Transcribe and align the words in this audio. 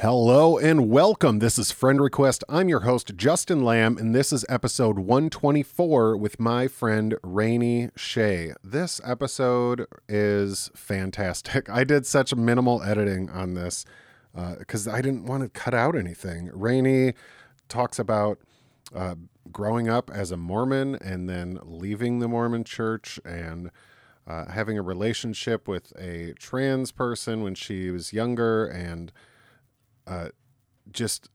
Hello 0.00 0.58
and 0.58 0.90
welcome. 0.90 1.38
This 1.38 1.56
is 1.56 1.70
Friend 1.70 2.00
Request. 2.00 2.42
I'm 2.48 2.68
your 2.68 2.80
host, 2.80 3.16
Justin 3.16 3.62
Lamb, 3.64 3.96
and 3.96 4.12
this 4.12 4.32
is 4.32 4.44
episode 4.48 4.98
124 4.98 6.16
with 6.16 6.40
my 6.40 6.66
friend 6.66 7.14
Rainey 7.22 7.90
Shea. 7.94 8.54
This 8.64 9.00
episode 9.04 9.86
is 10.08 10.68
fantastic. 10.74 11.70
I 11.70 11.84
did 11.84 12.06
such 12.06 12.34
minimal 12.34 12.82
editing 12.82 13.30
on 13.30 13.54
this 13.54 13.84
because 14.58 14.88
I 14.88 15.00
didn't 15.00 15.26
want 15.26 15.44
to 15.44 15.48
cut 15.48 15.74
out 15.74 15.96
anything. 15.96 16.50
Rainey 16.52 17.14
talks 17.68 18.00
about 18.00 18.40
uh, 18.92 19.14
growing 19.52 19.88
up 19.88 20.10
as 20.12 20.32
a 20.32 20.36
Mormon 20.36 20.96
and 20.96 21.28
then 21.28 21.60
leaving 21.62 22.18
the 22.18 22.26
Mormon 22.26 22.64
church 22.64 23.20
and 23.24 23.70
uh, 24.26 24.46
having 24.46 24.76
a 24.76 24.82
relationship 24.82 25.68
with 25.68 25.92
a 25.96 26.34
trans 26.36 26.90
person 26.90 27.44
when 27.44 27.54
she 27.54 27.90
was 27.90 28.12
younger 28.12 28.66
and 28.66 29.12
uh, 30.06 30.28
just 30.90 31.28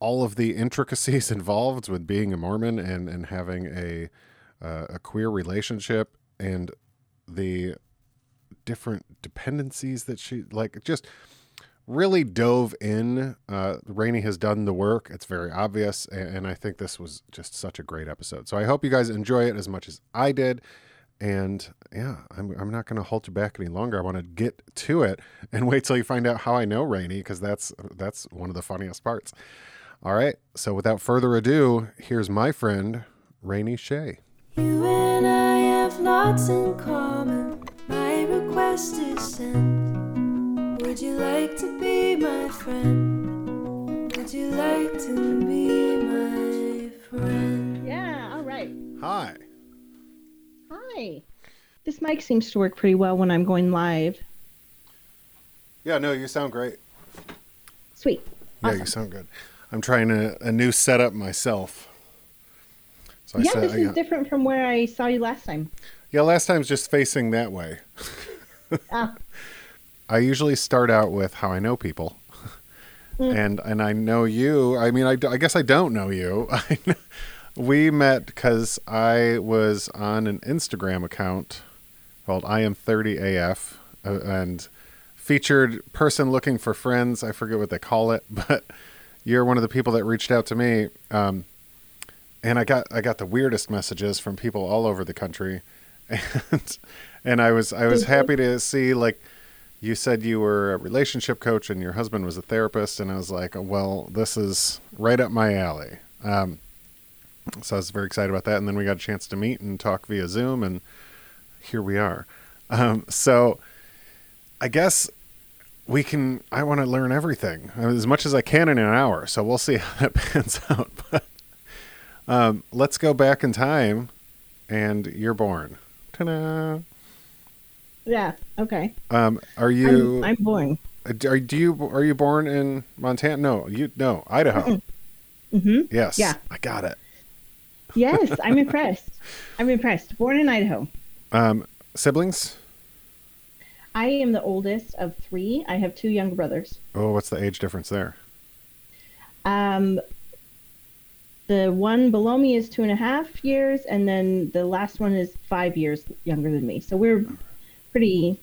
all 0.00 0.22
of 0.22 0.36
the 0.36 0.56
intricacies 0.56 1.30
involved 1.30 1.88
with 1.88 2.06
being 2.06 2.32
a 2.32 2.36
Mormon 2.36 2.78
and 2.78 3.08
and 3.08 3.26
having 3.26 3.66
a 3.66 4.08
uh, 4.60 4.86
a 4.88 4.98
queer 4.98 5.30
relationship 5.30 6.16
and 6.40 6.70
the 7.26 7.74
different 8.64 9.22
dependencies 9.22 10.04
that 10.04 10.18
she 10.18 10.44
like 10.50 10.82
just 10.84 11.06
really 11.86 12.22
dove 12.22 12.74
in. 12.80 13.36
Uh, 13.48 13.76
Rainey 13.86 14.20
has 14.20 14.36
done 14.36 14.66
the 14.66 14.74
work. 14.74 15.08
It's 15.10 15.24
very 15.24 15.50
obvious, 15.50 16.06
and, 16.06 16.36
and 16.36 16.46
I 16.46 16.54
think 16.54 16.78
this 16.78 17.00
was 17.00 17.22
just 17.32 17.54
such 17.54 17.78
a 17.78 17.82
great 17.82 18.08
episode. 18.08 18.48
So 18.48 18.56
I 18.56 18.64
hope 18.64 18.84
you 18.84 18.90
guys 18.90 19.10
enjoy 19.10 19.44
it 19.46 19.56
as 19.56 19.68
much 19.68 19.88
as 19.88 20.00
I 20.14 20.32
did. 20.32 20.60
And 21.20 21.68
yeah, 21.92 22.18
I'm, 22.36 22.54
I'm 22.58 22.70
not 22.70 22.86
going 22.86 22.96
to 22.96 23.02
hold 23.02 23.26
you 23.26 23.32
back 23.32 23.56
any 23.58 23.68
longer. 23.68 23.98
I 23.98 24.02
want 24.02 24.16
to 24.16 24.22
get 24.22 24.62
to 24.76 25.02
it 25.02 25.20
and 25.52 25.66
wait 25.66 25.84
till 25.84 25.96
you 25.96 26.04
find 26.04 26.26
out 26.26 26.42
how 26.42 26.54
I 26.54 26.64
know 26.64 26.82
Rainey 26.82 27.18
because 27.18 27.40
that's 27.40 27.72
that's 27.96 28.26
one 28.30 28.50
of 28.50 28.54
the 28.54 28.62
funniest 28.62 29.02
parts. 29.02 29.32
All 30.02 30.14
right. 30.14 30.36
So 30.54 30.74
without 30.74 31.00
further 31.00 31.36
ado, 31.36 31.88
here's 31.96 32.30
my 32.30 32.52
friend 32.52 33.04
Rainey 33.42 33.76
Shea. 33.76 34.18
You 34.56 34.84
and 34.86 35.26
I 35.26 35.56
have 35.58 35.98
lots 36.00 36.48
in 36.48 36.76
common. 36.78 37.64
My 37.88 38.22
request 38.24 38.94
is 38.94 39.34
sent. 39.34 40.82
Would 40.82 41.00
you 41.00 41.16
like 41.16 41.56
to 41.58 41.80
be 41.80 42.16
my 42.16 42.48
friend? 42.48 44.16
Would 44.16 44.32
you 44.32 44.50
like 44.50 44.92
to 45.00 45.44
be 45.44 45.96
my 45.96 46.90
friend? 47.10 47.86
Yeah, 47.86 48.34
all 48.34 48.42
right. 48.42 48.70
Hi. 49.00 49.36
Hi. 50.70 51.22
This 51.84 52.02
mic 52.02 52.20
seems 52.22 52.50
to 52.52 52.58
work 52.58 52.76
pretty 52.76 52.94
well 52.94 53.16
when 53.16 53.30
I'm 53.30 53.44
going 53.44 53.70
live. 53.70 54.18
Yeah, 55.84 55.98
no, 55.98 56.12
you 56.12 56.26
sound 56.28 56.52
great. 56.52 56.76
Sweet. 57.94 58.20
Yeah, 58.62 58.74
you 58.74 58.86
sound 58.86 59.10
good. 59.10 59.26
I'm 59.72 59.80
trying 59.80 60.10
a, 60.10 60.36
a 60.40 60.52
new 60.52 60.72
setup 60.72 61.12
myself. 61.12 61.88
So 63.26 63.38
I 63.38 63.42
yeah, 63.42 63.50
said, 63.52 63.62
this 63.62 63.74
is 63.74 63.86
got- 63.86 63.94
different 63.94 64.28
from 64.28 64.44
where 64.44 64.66
I 64.66 64.86
saw 64.86 65.06
you 65.06 65.20
last 65.20 65.44
time. 65.44 65.70
yeah, 66.10 66.22
last 66.22 66.46
time's 66.46 66.68
just 66.68 66.90
facing 66.90 67.30
that 67.32 67.52
way. 67.52 67.78
Ah, 68.92 69.14
I 70.10 70.18
usually 70.18 70.54
start 70.54 70.90
out 70.90 71.10
with 71.10 71.32
how 71.32 71.50
I 71.50 71.58
know 71.58 71.74
people. 71.74 72.18
Mm. 73.18 73.34
And 73.34 73.60
and 73.64 73.82
I 73.82 73.94
know 73.94 74.24
you. 74.24 74.76
I 74.76 74.90
mean, 74.90 75.06
I, 75.06 75.12
I 75.26 75.38
guess 75.38 75.56
I 75.56 75.62
don't 75.62 75.94
know 75.94 76.10
you. 76.10 76.48
I 76.52 76.78
we 77.58 77.90
met 77.90 78.24
because 78.24 78.78
I 78.86 79.38
was 79.38 79.88
on 79.90 80.26
an 80.26 80.38
Instagram 80.40 81.04
account 81.04 81.60
called 82.24 82.44
I 82.46 82.60
am 82.60 82.74
30AF 82.74 83.74
uh, 84.06 84.20
and 84.20 84.66
featured 85.16 85.82
person 85.92 86.30
looking 86.30 86.56
for 86.56 86.72
friends. 86.72 87.22
I 87.24 87.32
forget 87.32 87.58
what 87.58 87.70
they 87.70 87.78
call 87.78 88.12
it, 88.12 88.24
but 88.30 88.64
you're 89.24 89.44
one 89.44 89.56
of 89.58 89.62
the 89.62 89.68
people 89.68 89.92
that 89.94 90.04
reached 90.04 90.30
out 90.30 90.46
to 90.46 90.54
me. 90.54 90.88
Um, 91.10 91.44
and 92.42 92.58
I 92.58 92.64
got 92.64 92.86
I 92.92 93.00
got 93.00 93.18
the 93.18 93.26
weirdest 93.26 93.68
messages 93.70 94.20
from 94.20 94.36
people 94.36 94.64
all 94.64 94.86
over 94.86 95.04
the 95.04 95.12
country, 95.14 95.62
and 96.08 96.78
and 97.24 97.42
I 97.42 97.50
was 97.50 97.72
I 97.72 97.86
was 97.86 98.04
Mhm. 98.04 98.06
happy 98.06 98.36
to 98.36 98.60
see 98.60 98.94
like 98.94 99.20
you 99.80 99.94
said 99.96 100.22
you 100.22 100.38
were 100.40 100.72
a 100.74 100.76
relationship 100.76 101.40
coach 101.40 101.68
and 101.70 101.80
your 101.82 101.92
husband 101.92 102.24
was 102.24 102.36
a 102.36 102.42
therapist, 102.42 103.00
and 103.00 103.10
I 103.10 103.16
was 103.16 103.30
like, 103.30 103.54
well, 103.56 104.08
this 104.12 104.36
is 104.36 104.80
right 104.96 105.18
up 105.18 105.30
my 105.32 105.54
alley. 105.54 105.98
Um, 106.24 106.58
so 107.62 107.76
I 107.76 107.78
was 107.78 107.90
very 107.90 108.06
excited 108.06 108.30
about 108.30 108.44
that, 108.44 108.56
and 108.56 108.66
then 108.68 108.76
we 108.76 108.84
got 108.84 108.96
a 108.96 109.00
chance 109.00 109.26
to 109.28 109.36
meet 109.36 109.60
and 109.60 109.78
talk 109.78 110.06
via 110.06 110.28
Zoom, 110.28 110.62
and 110.62 110.80
here 111.60 111.82
we 111.82 111.98
are. 111.98 112.26
Um, 112.70 113.04
so 113.08 113.58
I 114.60 114.68
guess 114.68 115.10
we 115.86 116.02
can. 116.02 116.42
I 116.52 116.62
want 116.62 116.80
to 116.80 116.86
learn 116.86 117.12
everything 117.12 117.72
as 117.76 118.06
much 118.06 118.26
as 118.26 118.34
I 118.34 118.42
can 118.42 118.68
in 118.68 118.78
an 118.78 118.94
hour. 118.94 119.26
So 119.26 119.42
we'll 119.42 119.58
see 119.58 119.76
how 119.78 120.00
that 120.00 120.14
pans 120.14 120.60
out. 120.70 120.90
But 121.10 121.24
um, 122.26 122.62
let's 122.72 122.98
go 122.98 123.14
back 123.14 123.42
in 123.42 123.52
time, 123.52 124.10
and 124.68 125.06
you're 125.06 125.34
born. 125.34 125.78
Ta-da! 126.12 126.80
yeah, 128.04 128.32
okay. 128.58 128.94
Um, 129.10 129.40
are 129.56 129.70
you? 129.70 130.18
I'm, 130.18 130.24
I'm 130.24 130.36
born. 130.36 130.78
Are 131.06 131.12
do 131.40 131.56
you 131.56 131.88
are 131.90 132.04
you 132.04 132.14
born 132.14 132.46
in 132.46 132.84
Montana? 132.98 133.36
No, 133.38 133.66
you 133.68 133.90
no 133.96 134.24
Idaho. 134.28 134.82
Mm-hmm. 135.52 135.94
Yes. 135.94 136.18
Yeah. 136.18 136.34
I 136.50 136.58
got 136.58 136.84
it. 136.84 136.98
Yes, 137.94 138.32
I'm 138.42 138.58
impressed. 138.64 139.10
I'm 139.58 139.68
impressed. 139.70 140.16
Born 140.18 140.38
in 140.38 140.48
Idaho. 140.48 140.88
Um, 141.32 141.66
siblings? 141.94 142.56
I 143.94 144.06
am 144.06 144.32
the 144.32 144.42
oldest 144.42 144.94
of 144.96 145.16
three. 145.16 145.64
I 145.68 145.76
have 145.76 145.94
two 145.94 146.08
younger 146.08 146.34
brothers. 146.36 146.78
Oh, 146.94 147.12
what's 147.12 147.30
the 147.30 147.42
age 147.42 147.58
difference 147.58 147.88
there? 147.88 148.16
Um, 149.44 150.00
the 151.46 151.72
one 151.72 152.10
below 152.10 152.36
me 152.36 152.54
is 152.54 152.68
two 152.68 152.82
and 152.82 152.92
a 152.92 152.96
half 152.96 153.42
years, 153.44 153.80
and 153.86 154.06
then 154.06 154.50
the 154.50 154.64
last 154.64 155.00
one 155.00 155.14
is 155.14 155.34
five 155.48 155.76
years 155.76 156.04
younger 156.24 156.50
than 156.50 156.66
me. 156.66 156.80
So 156.80 156.96
we're 156.96 157.24
pretty, 157.90 158.38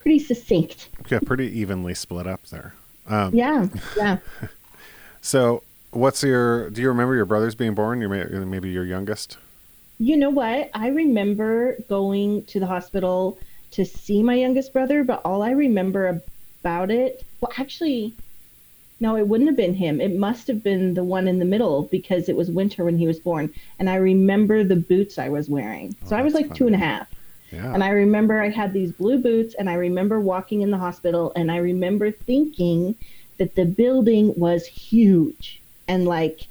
pretty 0.00 0.18
succinct. 0.18 0.88
Yeah, 1.10 1.20
pretty 1.24 1.46
evenly 1.60 1.94
split 1.94 2.26
up 2.26 2.42
there. 2.46 2.74
Um, 3.06 3.34
Yeah, 3.34 3.68
yeah. 3.96 4.18
So, 5.20 5.62
what's 5.98 6.22
your? 6.22 6.70
Do 6.70 6.80
you 6.80 6.88
remember 6.88 7.14
your 7.14 7.24
brothers 7.24 7.54
being 7.54 7.74
born? 7.74 8.00
Your 8.00 8.08
may- 8.10 8.44
maybe 8.44 8.70
your 8.70 8.84
youngest. 8.84 9.36
You 9.98 10.16
know 10.16 10.30
what? 10.30 10.70
I 10.74 10.88
remember 10.88 11.76
going 11.88 12.44
to 12.46 12.60
the 12.60 12.66
hospital 12.66 13.38
to 13.72 13.84
see 13.84 14.22
my 14.22 14.34
youngest 14.34 14.72
brother, 14.72 15.02
but 15.04 15.20
all 15.24 15.42
I 15.42 15.50
remember 15.50 16.22
about 16.62 16.90
it, 16.90 17.24
well, 17.40 17.52
actually, 17.58 18.14
no, 19.00 19.16
it 19.16 19.26
wouldn't 19.26 19.48
have 19.48 19.56
been 19.56 19.74
him. 19.74 20.00
It 20.00 20.14
must 20.16 20.46
have 20.46 20.62
been 20.62 20.94
the 20.94 21.04
one 21.04 21.26
in 21.28 21.38
the 21.40 21.44
middle 21.44 21.82
because 21.82 22.28
it 22.28 22.36
was 22.36 22.50
winter 22.50 22.84
when 22.84 22.96
he 22.96 23.06
was 23.06 23.18
born. 23.18 23.52
And 23.78 23.90
I 23.90 23.96
remember 23.96 24.62
the 24.64 24.76
boots 24.76 25.18
I 25.18 25.28
was 25.28 25.48
wearing. 25.48 25.94
So 26.06 26.14
Oh, 26.14 26.18
I 26.18 26.22
was 26.22 26.32
like 26.34 26.54
two 26.54 26.66
and 26.66 26.76
a 26.76 26.78
funny. 26.78 26.90
half. 26.90 27.14
Yeah. 27.52 27.74
And 27.74 27.82
I 27.82 27.90
remember 27.90 28.40
I 28.40 28.50
had 28.50 28.72
these 28.72 28.92
blue 28.92 29.18
boots, 29.18 29.54
and 29.58 29.68
I 29.68 29.74
remember 29.74 30.20
walking 30.20 30.62
in 30.62 30.70
the 30.70 30.78
hospital, 30.78 31.32
and 31.34 31.50
I 31.50 31.56
remember 31.56 32.10
thinking 32.10 32.94
that 33.38 33.54
the 33.54 33.64
building 33.64 34.32
was 34.36 34.66
huge 34.66 35.57
and 35.88 36.04
like 36.04 36.46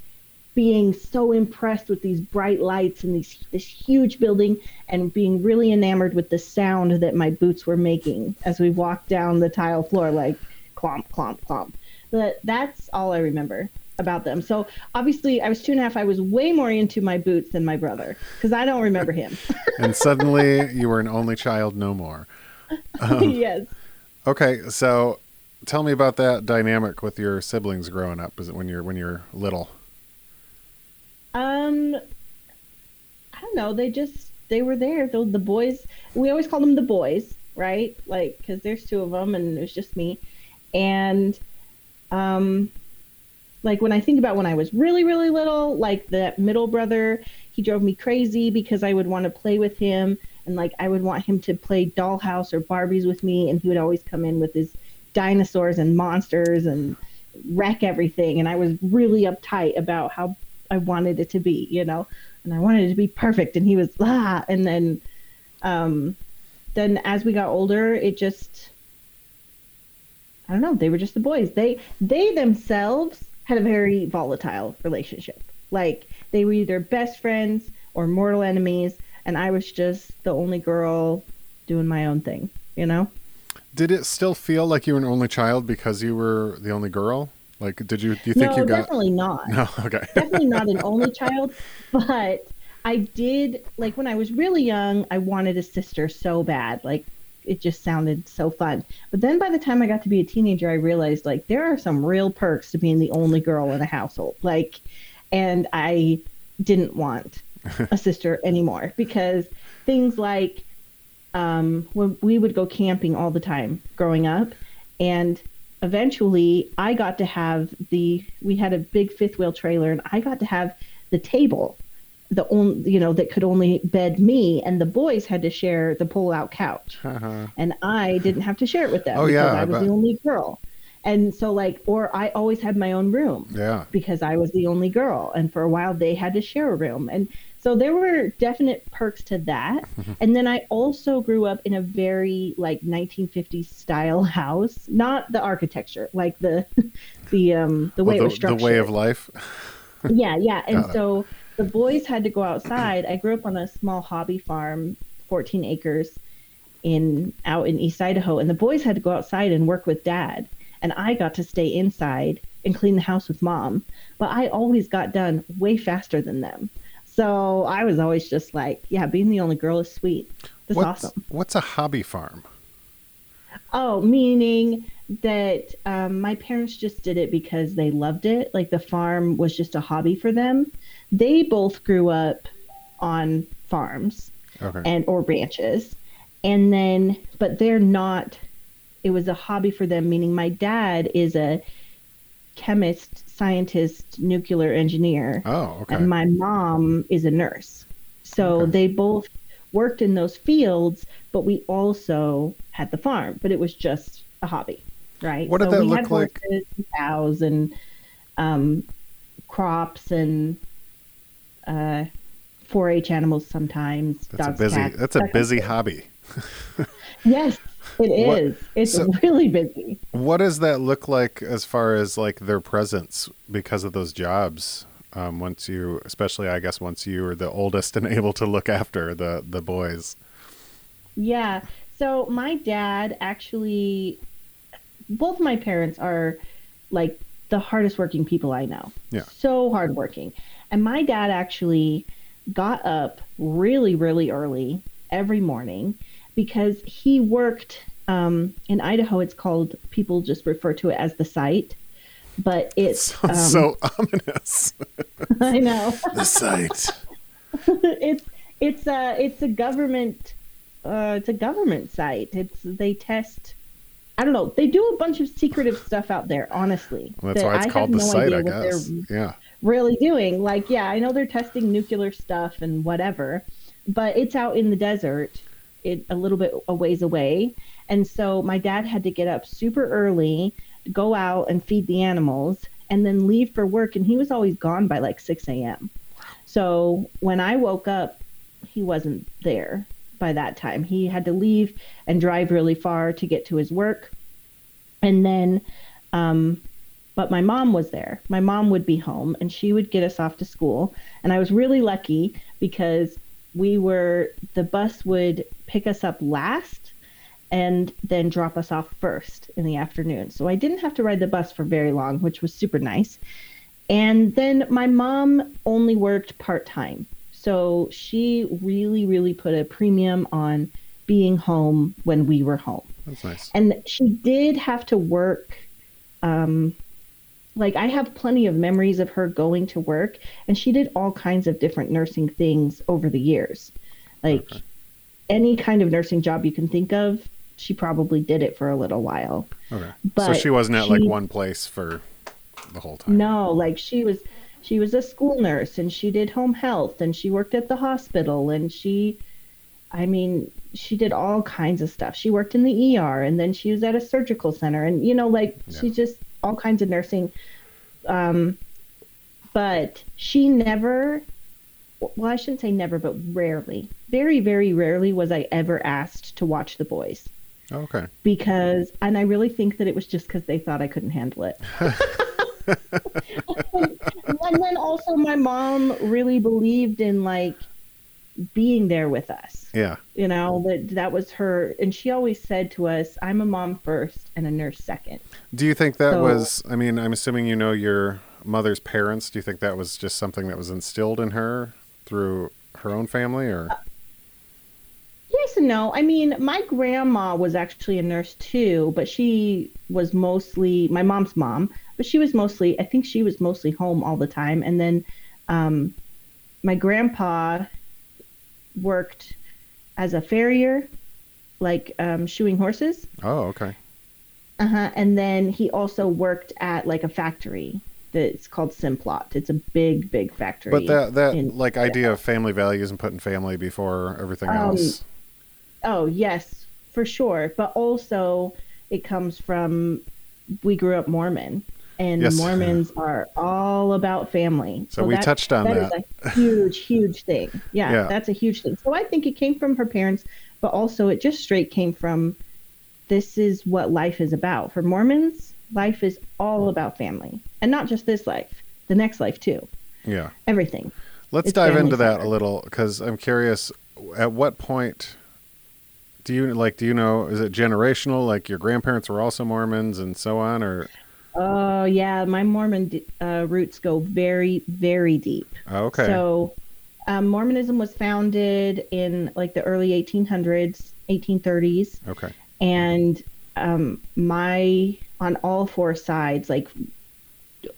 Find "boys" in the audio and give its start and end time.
35.40-35.86, 36.82-37.36, 71.20-71.52, 125.02-125.26, 151.64-152.06, 158.54-158.84, 229.62-230.16, 366.86-367.28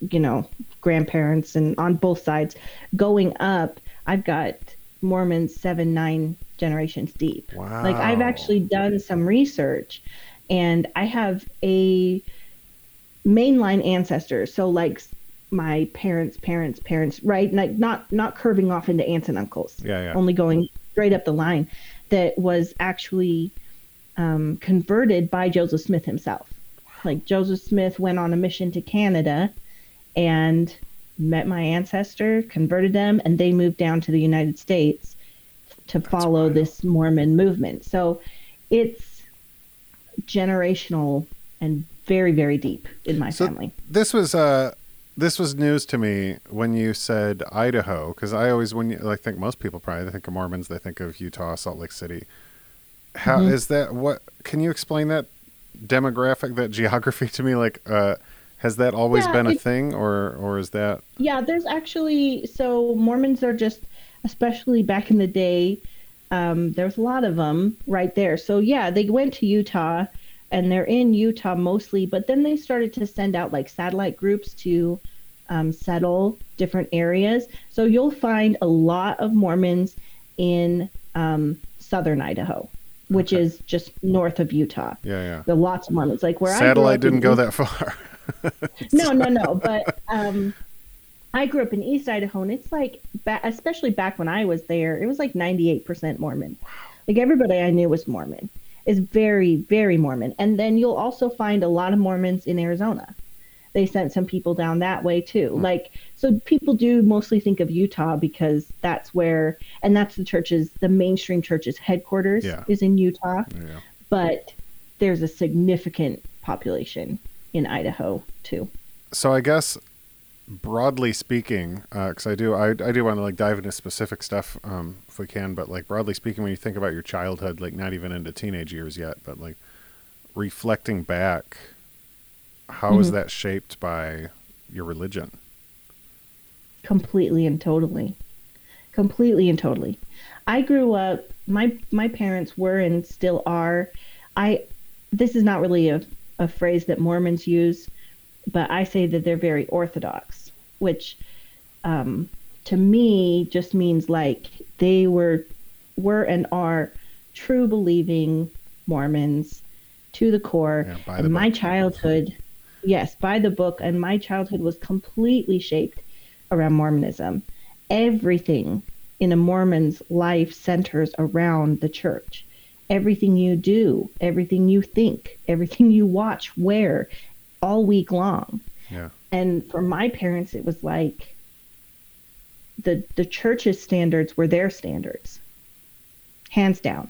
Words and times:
you 0.09 0.19
know, 0.19 0.49
grandparents 0.79 1.55
and 1.55 1.77
on 1.77 1.95
both 1.95 2.21
sides, 2.23 2.55
going 2.95 3.35
up, 3.41 3.81
I've 4.07 4.23
got 4.23 4.55
Mormons 5.01 5.55
seven, 5.55 5.93
nine 5.93 6.37
generations 6.57 7.11
deep. 7.13 7.51
Wow. 7.53 7.83
Like 7.83 7.95
I've 7.97 8.21
actually 8.21 8.61
done 8.61 8.99
some 8.99 9.25
research, 9.25 10.01
and 10.49 10.87
I 10.95 11.03
have 11.05 11.45
a 11.61 12.23
mainline 13.25 13.85
ancestor. 13.85 14.45
So 14.45 14.69
like 14.69 15.01
my 15.51 15.87
parents, 15.93 16.37
parents, 16.37 16.79
parents, 16.79 17.23
right? 17.23 17.51
Like 17.53 17.71
not 17.71 18.11
not 18.11 18.37
curving 18.37 18.71
off 18.71 18.89
into 18.89 19.07
aunts 19.07 19.29
and 19.29 19.37
uncles. 19.37 19.75
Yeah, 19.83 20.03
yeah. 20.03 20.13
Only 20.13 20.33
going 20.33 20.69
straight 20.91 21.13
up 21.13 21.25
the 21.25 21.33
line. 21.33 21.69
That 22.09 22.37
was 22.37 22.73
actually 22.79 23.51
um, 24.17 24.57
converted 24.57 25.29
by 25.29 25.49
Joseph 25.49 25.81
Smith 25.81 26.05
himself. 26.05 26.51
Like 27.05 27.25
Joseph 27.25 27.61
Smith 27.61 27.99
went 27.99 28.19
on 28.19 28.33
a 28.33 28.35
mission 28.35 28.71
to 28.73 28.81
Canada 28.81 29.51
and 30.15 30.75
met 31.17 31.47
my 31.47 31.61
ancestor, 31.61 32.41
converted 32.43 32.93
them, 32.93 33.21
and 33.23 33.37
they 33.37 33.51
moved 33.51 33.77
down 33.77 34.01
to 34.01 34.11
the 34.11 34.19
United 34.19 34.57
States 34.57 35.15
to 35.87 35.99
follow 35.99 36.43
wild. 36.43 36.53
this 36.53 36.83
Mormon 36.83 37.35
movement. 37.35 37.85
So 37.85 38.21
it's 38.69 39.21
generational 40.25 41.25
and 41.61 41.85
very, 42.09 42.33
very 42.33 42.57
deep 42.57 42.87
in 43.05 43.19
my 43.19 43.31
So 43.31 43.45
family. 43.45 43.73
this 43.89 44.13
was 44.13 44.33
uh 44.35 44.73
this 45.17 45.37
was 45.37 45.55
news 45.55 45.85
to 45.87 45.97
me 45.97 46.37
when 46.49 46.73
you 46.73 46.93
said 46.93 47.43
Idaho 47.51 48.09
because 48.13 48.33
I 48.33 48.49
always 48.49 48.73
when 48.73 48.89
you 48.91 48.99
I 49.09 49.15
think 49.15 49.37
most 49.37 49.59
people 49.59 49.79
probably 49.79 50.11
think 50.11 50.27
of 50.27 50.33
Mormons 50.33 50.67
they 50.67 50.77
think 50.77 50.99
of 50.99 51.19
Utah 51.19 51.55
Salt 51.55 51.77
Lake 51.77 51.91
City. 51.91 52.23
How 53.15 53.41
is 53.43 53.67
Mm-hmm. 53.67 53.69
that? 53.69 53.93
What 53.95 54.21
can 54.43 54.59
you 54.61 54.71
explain 54.71 55.07
that 55.09 55.27
demographic 55.85 56.55
that 56.55 56.71
geography 56.81 57.27
to 57.29 57.43
me? 57.43 57.55
Like, 57.55 57.81
uh, 57.89 58.15
has 58.59 58.77
that 58.77 58.93
always 58.93 59.27
Yeah, 59.27 59.29
been 59.29 59.47
a 59.47 59.53
it- 59.53 59.63
thing, 59.65 59.93
or 59.93 60.33
or 60.35 60.59
is 60.59 60.71
that 60.71 61.01
Yeah, 61.17 61.41
there's 61.41 61.65
actually 61.65 62.45
so 62.47 62.95
Mormons 62.95 63.43
are 63.43 63.53
just, 63.53 63.85
especially 64.23 64.83
back 64.83 65.11
in 65.11 65.17
the 65.17 65.27
day, 65.27 65.81
um, 66.31 66.73
there's 66.73 66.97
a 66.97 67.01
lot 67.01 67.23
of 67.23 67.35
them 67.35 67.77
right 67.87 68.13
there. 68.15 68.37
So 68.37 68.59
yeah, 68.59 68.89
they 68.91 69.09
went 69.09 69.33
to 69.35 69.45
Utah, 69.45 70.05
and 70.51 70.71
they're 70.71 70.85
in 70.85 71.13
Utah 71.13 71.55
mostly, 71.55 72.05
but 72.05 72.27
then 72.27 72.43
they 72.43 72.55
started 72.57 72.93
to 72.93 73.05
send 73.07 73.35
out 73.35 73.53
like 73.53 73.69
satellite 73.69 74.17
groups 74.17 74.53
to 74.55 74.99
um, 75.49 75.71
settle 75.71 76.37
different 76.57 76.89
areas. 76.93 77.47
So 77.69 77.85
you'll 77.85 78.11
find 78.11 78.57
a 78.61 78.67
lot 78.67 79.19
of 79.19 79.33
Mormons 79.33 79.95
in 80.37 80.89
um, 81.15 81.57
southern 81.79 82.21
Idaho, 82.21 82.69
which 83.09 83.33
Okay. 83.33 83.41
is 83.41 83.59
just 83.65 83.91
north 84.03 84.39
of 84.39 84.51
Utah. 84.53 84.95
yeah 85.03 85.21
yeah? 85.21 85.43
There 85.45 85.55
are 85.55 85.57
lots 85.57 85.87
of 85.87 85.95
Mormons, 85.95 86.23
like 86.23 86.39
where 86.41 86.53
I 86.53 86.59
Satellite 86.59 86.95
up 86.95 87.01
didn't 87.01 87.21
go 87.21 87.35
that 87.35 87.53
far. 87.53 87.95
no, 88.93 89.11
no, 89.11 89.29
no. 89.29 89.55
But 89.55 89.99
um, 90.07 90.53
I 91.33 91.45
grew 91.47 91.61
up 91.63 91.73
in 91.73 91.83
East 91.83 92.07
Idaho, 92.07 92.41
and 92.43 92.51
it's 92.51 92.71
like, 92.71 93.01
especially 93.43 93.89
back 93.89 94.19
when 94.19 94.27
I 94.27 94.45
was 94.45 94.63
there, 94.63 95.01
it 95.01 95.07
was 95.07 95.19
like 95.19 95.33
98% 95.33 96.19
Mormon. 96.19 96.57
Like 97.07 97.17
everybody 97.17 97.57
I 97.57 97.71
knew 97.71 97.89
was 97.89 98.07
Mormon. 98.07 98.49
Is 98.85 98.99
very, 98.99 99.57
very 99.57 99.97
Mormon. 99.97 100.33
And 100.39 100.57
then 100.59 100.77
you'll 100.77 100.95
also 100.95 101.29
find 101.29 101.63
a 101.63 101.67
lot 101.67 101.93
of 101.93 101.99
Mormons 101.99 102.47
in 102.47 102.57
Arizona. 102.59 103.15
They 103.73 103.85
sent 103.85 104.11
some 104.11 104.25
people 104.25 104.55
down 104.55 104.79
that 104.79 105.03
way 105.03 105.21
too. 105.21 105.49
Hmm. 105.55 105.61
Like, 105.61 105.91
so 106.15 106.39
people 106.45 106.73
do 106.73 107.01
mostly 107.01 107.39
think 107.39 107.59
of 107.59 107.69
Utah 107.69 108.15
because 108.15 108.65
that's 108.81 109.13
where, 109.13 109.57
and 109.83 109.95
that's 109.95 110.15
the 110.15 110.23
church's, 110.23 110.71
the 110.79 110.89
mainstream 110.89 111.41
church's 111.41 111.77
headquarters 111.77 112.43
Yeah. 112.43 112.63
is 112.67 112.81
in 112.81 112.97
Utah 112.97 113.43
yeah. 113.53 113.79
but 114.09 114.53
there's 114.97 115.21
a 115.21 115.27
significant 115.27 116.23
population 116.41 117.19
in 117.53 117.65
Idaho 117.65 118.23
too. 118.43 118.67
So 119.11 119.33
I 119.33 119.41
guess 119.41 119.77
broadly 120.49 121.13
speaking, 121.13 121.83
because 121.91 122.25
I 122.25 122.33
do 122.35 122.53
I, 122.55 122.69
I 122.71 122.91
do 122.91 123.03
want 123.05 123.17
to 123.17 123.21
like 123.21 123.35
dive 123.35 123.59
into 123.59 123.71
specific 123.71 124.23
stuff 124.23 124.57
um, 124.63 124.97
if 125.07 125.19
we 125.19 125.27
can, 125.27 125.53
but 125.53 125.69
like 125.69 125.87
broadly 125.87 126.13
speaking, 126.15 126.43
when 126.43 126.49
you 126.51 126.57
think 126.57 126.75
about 126.75 126.91
your 126.93 127.03
childhood, 127.03 127.61
like 127.61 127.73
not 127.73 127.93
even 127.93 128.11
into 128.11 128.31
teenage 128.31 128.73
years 128.73 128.97
yet, 128.97 129.17
but 129.23 129.39
like 129.39 129.55
reflecting 130.35 131.03
back, 131.03 131.57
how 132.69 132.99
is 132.99 133.09
Mhm. 133.09 133.13
that 133.13 133.31
shaped 133.31 133.79
by 133.79 134.29
your 134.71 134.85
religion? 134.85 135.31
Completely 136.83 137.45
and 137.45 137.59
totally. 137.61 138.15
Completely 138.91 139.49
and 139.49 139.59
totally. 139.59 139.99
I 140.47 140.61
grew 140.61 140.93
up 140.93 141.25
my 141.47 141.77
my 141.91 142.07
parents 142.07 142.57
were 142.57 142.79
and 142.79 143.05
still 143.05 143.41
are 143.45 143.89
I 144.37 144.63
this 145.11 145.35
is 145.35 145.43
not 145.43 145.61
really 145.61 145.89
a, 145.89 146.01
a 146.37 146.47
phrase 146.47 146.85
that 146.85 146.99
Mormons 146.99 147.47
use, 147.47 147.89
but 148.51 148.69
I 148.69 148.83
say 148.83 149.07
that 149.07 149.23
they're 149.23 149.35
very 149.37 149.65
orthodox, 149.67 150.38
which 150.79 151.17
um, 151.83 152.29
to 152.65 152.77
me 152.77 153.47
just 153.51 153.73
means 153.73 154.09
like 154.09 154.47
they 154.77 155.07
were 155.07 155.45
were 155.97 156.23
and 156.23 156.47
are 156.51 156.91
true 157.33 157.67
believing 157.67 158.49
Mormons 158.87 159.61
to 160.13 160.31
the 160.31 160.39
core. 160.39 160.85
Yeah, 160.87 160.97
the 161.05 161.23
and 161.23 161.33
my 161.33 161.49
book. 161.49 161.59
childhood, 161.59 162.35
yes, 162.83 163.15
by 163.15 163.39
the 163.39 163.49
book, 163.49 163.79
and 163.81 163.99
my 163.99 164.17
childhood 164.17 164.61
was 164.61 164.77
completely 164.77 165.59
shaped 165.59 165.99
around 166.51 166.73
Mormonism. 166.73 167.43
Everything 167.89 168.81
in 169.19 169.31
a 169.31 169.35
Mormon's 169.35 170.01
life 170.09 170.53
centers 170.53 171.13
around 171.17 171.81
the 171.81 171.89
church. 171.89 172.45
Everything 172.89 173.37
you 173.37 173.55
do, 173.55 174.09
everything 174.19 174.67
you 174.67 174.81
think, 174.81 175.37
everything 175.47 175.91
you 175.91 176.05
watch, 176.05 176.57
wear, 176.57 177.07
all 177.61 177.85
week 177.85 178.11
long. 178.11 178.61
Yeah. 178.89 179.09
And 179.31 179.65
for 179.69 179.81
my 179.81 180.09
parents, 180.09 180.53
it 180.53 180.65
was 180.65 180.83
like 180.83 181.35
the 182.83 183.03
the 183.15 183.25
church's 183.25 183.81
standards 183.81 184.35
were 184.37 184.47
their 184.47 184.69
standards, 184.69 185.39
hands 186.49 186.79
down. 186.79 187.09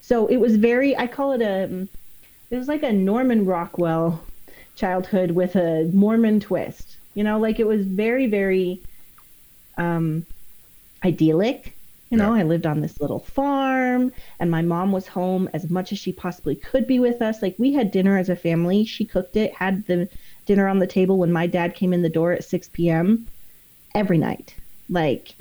So 0.00 0.26
it 0.26 0.36
was 0.36 0.56
very, 0.56 0.96
I 0.96 1.06
call 1.06 1.32
it 1.32 1.42
a, 1.42 1.86
it 2.50 2.56
was 2.56 2.68
like 2.68 2.82
a 2.82 2.92
Norman 2.92 3.46
Rockwell 3.46 4.22
childhood 4.76 5.32
with 5.32 5.56
a 5.56 5.90
Mormon 5.92 6.40
twist. 6.40 6.96
You 7.14 7.24
know, 7.24 7.38
like 7.38 7.58
it 7.58 7.66
was 7.66 7.84
very, 7.86 8.26
very 8.26 8.80
um, 9.76 10.24
idyllic. 11.04 11.74
You 12.10 12.16
know, 12.16 12.34
Yeah. 12.34 12.40
I 12.40 12.44
lived 12.44 12.64
on 12.64 12.80
this 12.80 13.00
little 13.00 13.18
farm 13.18 14.12
and 14.40 14.50
my 14.50 14.62
mom 14.62 14.92
was 14.92 15.06
home 15.06 15.48
as 15.52 15.68
much 15.68 15.92
as 15.92 15.98
she 15.98 16.12
possibly 16.12 16.54
could 16.54 16.86
be 16.86 16.98
with 16.98 17.20
us. 17.20 17.42
Like 17.42 17.54
we 17.58 17.72
had 17.74 17.90
dinner 17.90 18.16
as 18.16 18.28
a 18.28 18.36
family. 18.36 18.84
She 18.84 19.04
cooked 19.04 19.36
it, 19.36 19.52
had 19.52 19.86
the 19.86 20.08
dinner 20.48 20.66
on 20.66 20.78
the 20.78 20.86
table 20.86 21.18
when 21.18 21.30
my 21.30 21.46
dad 21.46 21.74
came 21.74 21.92
in 21.92 22.00
the 22.00 22.08
door 22.08 22.32
at 22.32 22.42
6 22.42 22.70
p.m. 22.72 23.28
every 23.94 24.16
night. 24.16 24.54
Like, 24.88 25.34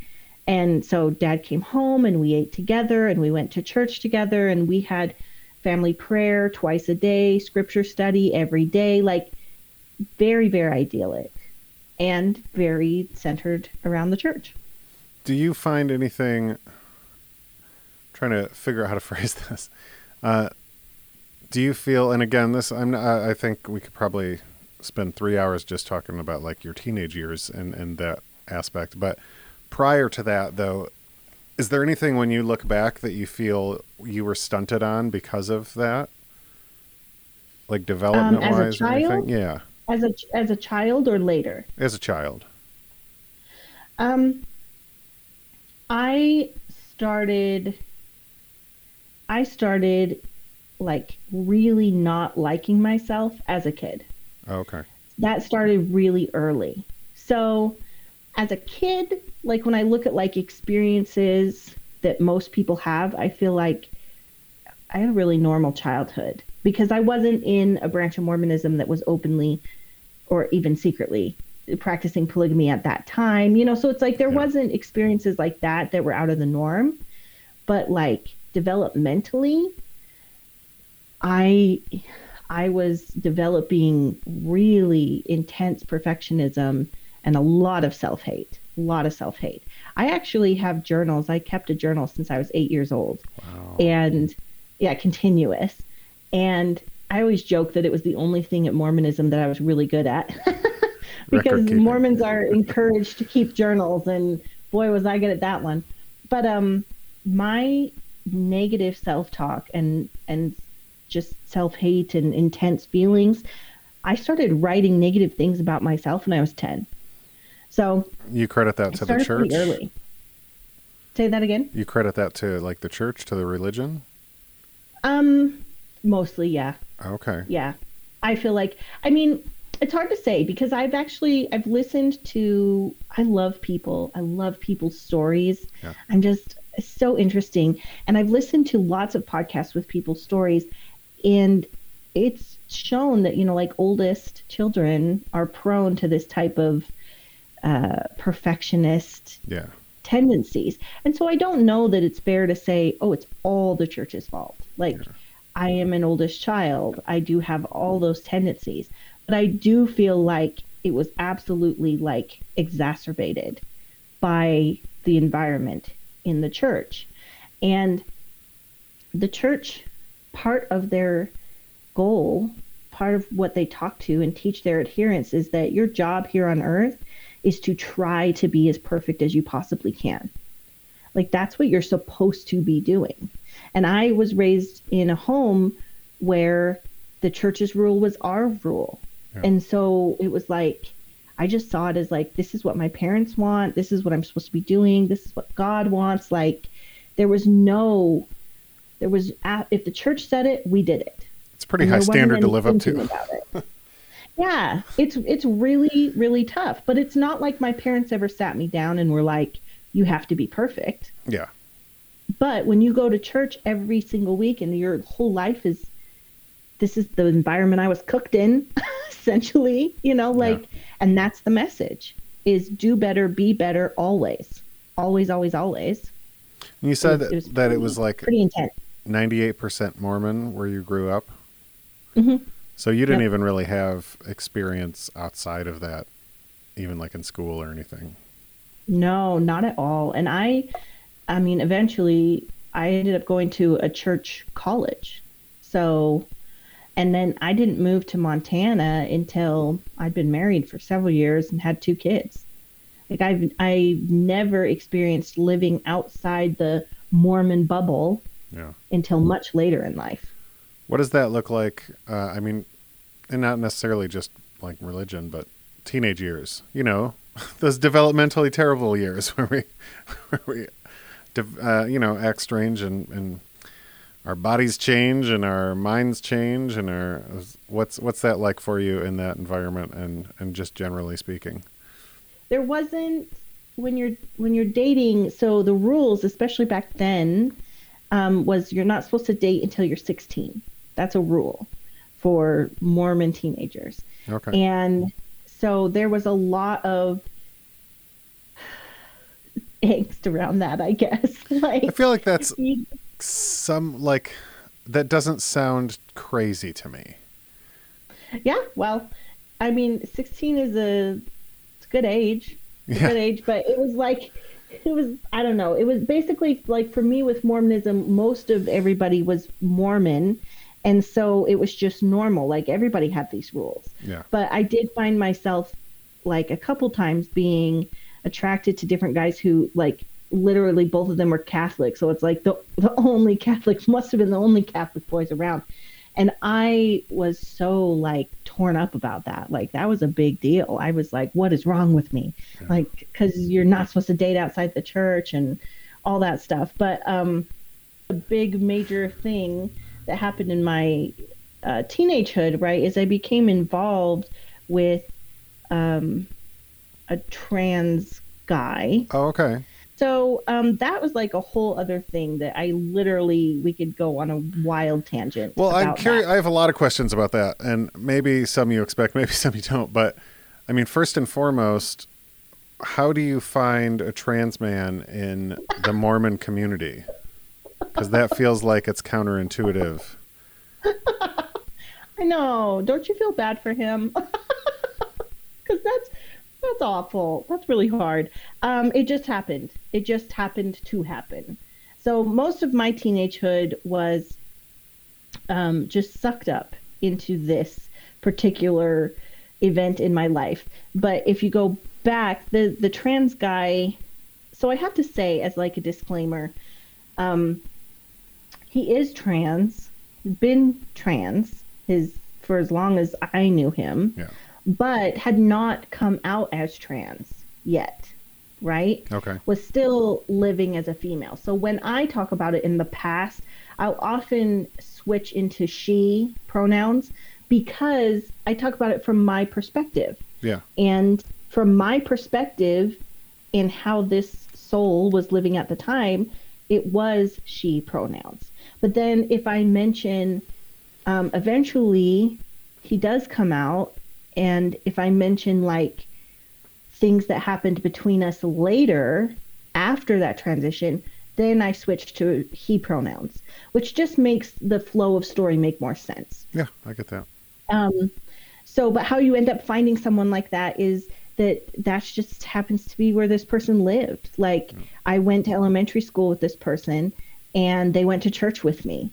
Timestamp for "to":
3.53-3.61, 18.31-18.49, 18.95-18.99, 30.09-30.23, 103.17-103.25, 118.95-119.05, 122.35-122.59, 123.25-123.35, 130.09-130.15, 132.25-132.95, 138.67-138.79, 145.97-146.07, 152.47-152.55, 173.97-174.21, 177.61-177.73, 178.31-178.47, 182.49-182.61, 194.47-194.51, 202.41-202.47, 202.79-203.09, 210.27-210.35, 213.09-213.17, 243.51-243.75, 248.07-248.17, 289.25-289.33, 306.73-306.89, 328.79-328.85, 344.07-344.15, 390.85-391.03, 404.95-405.03, 452.15-452.47, 462.85-462.97, 465.45-465.51, 468.23-468.31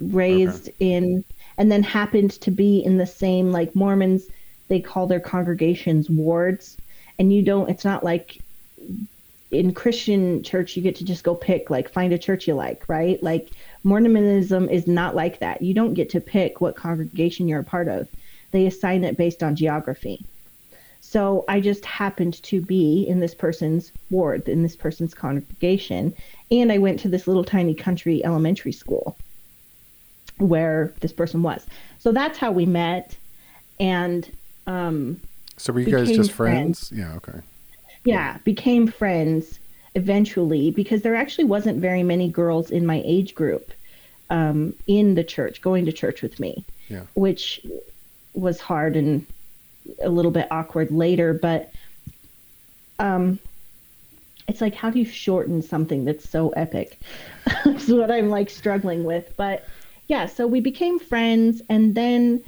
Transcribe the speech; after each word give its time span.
raised 0.00 0.68
okay. 0.68 0.76
in, 0.96 1.24
and 1.58 1.70
then 1.70 1.82
happened 1.82 2.32
to 2.42 2.50
be 2.50 2.80
in 2.80 2.96
the 2.98 3.06
same 3.06 3.52
like 3.52 3.74
Mormons 3.74 4.24
they 4.72 4.80
call 4.80 5.06
their 5.06 5.20
congregations 5.20 6.08
wards. 6.08 6.78
And 7.18 7.30
you 7.30 7.42
don't 7.42 7.68
it's 7.68 7.84
not 7.84 8.02
like 8.02 8.38
in 9.50 9.74
christian 9.74 10.42
church 10.42 10.74
you 10.74 10.82
get 10.82 10.96
to 10.96 11.04
just 11.04 11.24
go 11.24 11.34
pick 11.34 11.68
like 11.68 11.90
find 11.90 12.10
a 12.14 12.18
church 12.18 12.48
you 12.48 12.54
like 12.54 12.88
right? 12.88 13.22
Like 13.22 13.50
mormonism 13.84 14.70
is 14.70 14.86
not 14.86 15.14
like 15.14 15.40
that. 15.40 15.60
You 15.60 15.74
don't 15.74 15.92
get 15.92 16.08
to 16.10 16.22
pick 16.22 16.62
what 16.62 16.74
congregation 16.74 17.48
you're 17.48 17.60
a 17.60 17.64
part 17.64 17.86
of. 17.86 18.08
They 18.50 18.64
assign 18.64 19.04
it 19.04 19.18
based 19.18 19.42
on 19.42 19.56
geography. 19.56 20.24
So 21.02 21.44
i 21.48 21.60
just 21.60 21.84
happened 21.84 22.42
to 22.44 22.62
be 22.62 23.04
in 23.06 23.20
this 23.20 23.34
person's 23.34 23.92
ward 24.10 24.48
in 24.48 24.62
this 24.62 24.76
person's 24.76 25.12
congregation 25.12 26.14
and 26.50 26.72
i 26.72 26.78
went 26.78 26.98
to 27.00 27.10
this 27.10 27.26
little 27.26 27.44
tiny 27.44 27.74
country 27.74 28.24
elementary 28.24 28.72
school 28.72 29.18
where 30.38 30.94
this 31.00 31.12
person 31.12 31.42
was. 31.42 31.66
So 31.98 32.10
that's 32.10 32.38
how 32.38 32.52
we 32.52 32.64
met. 32.64 33.14
And 33.78 34.30
um, 34.66 35.20
so 35.56 35.72
were 35.72 35.80
you 35.80 35.90
guys 35.90 36.10
just 36.10 36.32
friends? 36.32 36.88
friends? 36.88 37.00
Yeah, 37.00 37.14
okay. 37.16 37.40
Yeah, 38.04 38.38
became 38.44 38.86
friends 38.86 39.58
eventually 39.94 40.70
because 40.70 41.02
there 41.02 41.14
actually 41.14 41.44
wasn't 41.44 41.78
very 41.78 42.02
many 42.02 42.28
girls 42.28 42.70
in 42.70 42.86
my 42.86 43.02
age 43.04 43.34
group 43.34 43.70
um, 44.30 44.74
in 44.86 45.14
the 45.14 45.24
church 45.24 45.60
going 45.60 45.84
to 45.86 45.92
church 45.92 46.22
with 46.22 46.40
me, 46.40 46.64
yeah. 46.88 47.02
which 47.14 47.64
was 48.34 48.60
hard 48.60 48.96
and 48.96 49.26
a 50.02 50.08
little 50.08 50.30
bit 50.30 50.48
awkward 50.50 50.90
later. 50.90 51.34
But 51.34 51.72
um, 52.98 53.38
it's 54.48 54.60
like, 54.60 54.74
how 54.74 54.90
do 54.90 54.98
you 54.98 55.04
shorten 55.04 55.62
something 55.62 56.04
that's 56.04 56.28
so 56.28 56.48
epic? 56.50 56.98
that's 57.64 57.88
what 57.88 58.10
I'm 58.10 58.30
like 58.30 58.50
struggling 58.50 59.04
with. 59.04 59.32
But 59.36 59.68
yeah, 60.08 60.26
so 60.26 60.46
we 60.46 60.60
became 60.60 60.98
friends, 60.98 61.62
and 61.68 61.94
then 61.94 62.42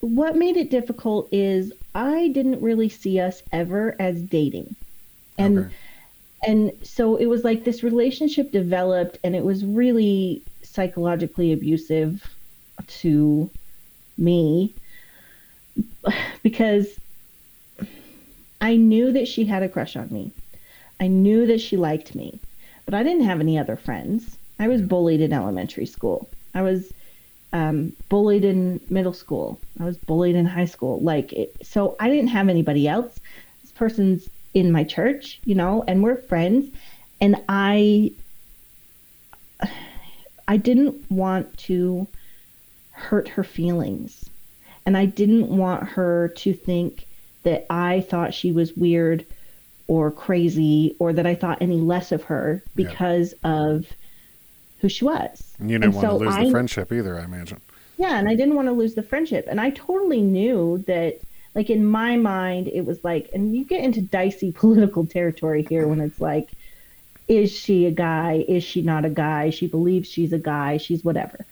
what 0.00 0.36
made 0.36 0.56
it 0.56 0.70
difficult 0.70 1.28
is 1.32 1.72
I 1.94 2.28
didn't 2.28 2.60
really 2.60 2.88
see 2.88 3.20
us 3.20 3.42
ever 3.52 3.96
as 3.98 4.20
dating. 4.22 4.76
And 5.36 5.58
okay. 5.58 5.74
and 6.46 6.72
so 6.82 7.16
it 7.16 7.26
was 7.26 7.44
like 7.44 7.64
this 7.64 7.82
relationship 7.82 8.52
developed 8.52 9.18
and 9.24 9.34
it 9.34 9.44
was 9.44 9.64
really 9.64 10.42
psychologically 10.62 11.52
abusive 11.52 12.24
to 12.86 13.50
me 14.16 14.74
because 16.42 16.98
I 18.60 18.76
knew 18.76 19.12
that 19.12 19.28
she 19.28 19.44
had 19.44 19.62
a 19.62 19.68
crush 19.68 19.96
on 19.96 20.10
me. 20.10 20.32
I 21.00 21.06
knew 21.06 21.46
that 21.46 21.60
she 21.60 21.76
liked 21.76 22.14
me, 22.14 22.40
but 22.84 22.94
I 22.94 23.04
didn't 23.04 23.24
have 23.24 23.40
any 23.40 23.56
other 23.56 23.76
friends. 23.76 24.36
I 24.58 24.66
was 24.66 24.82
bullied 24.82 25.20
in 25.20 25.32
elementary 25.32 25.86
school. 25.86 26.28
I 26.54 26.62
was 26.62 26.92
um, 27.52 27.92
bullied 28.08 28.44
in 28.44 28.80
middle 28.90 29.12
school. 29.12 29.60
I 29.80 29.84
was 29.84 29.96
bullied 29.96 30.36
in 30.36 30.46
high 30.46 30.66
school. 30.66 31.00
Like, 31.00 31.32
it, 31.32 31.56
so 31.62 31.96
I 31.98 32.08
didn't 32.08 32.28
have 32.28 32.48
anybody 32.48 32.86
else. 32.86 33.18
This 33.62 33.72
person's 33.72 34.28
in 34.54 34.72
my 34.72 34.84
church, 34.84 35.40
you 35.44 35.54
know, 35.54 35.84
and 35.86 36.02
we're 36.02 36.16
friends. 36.16 36.74
And 37.20 37.36
I, 37.48 38.12
I 40.46 40.56
didn't 40.56 41.10
want 41.10 41.56
to 41.58 42.06
hurt 42.92 43.28
her 43.28 43.44
feelings. 43.44 44.28
And 44.84 44.96
I 44.96 45.04
didn't 45.04 45.48
want 45.48 45.84
her 45.84 46.28
to 46.36 46.52
think 46.52 47.06
that 47.42 47.66
I 47.70 48.00
thought 48.00 48.34
she 48.34 48.52
was 48.52 48.74
weird 48.74 49.26
or 49.86 50.10
crazy 50.10 50.96
or 50.98 51.12
that 51.12 51.26
I 51.26 51.34
thought 51.34 51.62
any 51.62 51.76
less 51.76 52.12
of 52.12 52.24
her 52.24 52.62
because 52.74 53.34
yeah. 53.42 53.50
of 53.50 53.86
who 54.80 54.88
she 54.88 55.04
was. 55.04 55.54
And 55.58 55.70
you 55.70 55.78
didn't 55.78 55.94
and 55.94 55.94
want 55.94 56.06
so 56.06 56.18
to 56.18 56.24
lose 56.24 56.34
I, 56.34 56.44
the 56.44 56.50
friendship 56.50 56.92
either, 56.92 57.18
I 57.18 57.24
imagine. 57.24 57.60
Yeah, 57.96 58.18
and 58.18 58.28
I 58.28 58.34
didn't 58.34 58.54
want 58.54 58.68
to 58.68 58.72
lose 58.72 58.94
the 58.94 59.02
friendship. 59.02 59.46
And 59.48 59.60
I 59.60 59.70
totally 59.70 60.20
knew 60.20 60.84
that 60.86 61.18
like 61.54 61.70
in 61.70 61.84
my 61.84 62.16
mind 62.16 62.68
it 62.68 62.84
was 62.84 63.02
like 63.02 63.30
and 63.32 63.56
you 63.56 63.64
get 63.64 63.82
into 63.82 64.00
dicey 64.00 64.52
political 64.56 65.06
territory 65.06 65.66
here 65.68 65.88
when 65.88 66.00
it's 66.00 66.20
like 66.20 66.50
is 67.28 67.52
she 67.52 67.84
a 67.84 67.90
guy? 67.90 68.44
Is 68.48 68.64
she 68.64 68.80
not 68.80 69.04
a 69.04 69.10
guy? 69.10 69.50
She 69.50 69.66
believes 69.66 70.08
she's 70.08 70.32
a 70.32 70.38
guy. 70.38 70.78
She's 70.78 71.04
whatever. 71.04 71.44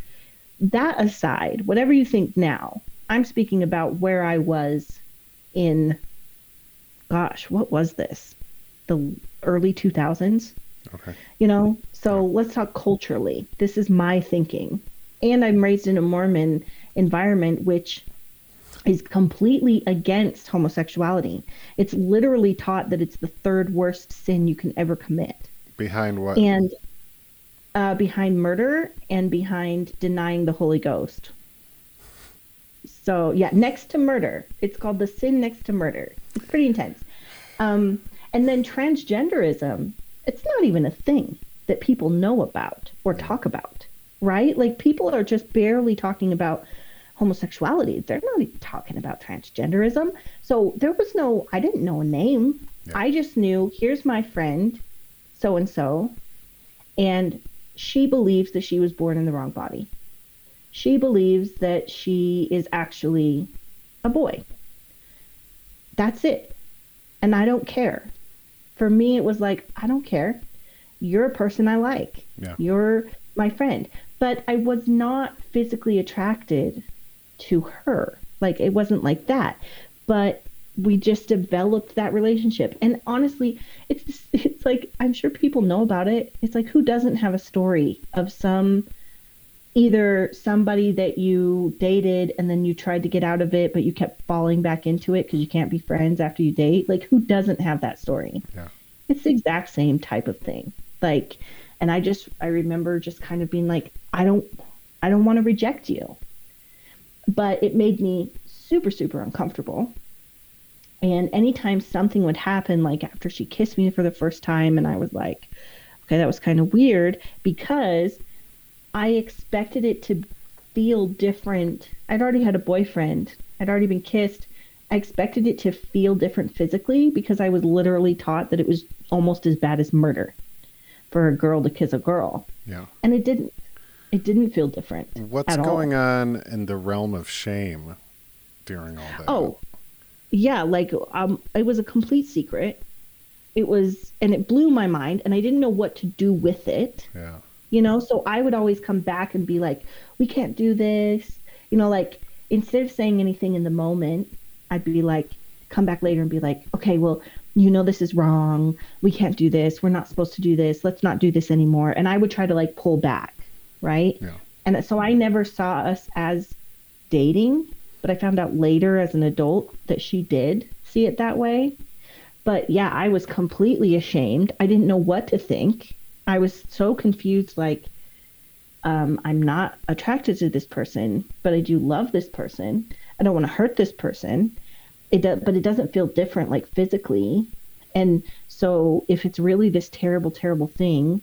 That 0.59 0.99
aside, 0.99 1.67
whatever 1.67 1.93
you 1.93 2.07
think 2.07 2.35
now, 2.35 2.81
I'm 3.11 3.25
speaking 3.25 3.62
about 3.62 3.97
where 3.97 4.25
I 4.25 4.39
was 4.39 4.99
in, 5.53 5.99
gosh, 7.11 7.51
what 7.51 7.71
was 7.71 7.93
this? 7.93 8.35
The 8.87 9.15
early 9.43 9.75
2000s. 9.75 10.53
Okay. 10.94 11.14
You 11.38 11.49
know, 11.49 11.77
so 11.92 12.25
let's 12.25 12.55
talk 12.55 12.75
culturally. 12.75 13.46
This 13.59 13.77
is 13.77 13.90
my 13.90 14.20
thinking. 14.20 14.81
And 15.22 15.44
I'm 15.44 15.62
raised 15.62 15.87
in 15.87 15.99
a 15.99 16.03
Mormon 16.03 16.64
environment, 16.94 17.62
which 17.62 18.05
is 18.85 19.03
completely 19.03 19.83
against 19.87 20.49
homosexuality. 20.49 21.42
It's 21.77 21.92
literally 21.94 22.55
taught 22.55 22.90
that 22.90 23.03
it's 23.03 23.16
the 23.16 23.27
third 23.27 23.75
worst 23.75 24.12
sin 24.12 24.46
you 24.46 24.55
can 24.55 24.72
ever 24.77 24.94
commit. 24.94 25.37
Behind 25.77 26.22
what? 26.22 26.38
And 26.38 26.72
uh, 27.75 27.94
behind 27.94 28.40
murder 28.40 28.90
and 29.11 29.31
behind 29.31 29.99
denying 30.01 30.44
the 30.44 30.53
Holy 30.53 30.79
Ghost. 30.79 31.31
So 32.87 33.33
yeah, 33.33 33.51
next 33.53 33.90
to 33.90 33.99
murder, 33.99 34.46
it's 34.61 34.77
called 34.77 34.99
the 34.99 35.07
sin 35.07 35.40
next 35.40 35.64
to 35.66 35.72
murder. 35.72 36.12
It's 36.35 36.46
pretty 36.46 36.66
intense. 36.66 36.99
Um, 37.59 38.01
and 38.33 38.49
then 38.49 38.62
transgenderism, 38.62 39.92
it's 40.27 40.45
not 40.45 40.65
even 40.65 40.87
a 40.87 40.91
thing 40.91 41.39
that 41.67 41.81
people 41.81 42.11
know 42.11 42.43
about 42.43 42.91
or 43.05 43.15
talk 43.15 43.45
about, 43.45 43.87
right? 44.21 44.57
Like 44.57 44.79
people 44.79 45.15
are 45.15 45.25
just 45.25 45.53
barely 45.53 45.97
talking 45.97 46.33
about 46.33 46.65
homosexuality. 47.15 48.01
They're 48.01 48.21
not 48.23 48.41
even 48.41 48.59
talking 48.59 48.99
about 48.99 49.21
transgenderism. 49.21 50.12
So 50.43 50.75
there 50.77 50.93
was 50.93 51.15
no, 51.15 51.47
I 51.53 51.61
didn't 51.61 51.85
know 51.85 52.01
a 52.01 52.05
name. 52.05 52.69
Yeah. 52.85 52.99
I 52.99 53.11
just 53.11 53.37
knew 53.37 53.73
here's 53.75 54.05
my 54.05 54.23
friend 54.23 54.79
so 55.39 55.57
and 55.57 55.69
so, 55.69 56.11
and 56.97 57.43
she 57.75 58.07
believes 58.07 58.53
that 58.53 58.65
she 58.65 58.81
was 58.81 58.93
born 58.93 59.19
in 59.19 59.27
the 59.27 59.33
wrong 59.33 59.51
body. 59.51 59.87
She 60.71 60.97
believes 60.97 61.53
that 61.57 61.91
she 61.91 62.49
is 62.51 62.69
actually 62.73 63.49
a 64.03 64.09
boy. 64.09 64.43
That's 65.95 66.25
it. 66.25 66.55
And 67.23 67.35
I 67.35 67.45
don't 67.45 67.67
care. 67.67 68.09
For 68.77 68.89
me, 68.89 69.17
it 69.17 69.25
was 69.25 69.41
like, 69.41 69.69
I 69.77 69.87
don't 69.87 70.05
care. 70.05 70.41
You're 71.01 71.27
a 71.27 71.31
person 71.31 71.69
I 71.69 71.77
like. 71.77 72.25
Yeah. 72.39 72.55
You're 72.59 73.05
my 73.35 73.51
friend. 73.51 73.89
But 74.19 74.45
I 74.49 74.57
was 74.57 74.87
not 74.87 75.37
physically 75.43 75.99
attracted 75.99 76.83
to 77.39 77.61
her. 77.61 78.19
Like, 78.41 78.61
it 78.61 78.73
wasn't 78.73 79.05
like 79.05 79.27
that. 79.27 79.59
But 80.07 80.43
we 80.77 80.97
just 80.97 81.29
developed 81.29 81.95
that 81.95 82.12
relationship. 82.12 82.77
And 82.83 83.01
honestly, 83.07 83.59
it's 83.89 84.23
it's 84.33 84.65
like 84.65 84.91
I'm 85.01 85.12
sure 85.12 85.31
people 85.31 85.62
know 85.62 85.83
about 85.83 86.09
it. 86.09 86.35
It's 86.43 86.55
like 86.55 86.67
who 86.67 86.83
doesn't 86.83 87.17
have 87.17 87.35
a 87.35 87.39
story 87.39 88.01
of 88.15 88.33
some 88.33 88.87
either 89.77 90.31
somebody 90.33 90.91
that 90.91 91.19
you 91.19 91.77
dated 91.79 92.33
and 92.39 92.49
then 92.49 92.65
you 92.65 92.73
tried 92.73 93.03
to 93.03 93.11
get 93.11 93.23
out 93.23 93.43
of 93.43 93.53
it 93.53 93.75
but 93.75 93.83
you 93.83 93.93
kept 93.93 94.23
falling 94.23 94.62
back 94.62 94.87
into 94.87 95.15
it 95.15 95.25
because 95.25 95.39
you 95.39 95.47
can't 95.47 95.71
be 95.71 95.79
friends 95.79 96.19
after 96.19 96.43
you 96.43 96.51
date. 96.51 96.89
Like 96.89 97.03
who 97.05 97.21
doesn't 97.21 97.61
have 97.61 97.83
that 97.83 97.99
story? 97.99 98.43
Yeah. 98.55 98.69
It's 99.09 99.23
the 99.25 99.31
exact 99.31 99.69
same 99.69 99.99
type 99.99 100.29
of 100.29 100.39
thing. 100.39 100.73
Like 101.03 101.37
and 101.79 101.93
I 101.93 102.01
just 102.01 102.31
I 102.41 102.47
remember 102.47 102.99
just 102.99 103.21
kind 103.21 103.43
of 103.43 103.51
being 103.51 103.69
like 103.69 103.93
I 104.15 104.25
don't 104.25 104.47
I 105.03 105.11
don't 105.11 105.27
want 105.27 105.37
to 105.37 105.43
reject 105.43 105.91
you. 105.91 106.17
But 107.29 107.62
it 107.62 107.75
made 107.75 108.01
me 108.01 108.31
super 108.47 108.91
super 108.91 109.21
uncomfortable 109.21 109.93
and 111.03 111.29
anytime 111.35 111.83
something 111.83 112.25
would 112.25 112.39
happen, 112.39 112.83
like 112.83 113.05
after 113.05 113.29
she 113.29 113.45
kissed 113.45 113.77
me 113.77 113.91
for 113.91 114.03
the 114.03 114.11
first 114.11 114.43
time, 114.43 114.79
and 114.79 114.87
I 114.89 114.97
was 114.97 115.12
like, 115.12 115.47
okay, 116.05 116.17
that 116.17 116.27
was 116.27 116.41
kind 116.41 116.59
of 116.59 116.73
weird 116.73 117.21
because 117.43 118.19
I 118.96 119.09
expected 119.09 119.85
it 119.85 120.02
to 120.04 120.24
feel 120.72 121.06
different. 121.06 121.90
I'd 122.09 122.22
already 122.22 122.42
had 122.42 122.54
a 122.54 122.59
boyfriend, 122.59 123.35
I'd 123.61 123.68
already 123.68 123.87
been 123.87 124.00
kissed. 124.00 124.46
I 124.90 124.96
expected 124.96 125.46
it 125.46 125.59
to 125.61 125.72
feel 125.72 126.14
different 126.14 126.54
physically 126.54 127.11
because 127.11 127.38
I 127.38 127.50
was 127.50 127.62
literally 127.62 128.14
taught 128.14 128.48
that 128.50 128.61
it 128.61 128.66
was 128.66 128.85
almost 129.11 129.44
as 129.44 129.54
bad 129.54 129.80
as 129.80 129.92
murder 129.92 130.32
for 131.11 131.28
a 131.28 131.37
girl 131.37 131.62
to 131.62 131.68
kiss 131.68 131.92
a 131.92 131.98
girl. 131.98 132.46
Yeah. 132.66 132.87
And 133.02 133.12
it 133.12 133.24
didn't. 133.24 133.52
It 134.12 134.24
didn't 134.24 134.50
feel 134.50 134.68
different. 134.68 135.14
What's 135.14 135.56
going 135.56 135.92
all. 135.92 136.00
on 136.00 136.37
in 136.46 136.64
the 136.64 136.76
realm 136.76 137.12
of 137.12 137.28
shame 137.28 137.96
during 138.64 138.96
all 138.96 139.04
that? 139.18 139.24
Oh, 139.28 139.59
yeah, 140.30 140.62
like 140.62 140.94
um, 141.11 141.42
it 141.54 141.66
was 141.66 141.78
a 141.78 141.85
complete 141.85 142.26
secret. 142.26 142.82
It 143.56 143.68
was, 143.68 144.12
and 144.22 144.32
it 144.32 144.48
blew 144.48 144.70
my 144.70 144.87
mind, 144.87 145.20
and 145.24 145.35
I 145.35 145.40
didn't 145.40 145.61
know 145.61 145.68
what 145.68 145.96
to 145.96 146.06
do 146.06 146.32
with 146.32 146.66
it. 146.68 147.09
Yeah. 147.14 147.40
You 147.70 147.83
know, 147.83 147.98
so 147.98 148.22
I 148.26 148.42
would 148.42 148.55
always 148.55 148.81
come 148.81 149.00
back 149.00 149.35
and 149.35 149.46
be 149.46 149.59
like, 149.59 149.83
"We 150.18 150.26
can't 150.26 150.57
do 150.57 150.74
this." 150.74 151.38
You 151.70 151.79
know, 151.79 151.88
like 151.88 152.20
instead 152.50 152.83
of 152.83 152.92
saying 152.92 153.20
anything 153.20 153.55
in 153.55 153.64
the 153.64 153.70
moment, 153.70 154.29
I'd 154.70 154.85
be 154.85 155.02
like, 155.02 155.31
come 155.68 155.85
back 155.85 156.02
later 156.02 156.20
and 156.20 156.31
be 156.31 156.40
like, 156.40 156.62
"Okay, 156.74 156.98
well, 156.98 157.22
you 157.55 157.70
know 157.70 157.83
this 157.83 158.02
is 158.02 158.14
wrong. 158.14 158.76
We 159.02 159.11
can't 159.11 159.37
do 159.37 159.50
this. 159.50 159.83
We're 159.83 159.88
not 159.88 160.09
supposed 160.09 160.35
to 160.35 160.42
do 160.42 160.55
this. 160.55 160.85
Let's 160.85 161.02
not 161.02 161.18
do 161.18 161.31
this 161.33 161.50
anymore." 161.50 161.90
And 161.90 162.09
I 162.09 162.18
would 162.18 162.31
try 162.31 162.46
to 162.46 162.55
like 162.55 162.76
pull 162.76 162.96
back, 162.96 163.35
right? 163.83 164.16
Yeah. 164.20 164.31
And 164.64 164.85
so 164.85 164.98
I 164.98 165.12
never 165.12 165.44
saw 165.44 165.79
us 165.79 166.09
as 166.16 166.52
dating 167.11 167.68
but 168.07 168.16
I 168.16 168.20
found 168.20 168.38
out 168.38 168.55
later 168.55 169.00
as 169.00 169.16
an 169.16 169.24
adult 169.24 169.74
that 169.88 170.00
she 170.00 170.22
did 170.22 170.68
see 170.85 171.07
it 171.07 171.18
that 171.18 171.38
way. 171.38 171.76
But 172.44 172.70
yeah, 172.70 172.88
I 172.88 173.09
was 173.09 173.26
completely 173.26 173.96
ashamed. 173.96 174.52
I 174.61 174.66
didn't 174.66 174.87
know 174.87 174.96
what 174.96 175.26
to 175.29 175.38
think. 175.38 175.96
I 176.27 176.39
was 176.39 176.65
so 176.71 176.95
confused 176.95 177.57
like 177.57 177.85
um, 178.85 179.21
I'm 179.25 179.43
not 179.43 179.77
attracted 179.89 180.39
to 180.39 180.49
this 180.49 180.65
person, 180.65 181.25
but 181.43 181.53
I 181.53 181.61
do 181.61 181.79
love 181.79 182.12
this 182.12 182.29
person. 182.29 182.93
I 183.19 183.25
don't 183.25 183.35
want 183.35 183.47
to 183.47 183.53
hurt 183.53 183.77
this 183.77 183.93
person. 183.93 184.57
It 185.11 185.23
does, 185.23 185.41
but 185.45 185.55
it 185.55 185.62
doesn't 185.62 185.93
feel 185.93 186.07
different 186.07 186.51
like 186.51 186.69
physically. 186.69 187.47
And 187.95 188.23
so 188.49 189.05
if 189.09 189.25
it's 189.25 189.39
really 189.39 189.71
this 189.71 189.89
terrible, 189.89 190.31
terrible 190.31 190.69
thing, 190.69 191.23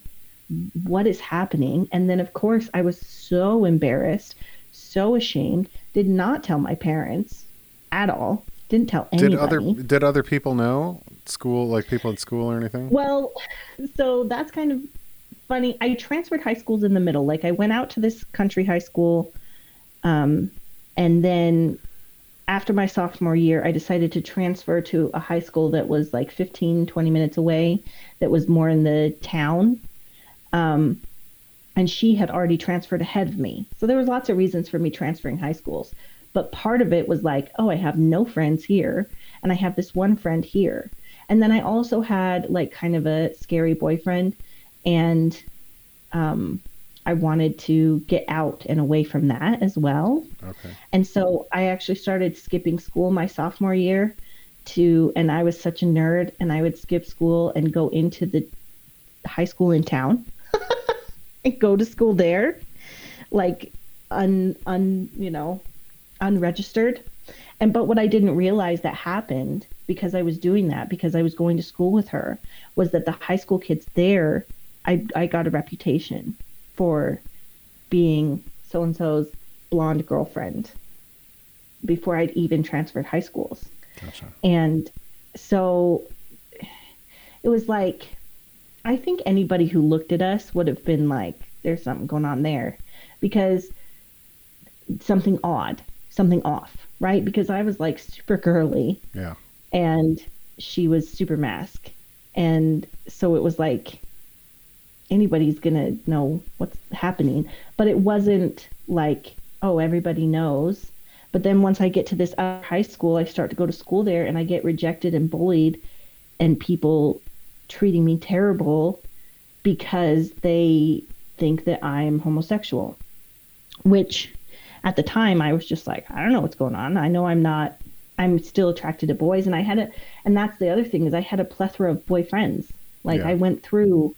what 0.84 1.06
is 1.06 1.20
happening? 1.20 1.88
And 1.92 2.10
then 2.10 2.20
of 2.20 2.32
course 2.32 2.68
I 2.74 2.82
was 2.82 2.98
so 2.98 3.64
embarrassed, 3.64 4.34
so 4.72 5.14
ashamed 5.14 5.68
did 5.92 6.08
not 6.08 6.44
tell 6.44 6.58
my 6.58 6.74
parents 6.74 7.44
at 7.92 8.10
all. 8.10 8.44
Didn't 8.68 8.88
tell 8.88 9.08
anybody. 9.12 9.36
Did 9.36 9.38
other 9.38 9.82
did 9.82 10.04
other 10.04 10.22
people 10.22 10.54
know? 10.54 11.00
School, 11.26 11.68
like 11.68 11.86
people 11.88 12.10
in 12.10 12.16
school 12.16 12.50
or 12.50 12.56
anything? 12.56 12.90
Well, 12.90 13.32
so 13.96 14.24
that's 14.24 14.50
kind 14.50 14.72
of 14.72 14.80
funny. 15.48 15.76
I 15.80 15.94
transferred 15.94 16.42
high 16.42 16.54
schools 16.54 16.82
in 16.82 16.94
the 16.94 17.00
middle. 17.00 17.24
Like 17.24 17.44
I 17.44 17.50
went 17.50 17.72
out 17.72 17.90
to 17.90 18.00
this 18.00 18.24
country 18.24 18.64
high 18.64 18.78
school, 18.78 19.32
um, 20.02 20.50
and 20.96 21.24
then 21.24 21.78
after 22.46 22.72
my 22.72 22.86
sophomore 22.86 23.36
year, 23.36 23.64
I 23.64 23.72
decided 23.72 24.12
to 24.12 24.20
transfer 24.20 24.80
to 24.82 25.10
a 25.14 25.18
high 25.18 25.40
school 25.40 25.70
that 25.70 25.88
was 25.88 26.12
like 26.12 26.30
15, 26.30 26.86
20 26.86 27.10
minutes 27.10 27.36
away, 27.36 27.82
that 28.18 28.30
was 28.30 28.48
more 28.48 28.68
in 28.68 28.84
the 28.84 29.16
town. 29.22 29.80
Um, 30.52 31.00
and 31.76 31.90
she 31.90 32.14
had 32.14 32.30
already 32.30 32.58
transferred 32.58 33.00
ahead 33.00 33.28
of 33.28 33.38
me. 33.38 33.66
So 33.78 33.86
there 33.86 33.96
was 33.96 34.06
lots 34.06 34.28
of 34.28 34.36
reasons 34.36 34.68
for 34.68 34.78
me 34.78 34.90
transferring 34.90 35.38
high 35.38 35.52
schools. 35.52 35.94
But 36.32 36.52
part 36.52 36.82
of 36.82 36.92
it 36.92 37.08
was 37.08 37.22
like, 37.22 37.50
oh, 37.58 37.70
I 37.70 37.76
have 37.76 37.98
no 37.98 38.24
friends 38.24 38.64
here 38.64 39.08
and 39.42 39.50
I 39.50 39.54
have 39.54 39.76
this 39.76 39.94
one 39.94 40.16
friend 40.16 40.44
here. 40.44 40.90
And 41.28 41.42
then 41.42 41.52
I 41.52 41.60
also 41.60 42.00
had 42.00 42.50
like 42.50 42.72
kind 42.72 42.96
of 42.96 43.06
a 43.06 43.34
scary 43.34 43.74
boyfriend 43.74 44.34
and 44.84 45.40
um 46.12 46.60
I 47.06 47.12
wanted 47.12 47.58
to 47.60 48.00
get 48.00 48.24
out 48.28 48.64
and 48.66 48.80
away 48.80 49.04
from 49.04 49.28
that 49.28 49.62
as 49.62 49.76
well. 49.76 50.24
Okay. 50.42 50.70
And 50.92 51.06
so 51.06 51.46
I 51.52 51.64
actually 51.64 51.96
started 51.96 52.36
skipping 52.36 52.78
school 52.78 53.10
my 53.10 53.26
sophomore 53.26 53.74
year 53.74 54.16
to 54.66 55.12
and 55.14 55.30
I 55.30 55.42
was 55.42 55.60
such 55.60 55.82
a 55.82 55.86
nerd 55.86 56.32
and 56.40 56.50
I 56.52 56.62
would 56.62 56.78
skip 56.78 57.04
school 57.04 57.50
and 57.50 57.72
go 57.72 57.88
into 57.88 58.24
the 58.24 58.46
high 59.26 59.44
school 59.44 59.70
in 59.70 59.82
town 59.82 60.24
and 61.44 61.58
go 61.58 61.76
to 61.76 61.84
school 61.84 62.14
there, 62.14 62.58
like 63.30 63.72
un 64.10 64.56
un 64.66 65.10
you 65.18 65.30
know 65.30 65.60
unregistered. 66.20 67.02
And 67.60 67.72
but 67.72 67.84
what 67.84 67.98
I 67.98 68.06
didn't 68.06 68.34
realize 68.34 68.80
that 68.80 68.94
happened 68.94 69.66
because 69.86 70.14
I 70.14 70.22
was 70.22 70.38
doing 70.38 70.68
that 70.68 70.88
because 70.88 71.14
I 71.14 71.22
was 71.22 71.34
going 71.34 71.56
to 71.56 71.62
school 71.62 71.92
with 71.92 72.08
her 72.08 72.38
was 72.76 72.90
that 72.92 73.04
the 73.04 73.12
high 73.12 73.36
school 73.36 73.58
kids 73.58 73.86
there, 73.94 74.46
I 74.84 75.04
I 75.14 75.26
got 75.26 75.46
a 75.46 75.50
reputation 75.50 76.36
for 76.74 77.20
being 77.90 78.42
so 78.68 78.82
and 78.82 78.96
so's 78.96 79.28
blonde 79.70 80.06
girlfriend 80.06 80.70
before 81.84 82.16
I'd 82.16 82.30
even 82.30 82.62
transferred 82.62 83.06
high 83.06 83.20
schools. 83.20 83.64
Gotcha. 84.00 84.26
And 84.42 84.90
so 85.36 86.02
it 87.42 87.48
was 87.48 87.68
like, 87.68 88.06
I 88.84 88.96
think 88.96 89.20
anybody 89.26 89.66
who 89.66 89.80
looked 89.80 90.12
at 90.12 90.22
us 90.22 90.54
would 90.54 90.66
have 90.66 90.84
been 90.84 91.08
like, 91.08 91.38
there's 91.62 91.82
something 91.82 92.06
going 92.06 92.24
on 92.24 92.42
there 92.42 92.78
because 93.20 93.68
something 95.00 95.38
odd, 95.44 95.82
something 96.10 96.42
off, 96.44 96.76
right? 97.00 97.24
Because 97.24 97.50
I 97.50 97.62
was 97.62 97.80
like 97.80 97.98
super 97.98 98.36
girly 98.36 99.00
Yeah. 99.14 99.34
And 99.74 100.24
she 100.56 100.88
was 100.88 101.10
super 101.10 101.36
mask. 101.36 101.90
And 102.34 102.86
so 103.08 103.34
it 103.34 103.42
was 103.42 103.58
like 103.58 103.98
anybody's 105.10 105.58
to 105.60 105.98
know 106.06 106.40
what's 106.56 106.78
happening. 106.92 107.50
But 107.76 107.88
it 107.88 107.98
wasn't 107.98 108.68
like, 108.88 109.34
oh, 109.62 109.78
everybody 109.78 110.26
knows. 110.26 110.86
But 111.32 111.42
then 111.42 111.62
once 111.62 111.80
I 111.80 111.88
get 111.88 112.06
to 112.06 112.14
this 112.14 112.34
high 112.38 112.82
school, 112.82 113.16
I 113.16 113.24
start 113.24 113.50
to 113.50 113.56
go 113.56 113.66
to 113.66 113.72
school 113.72 114.04
there 114.04 114.24
and 114.24 114.38
I 114.38 114.44
get 114.44 114.64
rejected 114.64 115.14
and 115.14 115.28
bullied 115.28 115.82
and 116.38 116.58
people 116.58 117.20
treating 117.68 118.04
me 118.04 118.18
terrible 118.18 119.02
because 119.64 120.30
they 120.30 121.02
think 121.36 121.64
that 121.64 121.84
I'm 121.84 122.20
homosexual. 122.20 122.96
Which 123.82 124.32
at 124.84 124.94
the 124.94 125.02
time 125.02 125.42
I 125.42 125.52
was 125.52 125.66
just 125.66 125.88
like, 125.88 126.08
I 126.10 126.22
don't 126.22 126.32
know 126.32 126.40
what's 126.40 126.54
going 126.54 126.76
on. 126.76 126.96
I 126.96 127.08
know 127.08 127.26
I'm 127.26 127.42
not 127.42 127.76
I'm 128.18 128.38
still 128.38 128.68
attracted 128.68 129.08
to 129.08 129.14
boys 129.14 129.46
and 129.46 129.54
I 129.56 129.60
had 129.60 129.78
a 129.78 129.90
and 130.24 130.36
that's 130.36 130.58
the 130.58 130.68
other 130.70 130.84
thing 130.84 131.06
is 131.06 131.14
I 131.14 131.20
had 131.20 131.40
a 131.40 131.44
plethora 131.44 131.90
of 131.90 132.06
boyfriends. 132.06 132.66
Like 133.02 133.20
Yeah. 133.20 133.28
I 133.28 133.34
went 133.34 133.62
through 133.62 134.14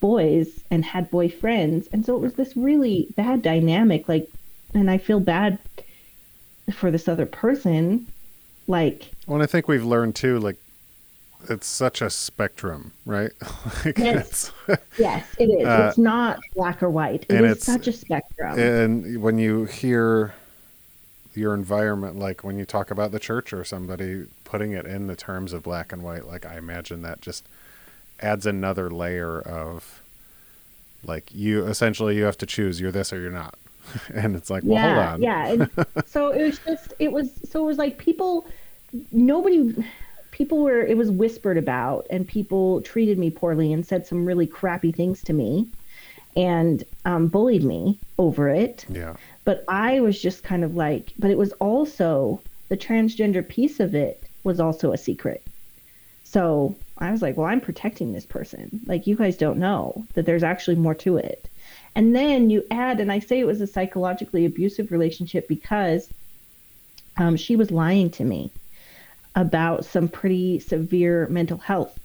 boys 0.00 0.48
and 0.70 0.84
had 0.84 1.10
boyfriends 1.10 1.88
and 1.92 2.04
so 2.04 2.16
it 2.16 2.20
was 2.20 2.34
this 2.34 2.56
really 2.56 3.06
bad 3.16 3.42
dynamic 3.42 4.08
like 4.08 4.28
and 4.74 4.90
I 4.90 4.98
feel 4.98 5.20
bad 5.20 5.58
for 6.72 6.90
this 6.90 7.08
other 7.08 7.26
person 7.26 8.06
like 8.66 9.10
Well, 9.26 9.36
and 9.36 9.42
I 9.42 9.46
think 9.46 9.68
we've 9.68 9.84
learned 9.84 10.16
too, 10.16 10.38
like, 10.40 10.56
it's 11.48 11.66
such 11.68 12.02
a 12.02 12.10
spectrum, 12.10 12.90
right? 13.04 13.30
like 13.84 13.96
Yes. 13.96 14.50
yes 14.98 15.24
it 15.38 15.44
is 15.44 15.64
Uh, 15.66 15.86
it's 15.88 15.98
not 15.98 16.40
black 16.56 16.82
or 16.82 16.90
white 16.90 17.22
It 17.28 17.36
and 17.36 17.46
is 17.46 17.52
it's- 17.52 17.64
such 17.66 17.86
a 17.86 17.92
spectrum 17.92 18.58
and 18.58 19.22
when 19.22 19.38
you 19.38 19.64
hear 19.66 20.34
your 21.36 21.54
environment, 21.54 22.18
like 22.18 22.44
when 22.44 22.58
you 22.58 22.64
talk 22.64 22.90
about 22.90 23.12
the 23.12 23.18
church 23.18 23.52
or 23.52 23.64
somebody 23.64 24.26
putting 24.44 24.72
it 24.72 24.86
in 24.86 25.06
the 25.06 25.16
terms 25.16 25.52
of 25.52 25.62
black 25.62 25.92
and 25.92 26.02
white, 26.02 26.26
like 26.26 26.46
I 26.46 26.56
imagine 26.56 27.02
that 27.02 27.20
just 27.20 27.48
adds 28.20 28.46
another 28.46 28.90
layer 28.90 29.40
of 29.40 30.02
like 31.04 31.34
you 31.34 31.66
essentially 31.66 32.16
you 32.16 32.24
have 32.24 32.38
to 32.38 32.46
choose 32.46 32.80
you're 32.80 32.92
this 32.92 33.12
or 33.12 33.20
you're 33.20 33.30
not. 33.30 33.54
and 34.14 34.34
it's 34.34 34.50
like, 34.50 34.62
well, 34.64 34.82
hold 34.82 34.96
yeah, 34.96 35.12
on. 35.12 35.22
Yeah, 35.22 35.46
and 35.46 35.86
so 36.06 36.30
it 36.30 36.42
was 36.44 36.58
just 36.58 36.94
it 36.98 37.12
was 37.12 37.30
so 37.48 37.62
it 37.62 37.66
was 37.66 37.78
like 37.78 37.98
people 37.98 38.46
nobody 39.12 39.74
people 40.30 40.58
were 40.58 40.80
it 40.80 40.96
was 40.96 41.10
whispered 41.10 41.56
about 41.56 42.06
and 42.10 42.26
people 42.26 42.82
treated 42.82 43.18
me 43.18 43.30
poorly 43.30 43.72
and 43.72 43.86
said 43.86 44.06
some 44.06 44.26
really 44.26 44.46
crappy 44.46 44.92
things 44.92 45.22
to 45.22 45.32
me 45.32 45.66
and 46.36 46.84
um, 47.04 47.28
bullied 47.28 47.64
me 47.64 47.98
over 48.18 48.48
it. 48.48 48.84
Yeah. 48.88 49.16
But 49.46 49.64
I 49.68 50.00
was 50.00 50.20
just 50.20 50.42
kind 50.42 50.62
of 50.62 50.74
like 50.74 51.14
but 51.18 51.30
it 51.30 51.38
was 51.38 51.52
also 51.52 52.42
the 52.68 52.76
transgender 52.76 53.48
piece 53.48 53.80
of 53.80 53.94
it 53.94 54.22
was 54.44 54.60
also 54.60 54.92
a 54.92 54.98
secret. 54.98 55.42
So 56.24 56.76
I 56.98 57.10
was 57.12 57.22
like, 57.22 57.36
well, 57.36 57.46
I'm 57.46 57.60
protecting 57.60 58.12
this 58.12 58.26
person. 58.26 58.80
Like, 58.86 59.06
you 59.06 59.16
guys 59.16 59.36
don't 59.36 59.58
know 59.58 60.04
that 60.14 60.26
there's 60.26 60.42
actually 60.42 60.76
more 60.76 60.94
to 60.96 61.16
it. 61.16 61.48
And 61.94 62.14
then 62.14 62.50
you 62.50 62.64
add, 62.70 63.00
and 63.00 63.12
I 63.12 63.20
say 63.20 63.38
it 63.38 63.46
was 63.46 63.60
a 63.60 63.66
psychologically 63.66 64.44
abusive 64.44 64.90
relationship 64.90 65.46
because 65.48 66.08
um, 67.16 67.36
she 67.36 67.56
was 67.56 67.70
lying 67.70 68.10
to 68.10 68.24
me 68.24 68.50
about 69.34 69.84
some 69.84 70.08
pretty 70.08 70.58
severe 70.58 71.26
mental 71.28 71.58
health 71.58 71.98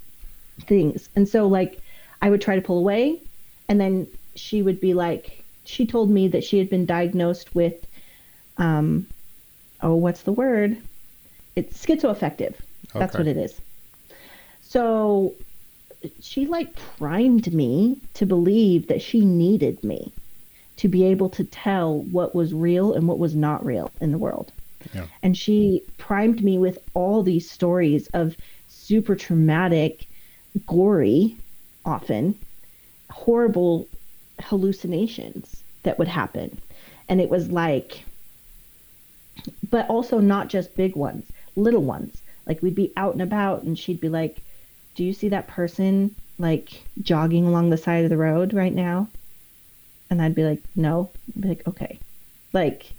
things. 0.61 1.09
And 1.15 1.27
so, 1.27 1.47
like, 1.47 1.81
I 2.21 2.29
would 2.29 2.41
try 2.41 2.55
to 2.55 2.61
pull 2.61 2.77
away, 2.77 3.19
and 3.67 3.79
then 3.79 4.07
she 4.35 4.61
would 4.61 4.79
be 4.79 4.93
like, 4.93 5.40
she 5.65 5.85
told 5.85 6.09
me 6.09 6.27
that 6.29 6.43
she 6.43 6.57
had 6.57 6.69
been 6.69 6.85
diagnosed 6.85 7.53
with, 7.55 7.85
um, 8.57 9.07
oh, 9.81 9.95
what's 9.95 10.23
the 10.23 10.31
word? 10.31 10.77
It's 11.55 11.85
schizoaffective. 11.85 12.55
That's 12.93 13.15
what 13.15 13.27
it 13.27 13.37
is. 13.37 13.59
So 14.61 15.33
she 16.21 16.45
like 16.45 16.75
primed 16.97 17.53
me 17.53 17.97
to 18.15 18.25
believe 18.25 18.87
that 18.87 19.01
she 19.01 19.21
needed 19.21 19.83
me 19.83 20.11
to 20.77 20.87
be 20.87 21.05
able 21.05 21.29
to 21.29 21.43
tell 21.43 21.99
what 21.99 22.33
was 22.33 22.53
real 22.53 22.93
and 22.93 23.07
what 23.07 23.19
was 23.19 23.35
not 23.35 23.63
real 23.65 23.91
in 24.01 24.11
the 24.11 24.17
world. 24.17 24.51
Yeah. 24.93 25.05
And 25.21 25.37
she 25.37 25.83
primed 25.97 26.43
me 26.43 26.57
with 26.57 26.79
all 26.93 27.21
these 27.21 27.49
stories 27.49 28.07
of 28.07 28.35
super 28.67 29.15
traumatic, 29.15 30.07
gory, 30.65 31.37
often 31.85 32.35
horrible 33.11 33.87
hallucinations 34.41 35.63
that 35.83 35.97
would 35.99 36.07
happen. 36.07 36.59
And 37.09 37.19
it 37.19 37.29
was 37.29 37.49
like, 37.49 38.03
but 39.69 39.87
also 39.89 40.19
not 40.19 40.49
just 40.49 40.75
big 40.75 40.95
ones, 40.95 41.25
little 41.55 41.83
ones. 41.83 42.21
Like 42.45 42.61
we'd 42.61 42.75
be 42.75 42.91
out 42.97 43.13
and 43.13 43.21
about 43.21 43.63
and 43.63 43.77
she'd 43.77 44.01
be 44.01 44.09
like, 44.09 44.41
Do 44.95 45.03
you 45.03 45.13
see 45.13 45.29
that 45.29 45.47
person 45.47 46.15
like 46.37 46.81
jogging 47.01 47.45
along 47.45 47.69
the 47.69 47.77
side 47.77 48.03
of 48.03 48.09
the 48.09 48.17
road 48.17 48.53
right 48.53 48.73
now? 48.73 49.07
And 50.09 50.21
I'd 50.21 50.35
be 50.35 50.43
like, 50.43 50.61
No. 50.75 51.09
I'd 51.35 51.41
be 51.41 51.49
like, 51.49 51.67
Okay. 51.67 51.99
Like, 52.53 52.91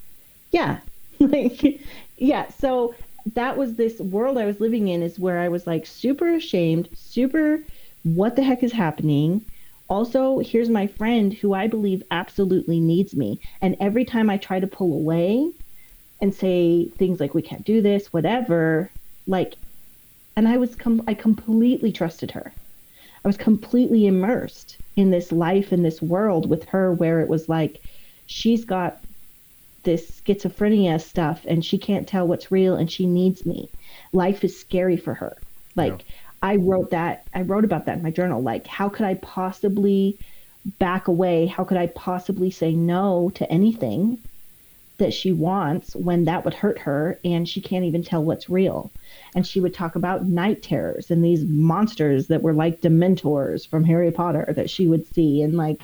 yeah. 0.50 0.78
like, 1.18 1.80
yeah. 2.16 2.48
So 2.50 2.94
that 3.34 3.56
was 3.56 3.74
this 3.74 3.98
world 4.00 4.38
I 4.38 4.46
was 4.46 4.60
living 4.60 4.88
in 4.88 5.02
is 5.02 5.18
where 5.18 5.38
I 5.38 5.48
was 5.48 5.66
like 5.66 5.86
super 5.86 6.34
ashamed, 6.34 6.88
super, 6.94 7.60
what 8.02 8.36
the 8.36 8.42
heck 8.42 8.62
is 8.62 8.72
happening? 8.72 9.44
Also, 9.92 10.38
here's 10.38 10.70
my 10.70 10.86
friend 10.86 11.34
who 11.34 11.52
I 11.52 11.66
believe 11.66 12.02
absolutely 12.10 12.80
needs 12.80 13.14
me. 13.14 13.38
And 13.60 13.76
every 13.78 14.06
time 14.06 14.30
I 14.30 14.38
try 14.38 14.58
to 14.58 14.66
pull 14.66 14.94
away 14.94 15.52
and 16.22 16.34
say 16.34 16.86
things 16.96 17.20
like, 17.20 17.34
we 17.34 17.42
can't 17.42 17.62
do 17.62 17.82
this, 17.82 18.10
whatever, 18.10 18.90
like, 19.26 19.56
and 20.34 20.48
I 20.48 20.56
was, 20.56 20.74
com- 20.76 21.02
I 21.06 21.12
completely 21.12 21.92
trusted 21.92 22.30
her. 22.30 22.54
I 23.22 23.28
was 23.28 23.36
completely 23.36 24.06
immersed 24.06 24.78
in 24.96 25.10
this 25.10 25.30
life, 25.30 25.74
in 25.74 25.82
this 25.82 26.00
world 26.00 26.48
with 26.48 26.64
her, 26.70 26.94
where 26.94 27.20
it 27.20 27.28
was 27.28 27.50
like, 27.50 27.82
she's 28.24 28.64
got 28.64 28.98
this 29.82 30.22
schizophrenia 30.22 31.02
stuff 31.02 31.44
and 31.46 31.62
she 31.62 31.76
can't 31.76 32.08
tell 32.08 32.26
what's 32.26 32.50
real 32.50 32.76
and 32.76 32.90
she 32.90 33.04
needs 33.04 33.44
me. 33.44 33.68
Life 34.14 34.42
is 34.42 34.58
scary 34.58 34.96
for 34.96 35.12
her. 35.12 35.36
Like, 35.76 35.98
Yeah. 35.98 36.14
I 36.42 36.56
wrote 36.56 36.90
that, 36.90 37.26
I 37.34 37.42
wrote 37.42 37.64
about 37.64 37.86
that 37.86 37.98
in 37.98 38.02
my 38.02 38.10
journal. 38.10 38.42
Like, 38.42 38.66
how 38.66 38.88
could 38.88 39.06
I 39.06 39.14
possibly 39.14 40.18
back 40.78 41.08
away? 41.08 41.46
How 41.46 41.64
could 41.64 41.76
I 41.76 41.86
possibly 41.86 42.50
say 42.50 42.72
no 42.72 43.30
to 43.36 43.50
anything 43.50 44.18
that 44.98 45.14
she 45.14 45.32
wants 45.32 45.94
when 45.96 46.24
that 46.24 46.44
would 46.44 46.54
hurt 46.54 46.78
her 46.80 47.18
and 47.24 47.48
she 47.48 47.60
can't 47.60 47.84
even 47.84 48.02
tell 48.02 48.22
what's 48.24 48.50
real? 48.50 48.90
And 49.34 49.46
she 49.46 49.60
would 49.60 49.72
talk 49.72 49.94
about 49.94 50.26
night 50.26 50.62
terrors 50.62 51.10
and 51.10 51.24
these 51.24 51.44
monsters 51.44 52.26
that 52.26 52.42
were 52.42 52.52
like 52.52 52.80
dementors 52.80 53.66
from 53.66 53.84
Harry 53.84 54.10
Potter 54.10 54.52
that 54.56 54.68
she 54.68 54.86
would 54.86 55.06
see 55.14 55.42
and 55.42 55.56
like 55.56 55.80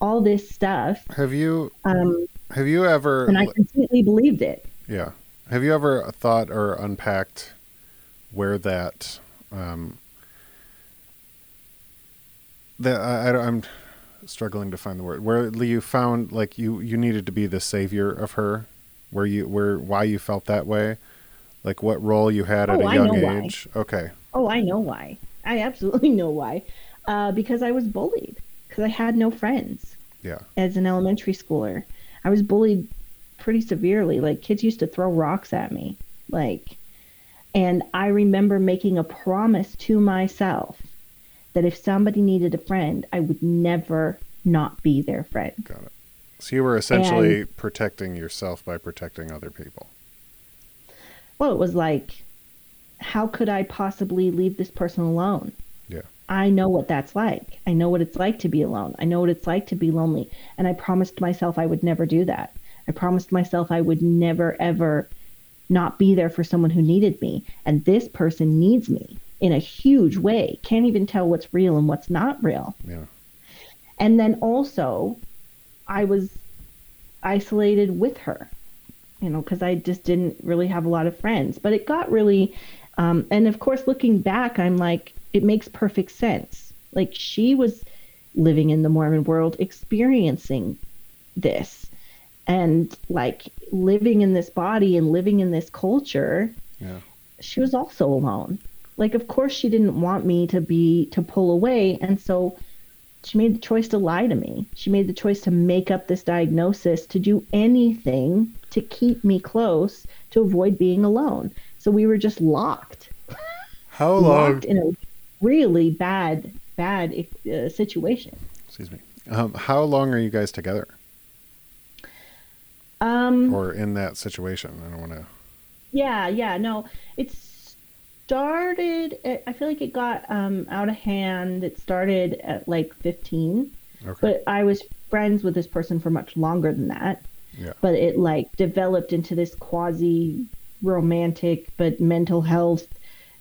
all 0.00 0.20
this 0.20 0.48
stuff. 0.48 1.06
Have 1.16 1.32
you 1.32 1.70
Um, 1.84 2.26
have 2.50 2.66
you 2.66 2.84
ever 2.84 3.26
and 3.26 3.38
I 3.38 3.46
completely 3.46 4.02
believed 4.02 4.42
it. 4.42 4.66
Yeah. 4.88 5.12
Have 5.50 5.62
you 5.62 5.72
ever 5.72 6.10
thought 6.12 6.50
or 6.50 6.74
unpacked 6.74 7.52
where 8.32 8.58
that 8.58 9.20
um, 9.54 9.98
that 12.78 13.00
I, 13.00 13.30
I, 13.30 13.46
am 13.46 13.62
struggling 14.26 14.70
to 14.70 14.76
find 14.76 14.98
the 14.98 15.04
word 15.04 15.22
where 15.24 15.48
you 15.64 15.80
found 15.80 16.32
like 16.32 16.58
you 16.58 16.80
you 16.80 16.96
needed 16.96 17.26
to 17.26 17.32
be 17.32 17.46
the 17.46 17.60
savior 17.60 18.10
of 18.10 18.32
her, 18.32 18.66
where 19.10 19.26
you 19.26 19.46
where 19.48 19.78
why 19.78 20.04
you 20.04 20.18
felt 20.18 20.46
that 20.46 20.66
way, 20.66 20.96
like 21.62 21.82
what 21.82 22.02
role 22.02 22.30
you 22.30 22.44
had 22.44 22.68
at 22.70 22.76
Oh, 22.76 22.80
a 22.82 22.86
I 22.86 22.94
young 22.94 23.06
know 23.08 23.26
why. 23.26 23.40
age. 23.42 23.68
Okay. 23.76 24.10
Oh, 24.32 24.48
I 24.48 24.60
know 24.60 24.80
why. 24.80 25.16
I 25.44 25.60
absolutely 25.60 26.08
know 26.20 26.30
why. 26.30 26.62
Uh, 27.06 27.32
because 27.32 27.62
I 27.62 27.70
was 27.70 27.84
bullied. 27.84 28.36
Because 28.68 28.84
I 28.84 28.88
had 28.88 29.16
no 29.16 29.30
friends 29.30 29.94
Yeah. 30.22 30.40
as 30.56 30.76
an 30.76 30.86
elementary 30.86 31.32
schooler. 31.32 31.84
I 32.24 32.30
was 32.30 32.42
bullied 32.42 32.88
pretty 33.38 33.60
severely. 33.60 34.20
Like 34.20 34.42
kids 34.42 34.64
used 34.64 34.80
to 34.80 34.86
throw 34.88 35.10
rocks 35.12 35.52
at 35.52 35.70
me. 35.70 35.96
Like, 36.30 36.76
and 37.54 37.82
I 37.94 38.08
remember 38.08 38.58
making 38.58 38.98
a 38.98 39.04
promise 39.04 39.76
to 39.76 40.00
myself 40.00 40.80
that 41.52 41.64
if 41.64 41.76
somebody 41.76 42.20
needed 42.20 42.54
a 42.54 42.58
friend, 42.58 43.06
I 43.12 43.20
would 43.20 43.42
never 43.42 44.18
not 44.44 44.82
be 44.82 45.00
their 45.00 45.24
friend. 45.24 45.54
Got 45.62 45.82
it. 45.82 45.92
So 46.40 46.56
you 46.56 46.64
were 46.64 46.76
essentially 46.76 47.44
protecting 47.44 48.16
yourself 48.16 48.64
by 48.64 48.76
protecting 48.76 49.30
other 49.30 49.50
people. 49.50 49.86
Well, 51.38 51.52
it 51.52 51.58
was 51.58 51.74
like, 51.74 52.24
how 52.98 53.26
could 53.28 53.48
I 53.48 53.62
possibly 53.62 54.30
leave 54.30 54.56
this 54.56 54.70
person 54.70 55.04
alone? 55.04 55.52
Yeah. 55.88 56.02
I 56.28 56.50
know 56.50 56.68
what 56.68 56.88
that's 56.88 57.14
like. 57.14 57.60
I 57.66 57.72
know 57.72 57.88
what 57.88 58.00
it's 58.00 58.16
like 58.16 58.40
to 58.40 58.48
be 58.48 58.62
alone. 58.62 58.94
I 58.98 59.04
know 59.04 59.20
what 59.20 59.30
it's 59.30 59.46
like 59.46 59.66
to 59.68 59.76
be 59.76 59.90
lonely. 59.90 60.28
And 60.58 60.66
I 60.66 60.72
promised 60.72 61.20
myself 61.20 61.58
I 61.58 61.66
would 61.66 61.82
never 61.82 62.04
do 62.04 62.24
that. 62.24 62.54
I 62.88 62.92
promised 62.92 63.32
myself 63.32 63.70
I 63.70 63.80
would 63.80 64.02
never, 64.02 64.60
ever 64.60 65.08
not 65.68 65.98
be 65.98 66.14
there 66.14 66.30
for 66.30 66.44
someone 66.44 66.70
who 66.70 66.82
needed 66.82 67.20
me. 67.20 67.44
And 67.64 67.84
this 67.84 68.08
person 68.08 68.60
needs 68.60 68.88
me 68.88 69.16
in 69.40 69.52
a 69.52 69.58
huge 69.58 70.16
way. 70.16 70.58
Can't 70.62 70.86
even 70.86 71.06
tell 71.06 71.28
what's 71.28 71.52
real 71.52 71.76
and 71.76 71.88
what's 71.88 72.10
not 72.10 72.42
real. 72.42 72.74
Yeah. 72.86 73.04
And 73.98 74.18
then 74.18 74.34
also, 74.40 75.16
I 75.86 76.04
was 76.04 76.30
isolated 77.22 77.98
with 77.98 78.18
her, 78.18 78.50
you 79.20 79.30
know, 79.30 79.40
because 79.40 79.62
I 79.62 79.76
just 79.76 80.04
didn't 80.04 80.36
really 80.42 80.66
have 80.66 80.84
a 80.84 80.88
lot 80.88 81.06
of 81.06 81.18
friends. 81.18 81.58
But 81.58 81.72
it 81.72 81.86
got 81.86 82.10
really, 82.10 82.54
um, 82.98 83.26
and 83.30 83.48
of 83.48 83.60
course, 83.60 83.86
looking 83.86 84.18
back, 84.18 84.58
I'm 84.58 84.76
like, 84.76 85.12
it 85.32 85.42
makes 85.42 85.68
perfect 85.68 86.12
sense. 86.12 86.72
Like 86.92 87.10
she 87.12 87.54
was 87.54 87.84
living 88.34 88.70
in 88.70 88.82
the 88.82 88.88
Mormon 88.88 89.24
world, 89.24 89.56
experiencing 89.58 90.76
this, 91.36 91.83
and 92.46 92.96
like 93.08 93.44
living 93.72 94.22
in 94.22 94.34
this 94.34 94.50
body 94.50 94.96
and 94.96 95.10
living 95.10 95.40
in 95.40 95.50
this 95.50 95.70
culture. 95.70 96.50
Yeah. 96.80 96.98
She 97.40 97.60
was 97.60 97.74
also 97.74 98.06
alone. 98.06 98.58
Like, 98.96 99.14
of 99.14 99.26
course, 99.26 99.52
she 99.52 99.68
didn't 99.68 100.00
want 100.00 100.24
me 100.24 100.46
to 100.48 100.60
be 100.60 101.06
to 101.06 101.20
pull 101.22 101.50
away, 101.50 101.98
and 102.00 102.20
so 102.20 102.56
she 103.24 103.38
made 103.38 103.54
the 103.54 103.60
choice 103.60 103.88
to 103.88 103.98
lie 103.98 104.26
to 104.26 104.34
me. 104.34 104.66
She 104.74 104.90
made 104.90 105.08
the 105.08 105.12
choice 105.12 105.40
to 105.42 105.50
make 105.50 105.90
up 105.90 106.06
this 106.06 106.22
diagnosis, 106.22 107.06
to 107.06 107.18
do 107.18 107.44
anything 107.52 108.54
to 108.70 108.80
keep 108.80 109.24
me 109.24 109.40
close, 109.40 110.06
to 110.30 110.42
avoid 110.42 110.78
being 110.78 111.04
alone. 111.04 111.50
So 111.78 111.90
we 111.90 112.06
were 112.06 112.18
just 112.18 112.40
locked, 112.40 113.08
How 113.88 114.12
long? 114.12 114.22
locked 114.52 114.64
in 114.64 114.78
a 114.78 114.90
really 115.44 115.90
bad, 115.90 116.52
bad 116.76 117.26
uh, 117.50 117.68
situation. 117.68 118.36
Excuse 118.68 118.90
me. 118.92 118.98
Um, 119.30 119.54
how 119.54 119.82
long 119.82 120.12
are 120.12 120.18
you 120.18 120.30
guys 120.30 120.52
together, 120.52 120.86
Um, 123.04 123.52
or 123.54 123.72
in 123.72 123.94
that 123.94 124.16
situation? 124.16 124.80
I 124.86 124.90
don't 124.90 125.00
want 125.00 125.12
to. 125.12 125.26
Yeah, 125.92 126.28
yeah, 126.28 126.56
no, 126.56 126.86
it 127.16 127.30
started. 128.24 129.18
I 129.46 129.52
feel 129.52 129.68
like 129.68 129.82
it 129.82 129.92
got 129.92 130.24
um, 130.30 130.66
out 130.70 130.88
of 130.88 130.96
hand. 130.96 131.62
It 131.64 131.78
started 131.78 132.34
at 132.42 132.66
like 132.68 132.94
15, 132.94 133.70
Okay. 134.06 134.18
but 134.20 134.42
I 134.46 134.64
was 134.64 134.82
friends 135.10 135.44
with 135.44 135.54
this 135.54 135.66
person 135.66 136.00
for 136.00 136.10
much 136.10 136.36
longer 136.36 136.72
than 136.72 136.88
that. 136.88 137.22
yeah. 137.58 137.74
But 137.80 137.94
it 137.94 138.18
like 138.18 138.54
developed 138.56 139.12
into 139.12 139.34
this 139.34 139.54
quasi 139.54 140.46
romantic 140.82 141.68
but 141.76 142.00
mental 142.00 142.42
health 142.42 142.86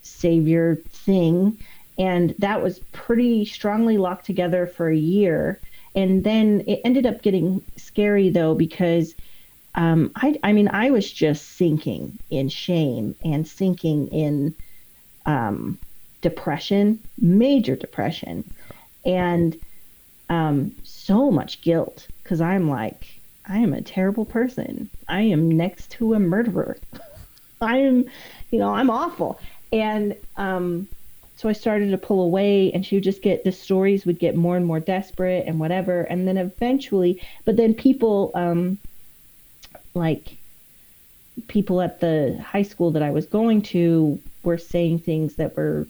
savior 0.02 0.76
thing, 0.90 1.58
and 1.98 2.36
that 2.40 2.62
was 2.62 2.80
pretty 2.92 3.46
strongly 3.46 3.98
locked 3.98 4.26
together 4.26 4.68
for 4.68 4.90
a 4.90 4.96
year. 4.98 5.60
And 5.96 6.24
then 6.24 6.64
it 6.68 6.82
ended 6.84 7.06
up 7.06 7.22
getting 7.22 7.62
scary 7.78 8.30
though 8.30 8.54
because 8.56 9.16
um, 9.76 10.12
I, 10.16 10.40
I 10.44 10.54
mean, 10.54 10.68
I 10.68 10.92
was 10.92 11.12
just 11.12 11.58
sinking 11.58 12.20
in 12.30 12.50
shame 12.50 13.16
and 13.24 13.48
sinking 13.48 14.08
in 14.08 14.54
um, 15.26 15.78
depression, 16.22 17.00
major 17.18 17.76
depression, 17.76 18.50
and 19.06 19.58
um, 20.30 20.74
so 20.84 21.32
much 21.32 21.62
guilt 21.62 22.08
because 22.22 22.42
I'm 22.42 22.70
like, 22.70 23.08
I 23.46 23.58
am 23.58 23.74
a 23.74 23.82
terrible 23.82 24.26
person. 24.26 24.90
I 25.08 25.22
am 25.22 25.52
next 25.52 25.92
to 25.92 26.14
a 26.14 26.20
murderer. 26.20 26.78
I 27.62 27.78
am, 27.78 28.06
you 28.52 28.60
know, 28.60 28.74
I'm 28.74 28.90
awful. 28.90 29.40
And 29.72 30.16
um, 30.38 30.88
so 31.36 31.50
I 31.50 31.54
started 31.54 31.92
to 31.92 31.98
pull 31.98 32.22
away, 32.22 32.72
and 32.74 32.86
she 32.86 32.96
would 32.96 33.04
just 33.04 33.22
get 33.22 33.44
the 33.44 33.52
stories 33.52 34.06
would 34.06 34.20
get 34.20 34.36
more 34.36 34.56
and 34.56 34.66
more 34.66 34.80
desperate 34.80 35.46
and 35.48 35.60
whatever. 35.60 36.04
And 36.04 36.28
then 36.28 36.38
eventually, 36.38 37.22
but 37.44 37.58
then 37.58 37.74
people, 37.74 38.32
um, 38.36 38.78
like 39.94 40.38
people 41.48 41.82
at 41.82 42.00
the 42.00 42.40
high 42.46 42.64
school 42.64 42.92
that 42.92 43.04
I 43.04 43.12
was 43.12 43.26
going 43.26 43.62
to 43.64 44.20
were 44.44 44.58
saying 44.58 45.00
things 45.00 45.36
that 45.36 45.56
were, 45.56 45.88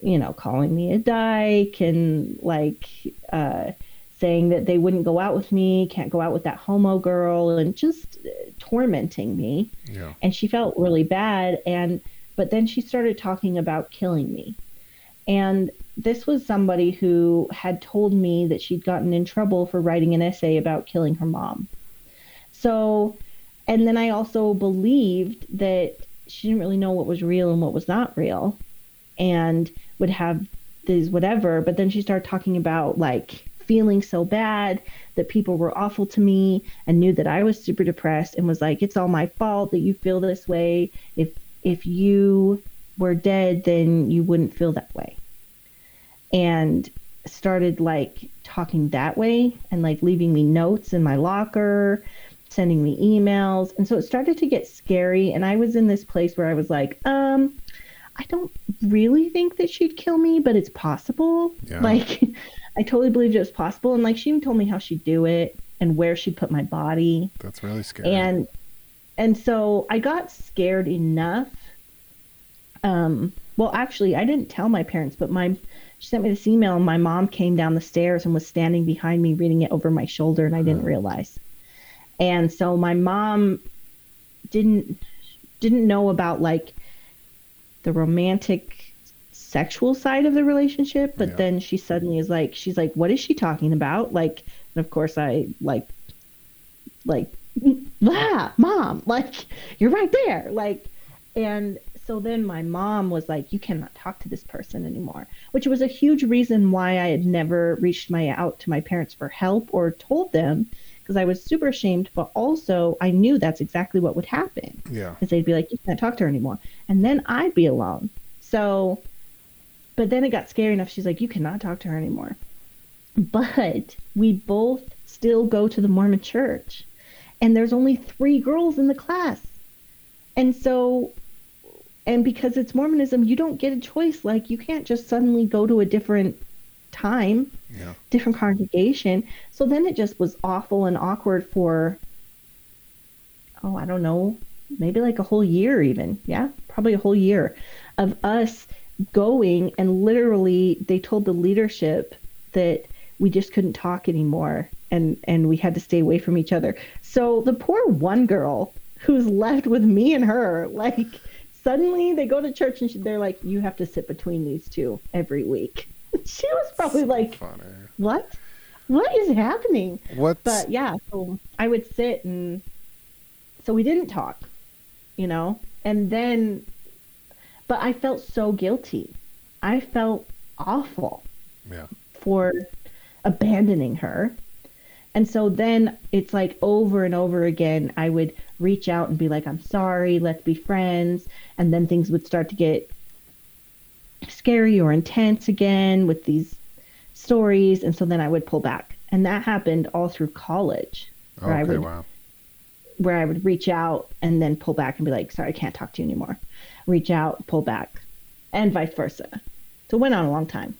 you 0.00 0.18
know, 0.18 0.32
calling 0.32 0.74
me 0.74 0.92
a 0.92 0.98
dyke 0.98 1.80
and 1.80 2.38
like 2.42 2.88
uh, 3.32 3.72
saying 4.20 4.50
that 4.50 4.66
they 4.66 4.78
wouldn't 4.78 5.04
go 5.04 5.18
out 5.18 5.34
with 5.34 5.50
me, 5.52 5.88
can't 5.88 6.10
go 6.10 6.20
out 6.20 6.32
with 6.32 6.44
that 6.44 6.56
homo 6.56 6.98
girl, 6.98 7.50
and 7.50 7.76
just 7.76 8.18
uh, 8.24 8.30
tormenting 8.58 9.36
me. 9.36 9.70
Yeah. 9.86 10.14
And 10.22 10.34
she 10.34 10.46
felt 10.46 10.78
really 10.78 11.04
bad. 11.04 11.60
And 11.66 12.00
but 12.36 12.50
then 12.50 12.66
she 12.66 12.80
started 12.80 13.18
talking 13.18 13.58
about 13.58 13.90
killing 13.90 14.32
me. 14.32 14.54
And 15.26 15.70
this 15.96 16.26
was 16.26 16.44
somebody 16.44 16.90
who 16.90 17.48
had 17.52 17.80
told 17.80 18.12
me 18.12 18.46
that 18.48 18.60
she'd 18.60 18.84
gotten 18.84 19.12
in 19.12 19.24
trouble 19.24 19.66
for 19.66 19.80
writing 19.80 20.14
an 20.14 20.22
essay 20.22 20.56
about 20.56 20.86
killing 20.86 21.14
her 21.16 21.26
mom. 21.26 21.68
So, 22.64 23.14
and 23.68 23.86
then 23.86 23.98
I 23.98 24.08
also 24.08 24.54
believed 24.54 25.58
that 25.58 25.96
she 26.26 26.48
didn't 26.48 26.60
really 26.60 26.78
know 26.78 26.92
what 26.92 27.04
was 27.04 27.22
real 27.22 27.52
and 27.52 27.60
what 27.60 27.74
was 27.74 27.88
not 27.88 28.16
real 28.16 28.56
and 29.18 29.70
would 29.98 30.08
have 30.08 30.46
these 30.86 31.10
whatever. 31.10 31.60
But 31.60 31.76
then 31.76 31.90
she 31.90 32.00
started 32.00 32.26
talking 32.26 32.56
about 32.56 32.96
like 32.98 33.44
feeling 33.66 34.00
so 34.00 34.24
bad 34.24 34.80
that 35.16 35.28
people 35.28 35.58
were 35.58 35.76
awful 35.76 36.06
to 36.06 36.20
me 36.20 36.64
and 36.86 37.00
knew 37.00 37.12
that 37.12 37.26
I 37.26 37.42
was 37.42 37.62
super 37.62 37.84
depressed 37.84 38.34
and 38.36 38.48
was 38.48 38.62
like, 38.62 38.82
it's 38.82 38.96
all 38.96 39.08
my 39.08 39.26
fault 39.26 39.70
that 39.72 39.80
you 39.80 39.92
feel 39.92 40.20
this 40.20 40.48
way. 40.48 40.90
If, 41.16 41.32
if 41.64 41.84
you 41.84 42.62
were 42.96 43.14
dead, 43.14 43.64
then 43.64 44.10
you 44.10 44.22
wouldn't 44.22 44.54
feel 44.54 44.72
that 44.72 44.94
way. 44.94 45.18
And 46.32 46.88
started 47.26 47.78
like 47.80 48.30
talking 48.42 48.90
that 48.90 49.16
way 49.18 49.56
and 49.70 49.82
like 49.82 50.02
leaving 50.02 50.32
me 50.32 50.42
notes 50.42 50.92
in 50.92 51.02
my 51.02 51.16
locker 51.16 52.02
sending 52.54 52.82
me 52.82 52.96
emails. 53.00 53.76
And 53.76 53.86
so 53.86 53.96
it 53.96 54.02
started 54.02 54.38
to 54.38 54.46
get 54.46 54.66
scary. 54.66 55.32
And 55.32 55.44
I 55.44 55.56
was 55.56 55.76
in 55.76 55.86
this 55.86 56.04
place 56.04 56.36
where 56.36 56.46
I 56.46 56.54
was 56.54 56.70
like, 56.70 56.98
um, 57.04 57.52
I 58.16 58.24
don't 58.28 58.52
really 58.82 59.28
think 59.28 59.56
that 59.56 59.68
she'd 59.68 59.96
kill 59.96 60.18
me, 60.18 60.38
but 60.38 60.56
it's 60.56 60.70
possible. 60.70 61.54
Yeah. 61.64 61.80
Like, 61.80 62.22
I 62.76 62.82
totally 62.82 63.10
believed 63.10 63.34
it 63.34 63.40
was 63.40 63.50
possible. 63.50 63.94
And 63.94 64.02
like, 64.02 64.16
she 64.16 64.30
even 64.30 64.40
told 64.40 64.56
me 64.56 64.66
how 64.66 64.78
she'd 64.78 65.04
do 65.04 65.24
it 65.26 65.58
and 65.80 65.96
where 65.96 66.16
she'd 66.16 66.36
put 66.36 66.50
my 66.50 66.62
body. 66.62 67.30
That's 67.40 67.62
really 67.62 67.82
scary. 67.82 68.14
And, 68.14 68.46
and 69.18 69.36
so 69.36 69.86
I 69.90 69.98
got 69.98 70.30
scared 70.30 70.88
enough. 70.88 71.48
Um, 72.82 73.32
well, 73.56 73.70
actually, 73.74 74.14
I 74.16 74.24
didn't 74.24 74.48
tell 74.48 74.68
my 74.68 74.82
parents, 74.82 75.16
but 75.16 75.30
my, 75.30 75.56
she 75.98 76.08
sent 76.08 76.22
me 76.22 76.30
this 76.30 76.46
email 76.46 76.76
and 76.76 76.84
my 76.84 76.98
mom 76.98 77.28
came 77.28 77.56
down 77.56 77.74
the 77.74 77.80
stairs 77.80 78.24
and 78.24 78.34
was 78.34 78.46
standing 78.46 78.84
behind 78.84 79.22
me 79.22 79.34
reading 79.34 79.62
it 79.62 79.70
over 79.70 79.90
my 79.90 80.06
shoulder 80.06 80.46
and 80.46 80.54
I 80.54 80.62
didn't 80.62 80.84
realize. 80.84 81.38
And 82.18 82.52
so 82.52 82.76
my 82.76 82.94
mom 82.94 83.60
didn't 84.50 85.02
didn't 85.60 85.86
know 85.86 86.10
about 86.10 86.40
like 86.40 86.74
the 87.82 87.92
romantic 87.92 88.94
sexual 89.32 89.94
side 89.94 90.26
of 90.26 90.34
the 90.34 90.44
relationship, 90.44 91.16
but 91.16 91.30
Yeah. 91.30 91.36
then 91.36 91.60
she 91.60 91.76
suddenly 91.76 92.18
is 92.18 92.28
like 92.28 92.54
she's 92.54 92.76
like 92.76 92.92
what 92.94 93.10
is 93.10 93.20
she 93.20 93.34
talking 93.34 93.72
about? 93.72 94.12
Like 94.12 94.44
and 94.74 94.84
of 94.84 94.90
course 94.90 95.18
I 95.18 95.48
like 95.60 95.88
like 97.04 97.32
ah, 98.06 98.52
mom, 98.56 99.02
like 99.06 99.34
you're 99.78 99.90
right 99.90 100.10
there. 100.12 100.48
Like 100.50 100.90
and 101.36 101.78
so 102.06 102.20
then 102.20 102.44
my 102.44 102.62
mom 102.62 103.10
was 103.10 103.28
like 103.28 103.52
you 103.52 103.58
cannot 103.58 103.94
talk 103.94 104.20
to 104.20 104.28
this 104.28 104.44
person 104.44 104.84
anymore, 104.86 105.28
which 105.52 105.66
was 105.66 105.80
a 105.82 105.86
huge 105.86 106.22
reason 106.24 106.70
why 106.70 106.92
I 107.00 107.08
had 107.08 107.24
never 107.26 107.76
reached 107.80 108.10
my 108.10 108.28
out 108.28 108.58
to 108.60 108.70
my 108.70 108.80
parents 108.80 109.14
for 109.14 109.28
help 109.28 109.70
or 109.72 109.92
told 109.92 110.32
them 110.32 110.70
because 111.04 111.16
I 111.18 111.26
was 111.26 111.44
super 111.44 111.68
ashamed, 111.68 112.08
but 112.14 112.30
also 112.32 112.96
I 112.98 113.10
knew 113.10 113.38
that's 113.38 113.60
exactly 113.60 114.00
what 114.00 114.16
would 114.16 114.24
happen. 114.24 114.80
yeah. 114.90 115.10
Because 115.10 115.28
they'd 115.28 115.44
be 115.44 115.52
like, 115.52 115.70
you 115.70 115.76
can't 115.84 116.00
talk 116.00 116.16
to 116.16 116.24
her 116.24 116.28
anymore. 116.28 116.58
And 116.88 117.04
then 117.04 117.22
I'd 117.26 117.54
be 117.54 117.66
alone. 117.66 118.08
So, 118.40 119.02
but 119.96 120.08
then 120.08 120.24
it 120.24 120.30
got 120.30 120.48
scary 120.48 120.72
enough. 120.72 120.88
She's 120.88 121.04
like, 121.04 121.20
you 121.20 121.28
cannot 121.28 121.60
talk 121.60 121.80
to 121.80 121.88
her 121.88 121.96
anymore. 121.98 122.36
But 123.18 123.94
we 124.16 124.32
both 124.32 124.94
still 125.04 125.44
go 125.44 125.68
to 125.68 125.80
the 125.82 125.88
Mormon 125.88 126.20
church. 126.20 126.84
And 127.42 127.54
there's 127.54 127.74
only 127.74 127.96
three 127.96 128.38
girls 128.38 128.78
in 128.78 128.88
the 128.88 128.94
class. 128.94 129.40
And 130.36 130.56
so, 130.56 131.12
and 132.06 132.24
because 132.24 132.56
it's 132.56 132.74
Mormonism, 132.74 133.24
you 133.24 133.36
don't 133.36 133.58
get 133.58 133.74
a 133.74 133.80
choice. 133.80 134.24
Like, 134.24 134.48
you 134.48 134.56
can't 134.56 134.86
just 134.86 135.06
suddenly 135.06 135.44
go 135.44 135.66
to 135.66 135.80
a 135.80 135.84
different 135.84 136.42
time 136.94 137.50
Yeah. 137.78 137.94
different 138.10 138.38
congregation. 138.38 139.24
So 139.52 139.66
then 139.66 139.86
it 139.86 139.96
just 139.96 140.18
was 140.20 140.36
awful 140.44 140.86
and 140.86 140.96
awkward 140.96 141.46
for, 141.48 141.98
oh, 143.62 143.76
I 143.76 143.84
don't 143.84 144.02
know, 144.02 144.36
maybe 144.78 145.00
like 145.00 145.18
a 145.18 145.22
whole 145.24 145.44
year, 145.44 145.82
even. 145.82 146.18
Yeah, 146.26 146.48
probably 146.68 146.94
a 146.94 146.98
whole 146.98 147.14
year 147.16 147.54
of 147.98 148.16
us 148.24 148.66
going 149.12 149.72
and 149.76 150.04
literally 150.04 150.78
they 150.86 150.98
told 151.00 151.24
the 151.24 151.32
leadership 151.32 152.14
that 152.52 152.84
we 153.18 153.28
just 153.28 153.52
couldn't 153.52 153.72
talk 153.72 154.08
anymore 154.08 154.68
and 154.90 155.16
and 155.24 155.48
we 155.48 155.56
had 155.56 155.74
to 155.74 155.80
stay 155.80 155.98
away 156.00 156.18
from 156.18 156.38
each 156.38 156.52
other. 156.52 156.76
So 157.02 157.40
the 157.42 157.52
poor 157.52 157.84
one 157.88 158.26
girl 158.26 158.72
who's 159.00 159.26
left 159.26 159.66
with 159.66 159.82
me 159.82 160.14
and 160.14 160.24
her 160.24 160.68
like 160.70 161.08
suddenly 161.64 162.12
they 162.14 162.26
go 162.26 162.40
to 162.40 162.52
church 162.52 162.80
and 162.82 162.90
she, 162.90 162.98
they're 162.98 163.18
like, 163.18 163.42
you 163.42 163.60
have 163.60 163.76
to 163.78 163.86
sit 163.86 164.06
between 164.06 164.44
these 164.44 164.68
two 164.68 165.00
every 165.12 165.42
week. 165.44 165.88
she 166.24 166.46
was 166.46 166.72
probably 166.76 167.04
like, 167.04 167.34
Funny. 167.36 167.62
what? 167.96 168.28
What 168.86 169.14
is 169.16 169.34
happening? 169.34 169.98
What's 170.14 170.42
But 170.42 170.70
yeah, 170.70 170.96
so 171.10 171.38
I 171.58 171.68
would 171.68 171.94
sit 171.94 172.24
and 172.24 172.60
so 173.64 173.72
we 173.72 173.82
didn't 173.82 174.08
talk, 174.08 174.42
you 175.16 175.26
know? 175.26 175.58
And 175.84 176.10
then, 176.10 176.64
but 177.66 177.80
I 177.82 177.92
felt 177.92 178.20
so 178.20 178.52
guilty. 178.52 179.14
I 179.62 179.80
felt 179.80 180.28
awful 180.58 181.22
yeah. 181.70 181.86
for 182.12 182.52
abandoning 183.24 183.96
her. 183.96 184.32
And 185.14 185.28
so 185.28 185.48
then 185.48 185.96
it's 186.12 186.34
like 186.34 186.58
over 186.60 187.04
and 187.04 187.14
over 187.14 187.44
again, 187.44 187.92
I 187.96 188.10
would 188.10 188.34
reach 188.58 188.88
out 188.88 189.08
and 189.08 189.16
be 189.16 189.28
like, 189.28 189.46
I'm 189.46 189.60
sorry, 189.60 190.18
let's 190.18 190.42
be 190.42 190.54
friends. 190.54 191.26
And 191.56 191.72
then 191.72 191.86
things 191.86 192.10
would 192.10 192.26
start 192.26 192.48
to 192.50 192.54
get 192.56 192.90
scary 194.30 194.80
or 194.80 194.92
intense 194.92 195.48
again 195.48 196.06
with 196.06 196.24
these 196.24 196.54
stories. 197.14 197.82
And 197.82 197.94
so 197.96 198.04
then 198.04 198.20
I 198.20 198.28
would 198.28 198.46
pull 198.46 198.60
back. 198.60 198.96
And 199.10 199.24
that 199.26 199.42
happened 199.42 199.86
all 199.94 200.08
through 200.08 200.28
college, 200.28 201.10
where 201.40 201.54
I 201.54 201.62
Okay, 201.62 201.72
would 201.72 201.82
wow. 201.84 202.04
where 202.98 203.16
I 203.18 203.24
would 203.24 203.44
reach 203.44 203.68
out 203.68 204.08
and 204.22 204.40
then 204.40 204.56
pull 204.56 204.74
back 204.74 204.98
and 204.98 205.04
be 205.04 205.10
like, 205.10 205.32
sorry, 205.32 205.48
I 205.48 205.52
can't 205.52 205.74
talk 205.74 205.92
to 205.94 206.02
you 206.02 206.08
anymore. 206.08 206.38
Reach 206.86 207.10
out, 207.10 207.44
pull 207.46 207.62
back, 207.62 208.00
and 208.52 208.72
vice 208.72 208.94
versa. 208.94 209.28
So 209.90 209.96
it 209.96 210.00
went 210.00 210.14
on 210.14 210.24
a 210.24 210.30
long 210.30 210.46
time. 210.46 210.74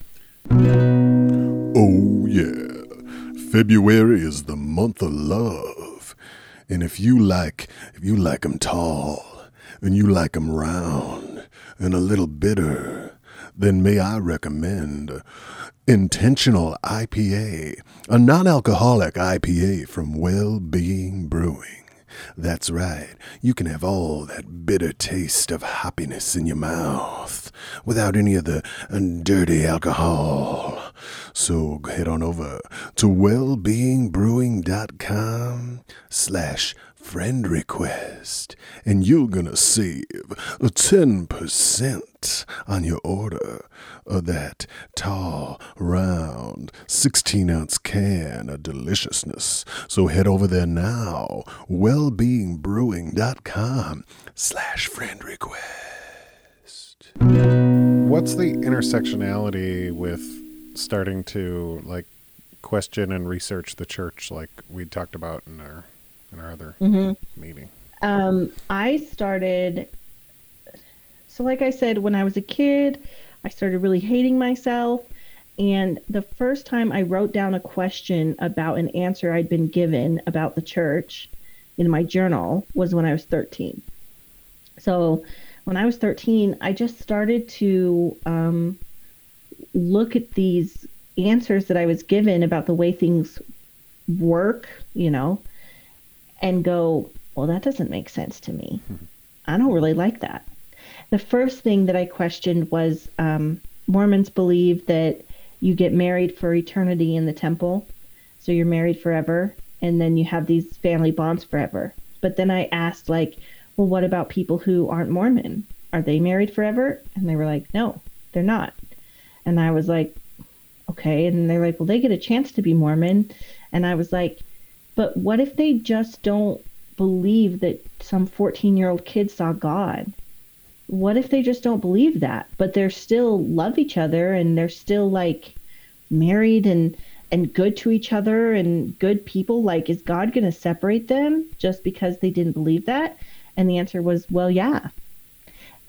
Oh, 1.76 2.26
yeah. 2.26 2.82
February 3.50 4.20
is 4.20 4.44
the 4.44 4.56
month 4.56 5.02
of 5.02 5.12
love. 5.12 6.14
And 6.68 6.82
if 6.82 6.98
you 7.00 7.18
like, 7.18 7.68
if 7.94 8.04
you 8.04 8.16
like 8.16 8.44
like 8.44 8.46
'em 8.46 8.58
tall, 8.58 9.24
and 9.80 9.96
you 9.96 10.06
like 10.06 10.14
like 10.34 10.36
'em 10.36 10.50
round, 10.50 11.46
and 11.78 11.94
a 11.94 11.98
little 11.98 12.26
bitter, 12.26 13.03
then 13.56 13.82
may 13.82 13.98
I 13.98 14.18
recommend 14.18 15.22
Intentional 15.86 16.76
IPA, 16.82 17.80
a 18.08 18.18
non 18.18 18.46
alcoholic 18.46 19.14
IPA 19.14 19.88
from 19.88 20.14
Well 20.14 20.58
Being 20.58 21.28
Brewing. 21.28 21.84
That's 22.36 22.70
right, 22.70 23.16
you 23.42 23.54
can 23.54 23.66
have 23.66 23.82
all 23.84 24.24
that 24.24 24.64
bitter 24.64 24.92
taste 24.92 25.50
of 25.50 25.62
happiness 25.62 26.36
in 26.36 26.46
your 26.46 26.56
mouth 26.56 27.50
without 27.84 28.16
any 28.16 28.34
of 28.34 28.44
the 28.44 28.62
dirty 29.22 29.66
alcohol. 29.66 30.82
So 31.32 31.80
head 31.86 32.08
on 32.08 32.22
over 32.22 32.60
to 32.96 33.06
wellbeingbrewing.com 33.06 35.80
slash 36.08 36.74
friend 37.04 37.46
request 37.46 38.56
and 38.86 39.06
you're 39.06 39.28
gonna 39.28 39.54
save 39.54 40.06
10% 40.58 42.44
on 42.66 42.82
your 42.82 42.98
order 43.04 43.66
of 44.06 44.24
that 44.24 44.64
tall, 44.96 45.60
round, 45.76 46.72
16 46.86 47.50
ounce 47.50 47.76
can 47.76 48.48
of 48.48 48.62
deliciousness. 48.62 49.66
So 49.86 50.06
head 50.06 50.26
over 50.26 50.46
there 50.46 50.64
now, 50.66 51.42
wellbeingbrewing.com 51.70 54.04
slash 54.34 54.86
friend 54.86 55.22
request. 55.22 57.12
What's 57.18 58.34
the 58.34 58.54
intersectionality 58.54 59.92
with 59.92 60.22
starting 60.74 61.22
to 61.24 61.82
like 61.84 62.06
question 62.62 63.12
and 63.12 63.28
research 63.28 63.76
the 63.76 63.84
church 63.84 64.30
like 64.30 64.48
we 64.70 64.86
talked 64.86 65.14
about 65.14 65.42
in 65.46 65.60
our 65.60 65.84
in 66.34 66.40
our 66.44 66.52
other 66.52 66.76
meeting? 67.36 67.68
Um, 68.02 68.52
I 68.68 68.98
started, 68.98 69.88
so 71.28 71.42
like 71.42 71.62
I 71.62 71.70
said, 71.70 71.98
when 71.98 72.14
I 72.14 72.24
was 72.24 72.36
a 72.36 72.42
kid, 72.42 73.02
I 73.44 73.48
started 73.48 73.78
really 73.78 74.00
hating 74.00 74.38
myself. 74.38 75.00
And 75.58 76.00
the 76.08 76.22
first 76.22 76.66
time 76.66 76.90
I 76.92 77.02
wrote 77.02 77.32
down 77.32 77.54
a 77.54 77.60
question 77.60 78.34
about 78.40 78.78
an 78.78 78.88
answer 78.90 79.32
I'd 79.32 79.48
been 79.48 79.68
given 79.68 80.20
about 80.26 80.56
the 80.56 80.62
church 80.62 81.30
in 81.78 81.88
my 81.88 82.02
journal 82.02 82.66
was 82.74 82.94
when 82.94 83.04
I 83.04 83.12
was 83.12 83.24
13. 83.24 83.80
So 84.78 85.24
when 85.64 85.76
I 85.76 85.86
was 85.86 85.96
13, 85.96 86.58
I 86.60 86.72
just 86.72 86.98
started 87.00 87.48
to 87.50 88.16
um, 88.26 88.78
look 89.72 90.16
at 90.16 90.32
these 90.32 90.86
answers 91.16 91.66
that 91.66 91.76
I 91.76 91.86
was 91.86 92.02
given 92.02 92.42
about 92.42 92.66
the 92.66 92.74
way 92.74 92.90
things 92.90 93.38
work, 94.18 94.68
you 94.94 95.10
know, 95.10 95.40
and 96.40 96.64
go, 96.64 97.10
well, 97.34 97.46
that 97.46 97.62
doesn't 97.62 97.90
make 97.90 98.08
sense 98.08 98.40
to 98.40 98.52
me. 98.52 98.80
I 99.46 99.56
don't 99.56 99.72
really 99.72 99.94
like 99.94 100.20
that. 100.20 100.46
The 101.10 101.18
first 101.18 101.60
thing 101.60 101.86
that 101.86 101.96
I 101.96 102.06
questioned 102.06 102.70
was 102.70 103.08
um, 103.18 103.60
Mormons 103.86 104.30
believe 104.30 104.86
that 104.86 105.20
you 105.60 105.74
get 105.74 105.92
married 105.92 106.36
for 106.36 106.54
eternity 106.54 107.16
in 107.16 107.26
the 107.26 107.32
temple. 107.32 107.86
So 108.40 108.52
you're 108.52 108.66
married 108.66 109.00
forever, 109.00 109.54
and 109.80 110.00
then 110.00 110.16
you 110.16 110.24
have 110.24 110.46
these 110.46 110.76
family 110.78 111.10
bonds 111.10 111.44
forever. 111.44 111.94
But 112.20 112.36
then 112.36 112.50
I 112.50 112.68
asked, 112.72 113.08
like, 113.08 113.36
well, 113.76 113.86
what 113.86 114.04
about 114.04 114.28
people 114.28 114.58
who 114.58 114.88
aren't 114.88 115.10
Mormon? 115.10 115.66
Are 115.92 116.02
they 116.02 116.20
married 116.20 116.52
forever? 116.52 117.00
And 117.14 117.28
they 117.28 117.36
were 117.36 117.46
like, 117.46 117.72
no, 117.72 118.00
they're 118.32 118.42
not. 118.42 118.74
And 119.46 119.60
I 119.60 119.70
was 119.70 119.88
like, 119.88 120.14
okay. 120.90 121.26
And 121.26 121.48
they're 121.48 121.64
like, 121.64 121.78
well, 121.78 121.86
they 121.86 122.00
get 122.00 122.10
a 122.10 122.18
chance 122.18 122.52
to 122.52 122.62
be 122.62 122.74
Mormon. 122.74 123.30
And 123.72 123.86
I 123.86 123.94
was 123.94 124.12
like, 124.12 124.40
but 124.94 125.16
what 125.16 125.40
if 125.40 125.56
they 125.56 125.74
just 125.74 126.22
don't 126.22 126.64
believe 126.96 127.60
that 127.60 127.84
some 128.00 128.26
14 128.26 128.76
year 128.76 128.90
old 128.90 129.04
kid 129.04 129.30
saw 129.30 129.52
God? 129.52 130.12
What 130.86 131.16
if 131.16 131.30
they 131.30 131.42
just 131.42 131.62
don't 131.62 131.80
believe 131.80 132.20
that, 132.20 132.48
but 132.58 132.74
they're 132.74 132.90
still 132.90 133.42
love 133.44 133.78
each 133.78 133.96
other 133.96 134.34
and 134.34 134.56
they're 134.56 134.68
still 134.68 135.10
like 135.10 135.54
married 136.10 136.66
and 136.66 136.96
and 137.32 137.52
good 137.52 137.76
to 137.78 137.90
each 137.90 138.12
other 138.12 138.52
and 138.52 138.96
good 138.98 139.24
people? 139.24 139.62
Like, 139.62 139.90
is 139.90 140.02
God 140.02 140.32
going 140.32 140.44
to 140.44 140.52
separate 140.52 141.08
them 141.08 141.46
just 141.58 141.82
because 141.82 142.18
they 142.18 142.30
didn't 142.30 142.52
believe 142.52 142.86
that? 142.86 143.18
And 143.56 143.68
the 143.68 143.78
answer 143.78 144.02
was, 144.02 144.30
well, 144.30 144.50
yeah. 144.50 144.88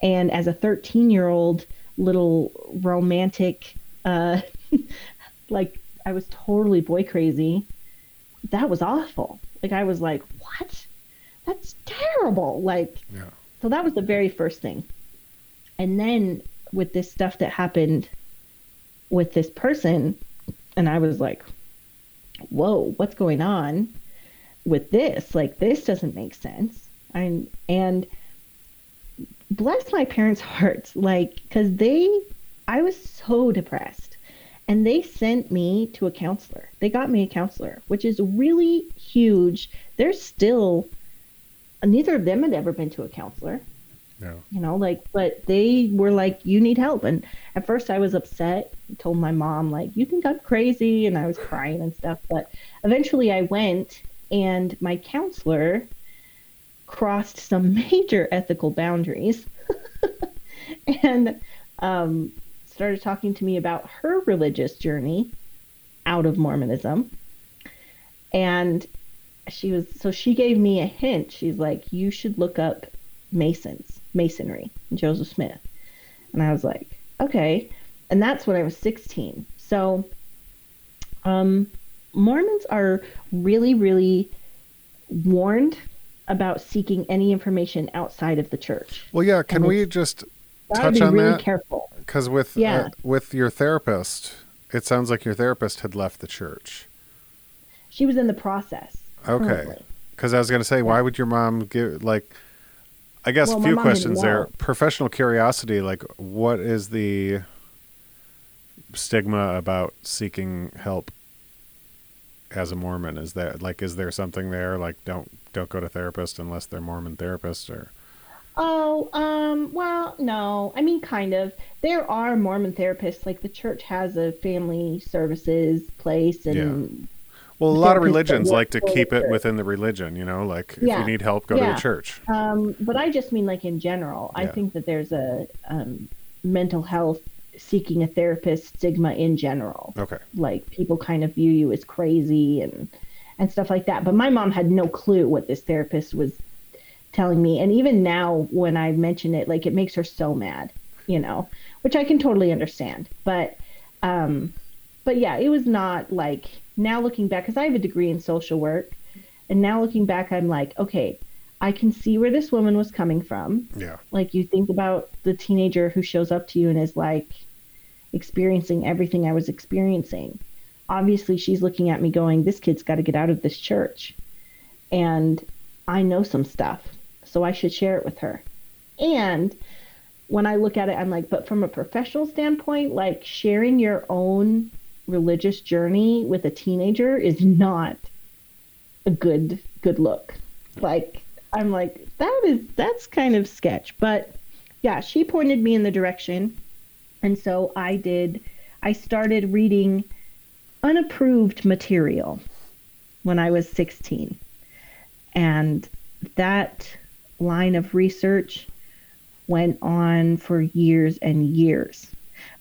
And 0.01 0.31
as 0.31 0.47
a 0.47 0.53
13 0.53 1.09
year 1.09 1.27
old 1.27 1.65
little 1.97 2.51
romantic, 2.81 3.75
uh, 4.05 4.41
like 5.49 5.79
I 6.05 6.13
was 6.13 6.25
totally 6.29 6.81
boy 6.81 7.03
crazy. 7.03 7.65
That 8.51 8.69
was 8.69 8.81
awful. 8.81 9.39
Like 9.63 9.71
I 9.71 9.83
was 9.83 10.01
like, 10.01 10.21
what? 10.39 10.85
That's 11.45 11.75
terrible. 11.85 12.61
Like, 12.61 12.97
Yeah. 13.13 13.29
so 13.61 13.69
that 13.69 13.83
was 13.83 13.93
the 13.93 14.01
very 14.01 14.29
first 14.29 14.61
thing. 14.61 14.83
And 15.77 15.99
then 15.99 16.41
with 16.71 16.93
this 16.93 17.11
stuff 17.11 17.37
that 17.39 17.51
happened 17.51 18.07
with 19.09 19.33
this 19.33 19.49
person, 19.49 20.17
and 20.75 20.89
I 20.89 20.99
was 20.99 21.19
like, 21.19 21.43
whoa, 22.49 22.93
what's 22.97 23.15
going 23.15 23.41
on 23.41 23.87
with 24.65 24.91
this? 24.91 25.35
Like, 25.35 25.57
this 25.59 25.85
doesn't 25.85 26.15
make 26.15 26.33
sense. 26.33 26.87
And, 27.13 27.49
and 27.69 28.05
bless 29.51 29.91
my 29.91 30.05
parents' 30.05 30.41
hearts, 30.55 30.95
like, 30.95 31.35
because 31.35 31.75
they, 31.75 32.09
I 32.67 32.81
was 32.81 32.97
so 32.97 33.51
depressed. 33.51 34.14
And 34.67 34.85
they 34.85 35.01
sent 35.03 35.51
me 35.51 35.87
to 35.93 36.07
a 36.07 36.11
counselor. 36.11 36.69
They 36.79 36.89
got 36.89 37.09
me 37.09 37.23
a 37.23 37.27
counselor, 37.27 37.81
which 37.87 38.03
is 38.03 38.19
really 38.19 38.85
huge. 38.99 39.69
They're 39.97 40.13
still, 40.13 40.87
neither 41.83 42.15
of 42.15 42.25
them 42.25 42.41
had 42.43 42.53
ever 42.53 42.71
been 42.71 42.89
to 42.91 43.03
a 43.03 43.09
counselor 43.09 43.61
No. 44.19 44.41
you 44.49 44.59
know 44.59 44.75
like 44.75 45.03
but 45.11 45.45
they 45.45 45.89
were 45.93 46.09
like 46.11 46.43
you 46.45 46.59
need 46.59 46.77
help 46.79 47.03
and 47.03 47.23
at 47.55 47.67
first 47.67 47.89
i 47.91 47.99
was 47.99 48.15
upset 48.15 48.73
I 48.89 48.95
told 48.95 49.17
my 49.17 49.31
mom 49.31 49.69
like 49.69 49.95
you 49.95 50.05
think 50.05 50.25
i'm 50.25 50.39
crazy 50.39 51.05
and 51.05 51.15
i 51.17 51.27
was 51.27 51.37
crying 51.37 51.81
and 51.81 51.93
stuff 51.93 52.19
but 52.29 52.49
eventually 52.83 53.31
i 53.31 53.43
went 53.43 54.01
and 54.31 54.75
my 54.81 54.95
counselor 54.97 55.85
crossed 56.87 57.37
some 57.37 57.73
major 57.91 58.27
ethical 58.31 58.71
boundaries 58.71 59.45
and 61.03 61.39
um, 61.79 62.31
started 62.75 63.01
talking 63.01 63.33
to 63.33 63.45
me 63.45 63.55
about 63.55 63.89
her 64.01 64.19
religious 64.25 64.75
journey 64.75 65.31
out 66.05 66.25
of 66.25 66.37
mormonism. 66.37 67.09
And 68.33 68.85
she 69.47 69.71
was 69.71 69.85
so 70.01 70.11
she 70.11 70.35
gave 70.35 70.57
me 70.57 70.81
a 70.81 70.85
hint. 70.85 71.31
She's 71.31 71.57
like 71.57 71.93
you 71.93 72.11
should 72.11 72.37
look 72.37 72.59
up 72.59 72.85
masons 73.31 73.99
masonry 74.13 74.69
joseph 74.93 75.27
smith. 75.27 75.59
And 76.33 76.43
i 76.43 76.51
was 76.51 76.63
like 76.63 76.99
okay. 77.21 77.69
And 78.09 78.21
that's 78.21 78.45
when 78.45 78.57
i 78.57 78.63
was 78.63 78.77
16 78.77 79.45
so 79.57 80.07
um 81.23 81.67
mormons 82.13 82.65
are 82.65 83.01
really 83.31 83.73
really 83.73 84.29
warned 85.09 85.77
about 86.27 86.59
seeking 86.59 87.05
any 87.07 87.31
information 87.31 87.89
outside 87.93 88.39
of 88.39 88.49
the 88.49 88.57
church. 88.57 89.05
Well, 89.11 89.23
yeah. 89.23 89.43
Can 89.43 89.63
we 89.63 89.85
just 89.85 90.23
touch 90.73 90.93
be 90.95 91.01
on 91.01 91.13
really 91.13 91.31
that? 91.31 91.39
careful 91.41 91.89
Because 91.97 92.27
with 92.29 92.55
Yeah. 92.57 92.85
uh, 92.85 92.89
with 93.03 93.33
your 93.33 93.49
therapist, 93.49 94.35
it 94.71 94.85
sounds 94.85 95.09
like 95.11 95.25
your 95.25 95.33
therapist 95.35 95.81
had 95.81 95.95
left 95.95 96.19
the 96.21 96.27
church. 96.27 96.87
she 97.89 98.05
was 98.05 98.17
in 98.17 98.27
the 98.27 98.33
process 98.33 98.97
Okay. 99.27 99.65
Because 100.11 100.33
I 100.33 100.37
was 100.37 100.49
going 100.49 100.61
to 100.61 100.65
say, 100.65 100.81
why 100.81 101.01
would 101.01 101.17
your 101.17 101.27
mom 101.27 101.61
give 101.65 102.03
like? 102.03 102.31
I 103.25 103.31
guess 103.31 103.49
Well, 103.49 103.59
a 103.59 103.63
few 103.63 103.75
questions 103.75 104.21
there. 104.21 104.47
Professional 104.59 105.09
curiosity, 105.09 105.81
like 105.81 106.03
what 106.17 106.59
is 106.59 106.89
the 106.89 107.41
stigma 108.93 109.55
about 109.55 109.93
seeking 110.03 110.71
help 110.77 111.11
as 112.51 112.71
a 112.71 112.75
Mormon? 112.75 113.17
Is 113.17 113.33
that 113.33 113.61
like 113.61 113.81
is 113.81 113.95
there 113.95 114.11
something 114.11 114.51
there 114.51 114.77
like 114.77 115.03
don't 115.05 115.31
don't 115.53 115.69
go 115.69 115.79
to 115.79 115.89
therapist 115.89 116.37
unless 116.39 116.65
they're 116.65 116.81
Mormon 116.81 117.17
therapists 117.17 117.69
or 117.69 117.91
Oh, 118.57 119.09
um, 119.13 119.73
well, 119.73 120.15
no. 120.19 120.73
I 120.75 120.81
mean, 120.81 121.01
kind 121.01 121.33
of. 121.33 121.53
There 121.81 122.09
are 122.09 122.35
Mormon 122.35 122.73
therapists. 122.73 123.25
Like 123.25 123.41
the 123.41 123.49
church 123.49 123.83
has 123.83 124.17
a 124.17 124.31
family 124.31 124.99
services 124.99 125.83
place, 125.97 126.45
and 126.45 127.07
well, 127.59 127.69
a 127.69 127.71
lot 127.71 127.95
of 127.95 128.03
religions 128.03 128.49
like 128.49 128.71
to 128.71 128.81
keep 128.81 129.13
it 129.13 129.21
church. 129.21 129.31
within 129.31 129.55
the 129.55 129.63
religion, 129.63 130.15
you 130.15 130.25
know, 130.25 130.45
like 130.45 130.77
if 130.77 130.83
you 130.83 131.05
need 131.05 131.21
help, 131.21 131.47
go 131.47 131.57
to 131.57 131.73
the 131.73 131.79
church. 131.79 132.19
um, 132.27 132.75
but 132.79 132.97
I 132.97 133.09
just 133.09 133.31
mean 133.31 133.45
like 133.45 133.63
in 133.63 133.79
general. 133.79 134.31
I 134.35 134.45
think 134.47 134.73
that 134.73 134.85
there's 134.85 135.11
a 135.11 135.47
um, 135.67 136.07
mental 136.43 136.81
health 136.81 137.19
seeking 137.57 138.03
a 138.03 138.07
therapist 138.07 138.77
stigma 138.77 139.13
in 139.13 139.37
general. 139.37 139.93
Okay. 139.97 140.17
Like 140.35 140.69
people 140.69 140.97
kind 140.97 141.23
of 141.23 141.33
view 141.35 141.51
you 141.51 141.71
as 141.71 141.83
crazy 141.83 142.61
and 142.61 142.89
and 143.39 143.51
stuff 143.51 143.69
like 143.69 143.85
that. 143.85 144.03
But 144.03 144.15
my 144.15 144.29
mom 144.29 144.51
had 144.51 144.69
no 144.69 144.87
clue 144.87 145.27
what 145.27 145.47
this 145.47 145.61
therapist 145.61 146.13
was 146.13 146.33
telling 147.15 147.41
me, 147.41 147.59
and 147.59 147.71
even 147.71 148.03
now 148.03 148.47
when 148.51 148.75
I 148.75 148.91
mention 148.91 149.33
it, 149.33 149.47
like 149.47 149.65
it 149.65 149.73
makes 149.73 149.95
her 149.95 150.03
so 150.03 150.35
mad, 150.35 150.71
you 151.07 151.17
know, 151.17 151.47
which 151.81 151.95
I 151.95 152.03
can 152.03 152.19
totally 152.19 152.51
understand. 152.51 153.07
But 153.23 153.57
um, 154.03 154.53
but 155.05 155.17
yeah, 155.17 155.37
it 155.37 155.49
was 155.49 155.65
not 155.65 156.11
like 156.11 156.45
now 156.75 156.99
looking 156.99 157.27
back 157.27 157.43
because 157.43 157.57
I 157.57 157.63
have 157.63 157.75
a 157.75 157.79
degree 157.79 158.09
in 158.09 158.19
social 158.19 158.59
work, 158.59 158.91
and 159.49 159.61
now 159.61 159.81
looking 159.81 160.05
back, 160.05 160.31
I'm 160.31 160.49
like, 160.49 160.77
okay, 160.77 161.17
I 161.61 161.71
can 161.71 161.93
see 161.93 162.17
where 162.17 162.31
this 162.31 162.51
woman 162.51 162.75
was 162.75 162.91
coming 162.91 163.21
from. 163.21 163.67
Yeah. 163.75 163.97
Like 164.11 164.33
you 164.33 164.43
think 164.43 164.69
about 164.69 165.09
the 165.23 165.33
teenager 165.33 165.89
who 165.89 166.01
shows 166.01 166.31
up 166.31 166.47
to 166.49 166.59
you 166.59 166.69
and 166.69 166.77
is 166.77 166.97
like 166.97 167.29
experiencing 168.11 168.85
everything 168.85 169.25
I 169.25 169.33
was 169.33 169.47
experiencing. 169.47 170.37
Obviously, 170.89 171.37
she's 171.37 171.61
looking 171.61 171.89
at 171.89 172.01
me 172.01 172.11
going, 172.11 172.43
this 172.43 172.59
kid's 172.59 172.83
got 172.83 172.95
to 172.95 173.01
get 173.01 173.15
out 173.15 173.29
of 173.29 173.41
this 173.41 173.57
church. 173.57 174.13
And 174.91 175.43
I 175.87 176.01
know 176.01 176.23
some 176.23 176.45
stuff, 176.45 176.87
so 177.35 177.43
I 177.43 177.51
should 177.51 177.73
share 177.73 177.97
it 177.97 178.05
with 178.05 178.19
her. 178.19 178.41
And 178.97 179.53
when 180.27 180.45
I 180.45 180.55
look 180.55 180.77
at 180.77 180.87
it, 180.87 180.93
I'm 180.93 181.09
like, 181.09 181.29
but 181.29 181.45
from 181.45 181.63
a 181.63 181.67
professional 181.67 182.27
standpoint, 182.27 182.95
like 182.95 183.25
sharing 183.25 183.77
your 183.77 184.05
own 184.07 184.71
religious 185.05 185.59
journey 185.59 186.23
with 186.23 186.45
a 186.45 186.49
teenager 186.49 187.17
is 187.17 187.41
not 187.41 187.97
a 189.05 189.11
good 189.11 189.59
good 189.81 189.99
look. 189.99 190.33
Like 190.79 191.23
I'm 191.51 191.71
like 191.71 192.07
that 192.19 192.41
is 192.45 192.61
that's 192.77 193.05
kind 193.05 193.35
of 193.35 193.49
sketch, 193.49 193.93
but 193.99 194.33
yeah, 194.81 195.01
she 195.01 195.25
pointed 195.25 195.61
me 195.61 195.75
in 195.75 195.83
the 195.83 195.91
direction, 195.91 196.55
and 197.21 197.37
so 197.37 197.73
I 197.75 197.97
did. 197.97 198.39
I 198.81 198.93
started 198.93 199.51
reading 199.51 200.05
unapproved 200.83 201.65
material 201.65 202.39
when 203.23 203.39
I 203.39 203.51
was 203.51 203.67
16, 203.67 204.37
and 205.33 205.89
that 206.35 206.95
line 207.39 207.75
of 207.75 207.93
research 207.93 208.67
went 209.47 209.77
on 209.81 210.37
for 210.37 210.61
years 210.61 211.17
and 211.19 211.45
years. 211.45 212.07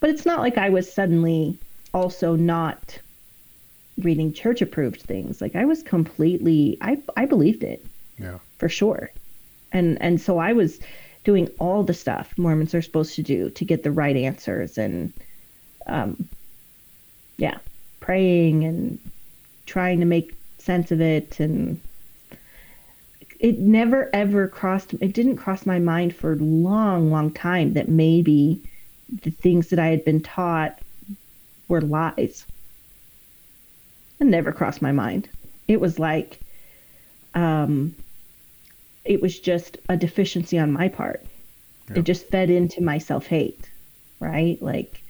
But 0.00 0.10
it's 0.10 0.26
not 0.26 0.40
like 0.40 0.58
I 0.58 0.70
was 0.70 0.92
suddenly 0.92 1.58
also 1.92 2.36
not 2.36 2.98
reading 3.98 4.32
church 4.32 4.60
approved 4.60 5.02
things. 5.02 5.40
Like 5.40 5.54
I 5.56 5.64
was 5.64 5.82
completely 5.82 6.76
I 6.80 6.98
I 7.16 7.26
believed 7.26 7.62
it 7.62 7.84
Yeah. 8.18 8.38
for 8.58 8.68
sure. 8.68 9.10
And 9.72 10.00
and 10.02 10.20
so 10.20 10.38
I 10.38 10.52
was 10.52 10.80
doing 11.24 11.48
all 11.58 11.82
the 11.82 11.94
stuff 11.94 12.36
Mormons 12.36 12.74
are 12.74 12.82
supposed 12.82 13.14
to 13.14 13.22
do 13.22 13.50
to 13.50 13.64
get 13.64 13.82
the 13.82 13.90
right 13.92 14.16
answers 14.16 14.76
and 14.78 15.12
um 15.86 16.28
yeah, 17.36 17.58
praying 18.00 18.64
and 18.64 18.98
trying 19.66 20.00
to 20.00 20.06
make 20.06 20.36
sense 20.58 20.92
of 20.92 21.00
it 21.00 21.40
and 21.40 21.80
it 23.44 23.58
never 23.58 24.08
ever 24.14 24.48
crossed 24.48 24.94
it 24.94 25.12
didn't 25.12 25.36
cross 25.36 25.66
my 25.66 25.78
mind 25.78 26.16
for 26.16 26.32
a 26.32 26.36
long 26.36 27.10
long 27.10 27.30
time 27.30 27.74
that 27.74 27.90
maybe 27.90 28.58
the 29.22 29.30
things 29.30 29.68
that 29.68 29.78
I 29.78 29.88
had 29.88 30.02
been 30.02 30.22
taught 30.22 30.78
were 31.68 31.82
lies. 31.82 32.46
It 34.18 34.24
never 34.24 34.50
crossed 34.50 34.80
my 34.80 34.92
mind. 34.92 35.28
It 35.68 35.78
was 35.78 35.98
like 35.98 36.40
um 37.34 37.94
it 39.04 39.20
was 39.20 39.38
just 39.38 39.76
a 39.90 39.96
deficiency 39.98 40.58
on 40.58 40.72
my 40.72 40.88
part. 40.88 41.22
Yeah. 41.90 41.98
It 41.98 42.04
just 42.04 42.26
fed 42.28 42.48
into 42.48 42.82
my 42.82 42.96
self-hate, 42.96 43.68
right? 44.20 44.56
Like 44.62 45.02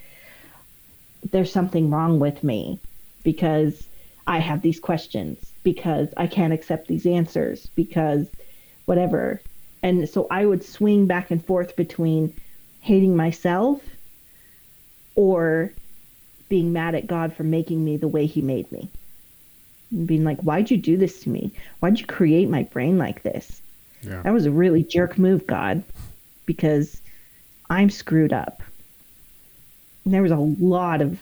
there's 1.30 1.52
something 1.52 1.88
wrong 1.88 2.18
with 2.18 2.42
me 2.42 2.80
because 3.22 3.86
I 4.26 4.40
have 4.40 4.60
these 4.60 4.80
questions, 4.80 5.52
because 5.64 6.08
I 6.16 6.28
can't 6.28 6.52
accept 6.52 6.86
these 6.86 7.06
answers, 7.06 7.66
because 7.74 8.28
whatever. 8.84 9.40
And 9.82 10.08
so 10.08 10.26
I 10.30 10.46
would 10.46 10.64
swing 10.64 11.06
back 11.06 11.30
and 11.30 11.44
forth 11.44 11.74
between 11.74 12.32
hating 12.80 13.16
myself 13.16 13.82
or 15.16 15.72
being 16.48 16.72
mad 16.72 16.94
at 16.94 17.06
God 17.06 17.34
for 17.34 17.42
making 17.42 17.84
me 17.84 17.96
the 17.96 18.08
way 18.08 18.26
he 18.26 18.42
made 18.42 18.70
me. 18.70 18.88
And 19.90 20.06
being 20.06 20.24
like, 20.24 20.40
why'd 20.40 20.70
you 20.70 20.76
do 20.76 20.96
this 20.96 21.22
to 21.22 21.30
me? 21.30 21.50
Why'd 21.80 21.98
you 21.98 22.06
create 22.06 22.48
my 22.48 22.62
brain 22.64 22.98
like 22.98 23.22
this? 23.22 23.60
Yeah. 24.02 24.22
That 24.22 24.32
was 24.32 24.46
a 24.46 24.50
really 24.50 24.82
jerk 24.82 25.18
move, 25.18 25.46
God, 25.46 25.82
because 26.46 27.00
I'm 27.70 27.90
screwed 27.90 28.32
up. 28.32 28.62
And 30.04 30.12
there 30.12 30.22
was 30.22 30.32
a 30.32 30.36
lot 30.36 31.00
of 31.00 31.18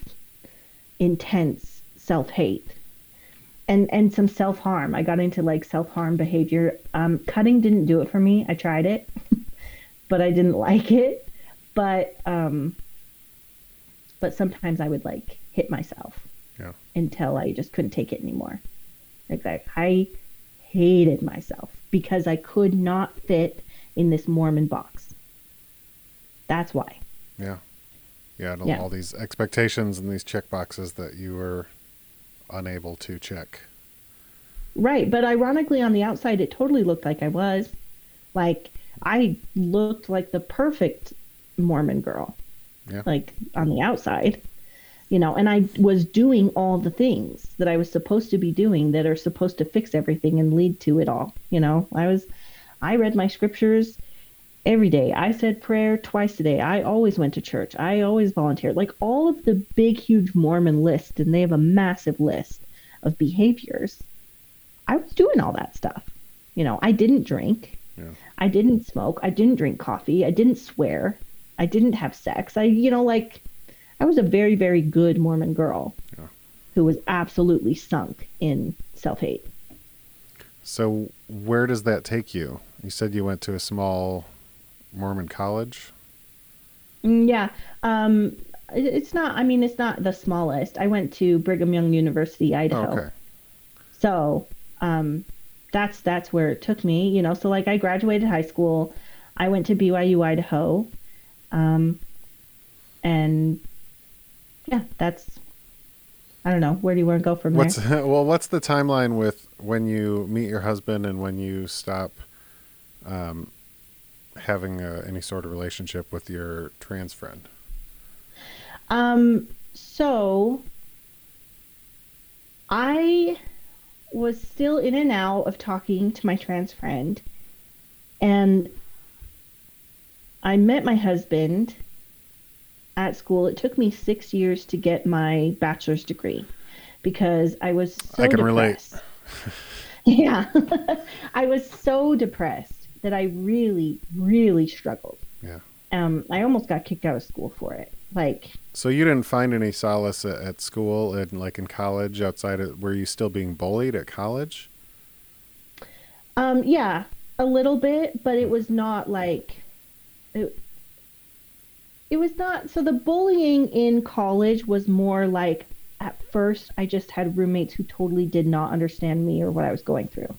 intense 0.98 1.82
self 1.96 2.30
hate 2.30 2.66
and 3.72 3.88
and 3.92 4.12
some 4.12 4.28
self 4.28 4.58
harm. 4.58 4.94
I 4.94 5.02
got 5.02 5.18
into 5.18 5.40
like 5.42 5.64
self 5.64 5.88
harm 5.90 6.16
behavior. 6.16 6.78
Um, 6.92 7.18
cutting 7.26 7.60
didn't 7.62 7.86
do 7.86 8.02
it 8.02 8.10
for 8.10 8.20
me. 8.20 8.44
I 8.48 8.54
tried 8.54 8.84
it, 8.84 9.08
but 10.10 10.20
I 10.20 10.30
didn't 10.30 10.52
like 10.52 10.92
it. 10.92 11.26
But 11.74 12.16
um, 12.26 12.76
but 14.20 14.34
sometimes 14.34 14.78
I 14.80 14.88
would 14.88 15.04
like 15.06 15.38
hit 15.52 15.70
myself 15.70 16.18
Yeah. 16.60 16.72
until 16.94 17.36
I 17.38 17.52
just 17.52 17.72
couldn't 17.72 17.92
take 17.92 18.12
it 18.12 18.20
anymore. 18.22 18.60
Like 19.30 19.46
I, 19.46 19.62
I 19.74 20.06
hated 20.60 21.22
myself 21.22 21.70
because 21.90 22.26
I 22.26 22.36
could 22.36 22.74
not 22.74 23.18
fit 23.20 23.64
in 23.96 24.10
this 24.10 24.28
Mormon 24.28 24.66
box. 24.66 25.14
That's 26.46 26.74
why. 26.74 26.98
Yeah. 27.38 27.58
Yeah, 28.38 28.52
and 28.54 28.66
Yeah. 28.66 28.80
all 28.80 28.90
these 28.90 29.14
expectations 29.14 29.98
and 29.98 30.10
these 30.10 30.24
check 30.24 30.50
boxes 30.50 30.92
that 30.94 31.14
you 31.14 31.34
were 31.34 31.66
unable 32.52 32.96
to 32.96 33.18
check. 33.18 33.60
Right, 34.74 35.10
but 35.10 35.24
ironically 35.24 35.82
on 35.82 35.92
the 35.92 36.02
outside 36.02 36.40
it 36.40 36.50
totally 36.50 36.84
looked 36.84 37.04
like 37.04 37.22
I 37.22 37.28
was. 37.28 37.68
Like 38.34 38.70
I 39.02 39.36
looked 39.54 40.08
like 40.08 40.30
the 40.30 40.40
perfect 40.40 41.12
Mormon 41.58 42.00
girl. 42.00 42.36
Yeah. 42.90 43.02
Like 43.04 43.32
on 43.54 43.68
the 43.68 43.80
outside. 43.80 44.40
You 45.08 45.18
know, 45.18 45.34
and 45.34 45.48
I 45.48 45.64
was 45.78 46.06
doing 46.06 46.48
all 46.50 46.78
the 46.78 46.90
things 46.90 47.46
that 47.58 47.68
I 47.68 47.76
was 47.76 47.92
supposed 47.92 48.30
to 48.30 48.38
be 48.38 48.50
doing 48.50 48.92
that 48.92 49.04
are 49.04 49.16
supposed 49.16 49.58
to 49.58 49.66
fix 49.66 49.94
everything 49.94 50.40
and 50.40 50.54
lead 50.54 50.80
to 50.80 51.00
it 51.00 51.08
all. 51.08 51.34
You 51.50 51.60
know, 51.60 51.86
I 51.94 52.06
was 52.06 52.24
I 52.80 52.96
read 52.96 53.14
my 53.14 53.28
scriptures 53.28 53.98
every 54.64 54.90
day. 54.90 55.12
I 55.12 55.32
said 55.32 55.60
prayer 55.60 55.96
twice 55.96 56.38
a 56.38 56.42
day. 56.42 56.60
I 56.60 56.82
always 56.82 57.18
went 57.18 57.34
to 57.34 57.40
church. 57.40 57.74
I 57.76 58.00
always 58.02 58.32
volunteered. 58.32 58.76
Like 58.76 58.92
all 59.00 59.28
of 59.28 59.44
the 59.44 59.54
big 59.74 59.98
huge 59.98 60.34
Mormon 60.34 60.82
list 60.82 61.18
and 61.20 61.34
they 61.34 61.40
have 61.40 61.52
a 61.52 61.58
massive 61.58 62.20
list 62.20 62.60
of 63.02 63.18
behaviors. 63.18 64.02
I 64.88 64.96
was 64.96 65.10
doing 65.12 65.40
all 65.40 65.52
that 65.52 65.76
stuff. 65.76 66.04
You 66.54 66.64
know, 66.64 66.78
I 66.82 66.92
didn't 66.92 67.24
drink. 67.26 67.76
Yeah. 67.96 68.10
I 68.38 68.48
didn't 68.48 68.86
smoke. 68.86 69.20
I 69.22 69.30
didn't 69.30 69.56
drink 69.56 69.78
coffee. 69.78 70.24
I 70.24 70.30
didn't 70.30 70.56
swear. 70.56 71.18
I 71.58 71.66
didn't 71.66 71.94
have 71.94 72.14
sex. 72.14 72.56
I, 72.56 72.64
you 72.64 72.90
know, 72.90 73.02
like, 73.02 73.42
I 74.00 74.04
was 74.04 74.18
a 74.18 74.22
very, 74.22 74.54
very 74.54 74.80
good 74.82 75.18
Mormon 75.18 75.54
girl 75.54 75.94
Yeah. 76.18 76.26
who 76.74 76.84
was 76.84 76.98
absolutely 77.06 77.74
sunk 77.74 78.28
in 78.40 78.74
self 78.94 79.20
hate. 79.20 79.44
So 80.62 81.10
where 81.28 81.66
does 81.66 81.82
that 81.82 82.04
take 82.04 82.34
you? 82.34 82.60
You 82.82 82.90
said 82.90 83.14
you 83.14 83.24
went 83.24 83.40
to 83.42 83.54
a 83.54 83.60
small 83.60 84.24
Mormon 84.92 85.28
college. 85.28 85.92
Mm, 87.04 87.28
Yeah. 87.28 87.48
Um, 87.82 88.36
it's 88.74 89.12
not, 89.12 89.36
I 89.36 89.42
mean, 89.42 89.62
it's 89.62 89.78
not 89.78 90.02
the 90.02 90.12
smallest. 90.12 90.78
I 90.78 90.86
went 90.86 91.12
to 91.14 91.38
Brigham 91.40 91.74
Young 91.74 91.92
University, 91.92 92.54
Oh, 92.54 92.58
Idaho. 92.58 92.92
okay. 92.92 93.08
So, 93.98 94.46
um, 94.80 95.24
that's 95.72 96.00
that's 96.00 96.32
where 96.32 96.50
it 96.50 96.60
took 96.60 96.84
me, 96.84 97.08
you 97.08 97.22
know. 97.22 97.32
So 97.34 97.48
like 97.48 97.66
I 97.66 97.76
graduated 97.78 98.28
high 98.28 98.42
school, 98.42 98.94
I 99.36 99.48
went 99.48 99.66
to 99.66 99.74
BYU 99.74 100.22
Idaho, 100.22 100.86
um, 101.50 101.98
and 103.02 103.58
yeah, 104.66 104.82
that's 104.98 105.26
I 106.44 106.50
don't 106.50 106.60
know. 106.60 106.74
Where 106.74 106.94
do 106.94 106.98
you 107.00 107.06
want 107.06 107.20
to 107.20 107.24
go 107.24 107.36
from 107.36 107.54
What's 107.54 107.76
there? 107.76 108.06
well? 108.06 108.24
What's 108.24 108.48
the 108.48 108.60
timeline 108.60 109.16
with 109.16 109.46
when 109.58 109.86
you 109.86 110.26
meet 110.28 110.48
your 110.48 110.60
husband 110.60 111.06
and 111.06 111.20
when 111.22 111.38
you 111.38 111.66
stop 111.68 112.12
um, 113.06 113.50
having 114.44 114.80
uh, 114.80 115.04
any 115.06 115.20
sort 115.20 115.44
of 115.44 115.50
relationship 115.50 116.10
with 116.12 116.28
your 116.28 116.72
trans 116.80 117.12
friend? 117.12 117.48
Um, 118.90 119.48
so 119.74 120.62
I 122.68 123.38
was 124.12 124.40
still 124.40 124.78
in 124.78 124.94
and 124.94 125.10
out 125.10 125.42
of 125.42 125.58
talking 125.58 126.12
to 126.12 126.26
my 126.26 126.36
trans 126.36 126.72
friend, 126.72 127.20
and 128.20 128.68
I 130.42 130.56
met 130.56 130.84
my 130.84 130.96
husband 130.96 131.74
at 132.96 133.16
school. 133.16 133.46
It 133.46 133.56
took 133.56 133.78
me 133.78 133.90
six 133.90 134.34
years 134.34 134.64
to 134.66 134.76
get 134.76 135.06
my 135.06 135.56
bachelor's 135.60 136.04
degree 136.04 136.44
because 137.02 137.56
I 137.62 137.72
was 137.72 137.94
so 137.94 138.22
I 138.22 138.28
can 138.28 138.42
relate. 138.42 138.78
depressed. 138.78 139.04
yeah, 140.04 140.46
I 141.34 141.46
was 141.46 141.68
so 141.68 142.14
depressed 142.14 142.81
that 143.02 143.12
I 143.12 143.24
really, 143.24 143.98
really 144.16 144.66
struggled. 144.66 145.18
Yeah. 145.42 145.58
Um, 145.90 146.24
I 146.30 146.42
almost 146.42 146.68
got 146.68 146.84
kicked 146.84 147.04
out 147.04 147.16
of 147.16 147.22
school 147.22 147.50
for 147.50 147.74
it. 147.74 147.92
Like, 148.14 148.52
So 148.72 148.88
you 148.88 149.04
didn't 149.04 149.24
find 149.24 149.52
any 149.54 149.72
solace 149.72 150.24
at, 150.24 150.40
at 150.40 150.60
school 150.60 151.14
and 151.14 151.32
like 151.38 151.58
in 151.58 151.66
college 151.66 152.20
outside 152.20 152.60
of 152.60 152.82
were 152.82 152.92
you 152.92 153.06
still 153.06 153.28
being 153.28 153.54
bullied 153.54 153.94
at 153.94 154.06
college? 154.06 154.70
Um, 156.36 156.62
yeah, 156.62 157.04
a 157.38 157.44
little 157.44 157.76
bit, 157.76 158.22
but 158.22 158.36
it 158.36 158.48
was 158.48 158.70
not 158.70 159.10
like 159.10 159.56
it, 160.34 160.58
it 162.10 162.16
was 162.16 162.36
not 162.36 162.70
so 162.70 162.82
the 162.82 162.92
bullying 162.92 163.68
in 163.68 164.02
college 164.02 164.66
was 164.66 164.88
more 164.88 165.26
like 165.26 165.66
at 166.00 166.22
first 166.24 166.70
I 166.76 166.86
just 166.86 167.10
had 167.10 167.36
roommates 167.36 167.74
who 167.74 167.84
totally 167.84 168.26
did 168.26 168.46
not 168.46 168.72
understand 168.72 169.26
me 169.26 169.42
or 169.42 169.50
what 169.50 169.64
I 169.64 169.72
was 169.72 169.82
going 169.82 170.08
through. 170.08 170.34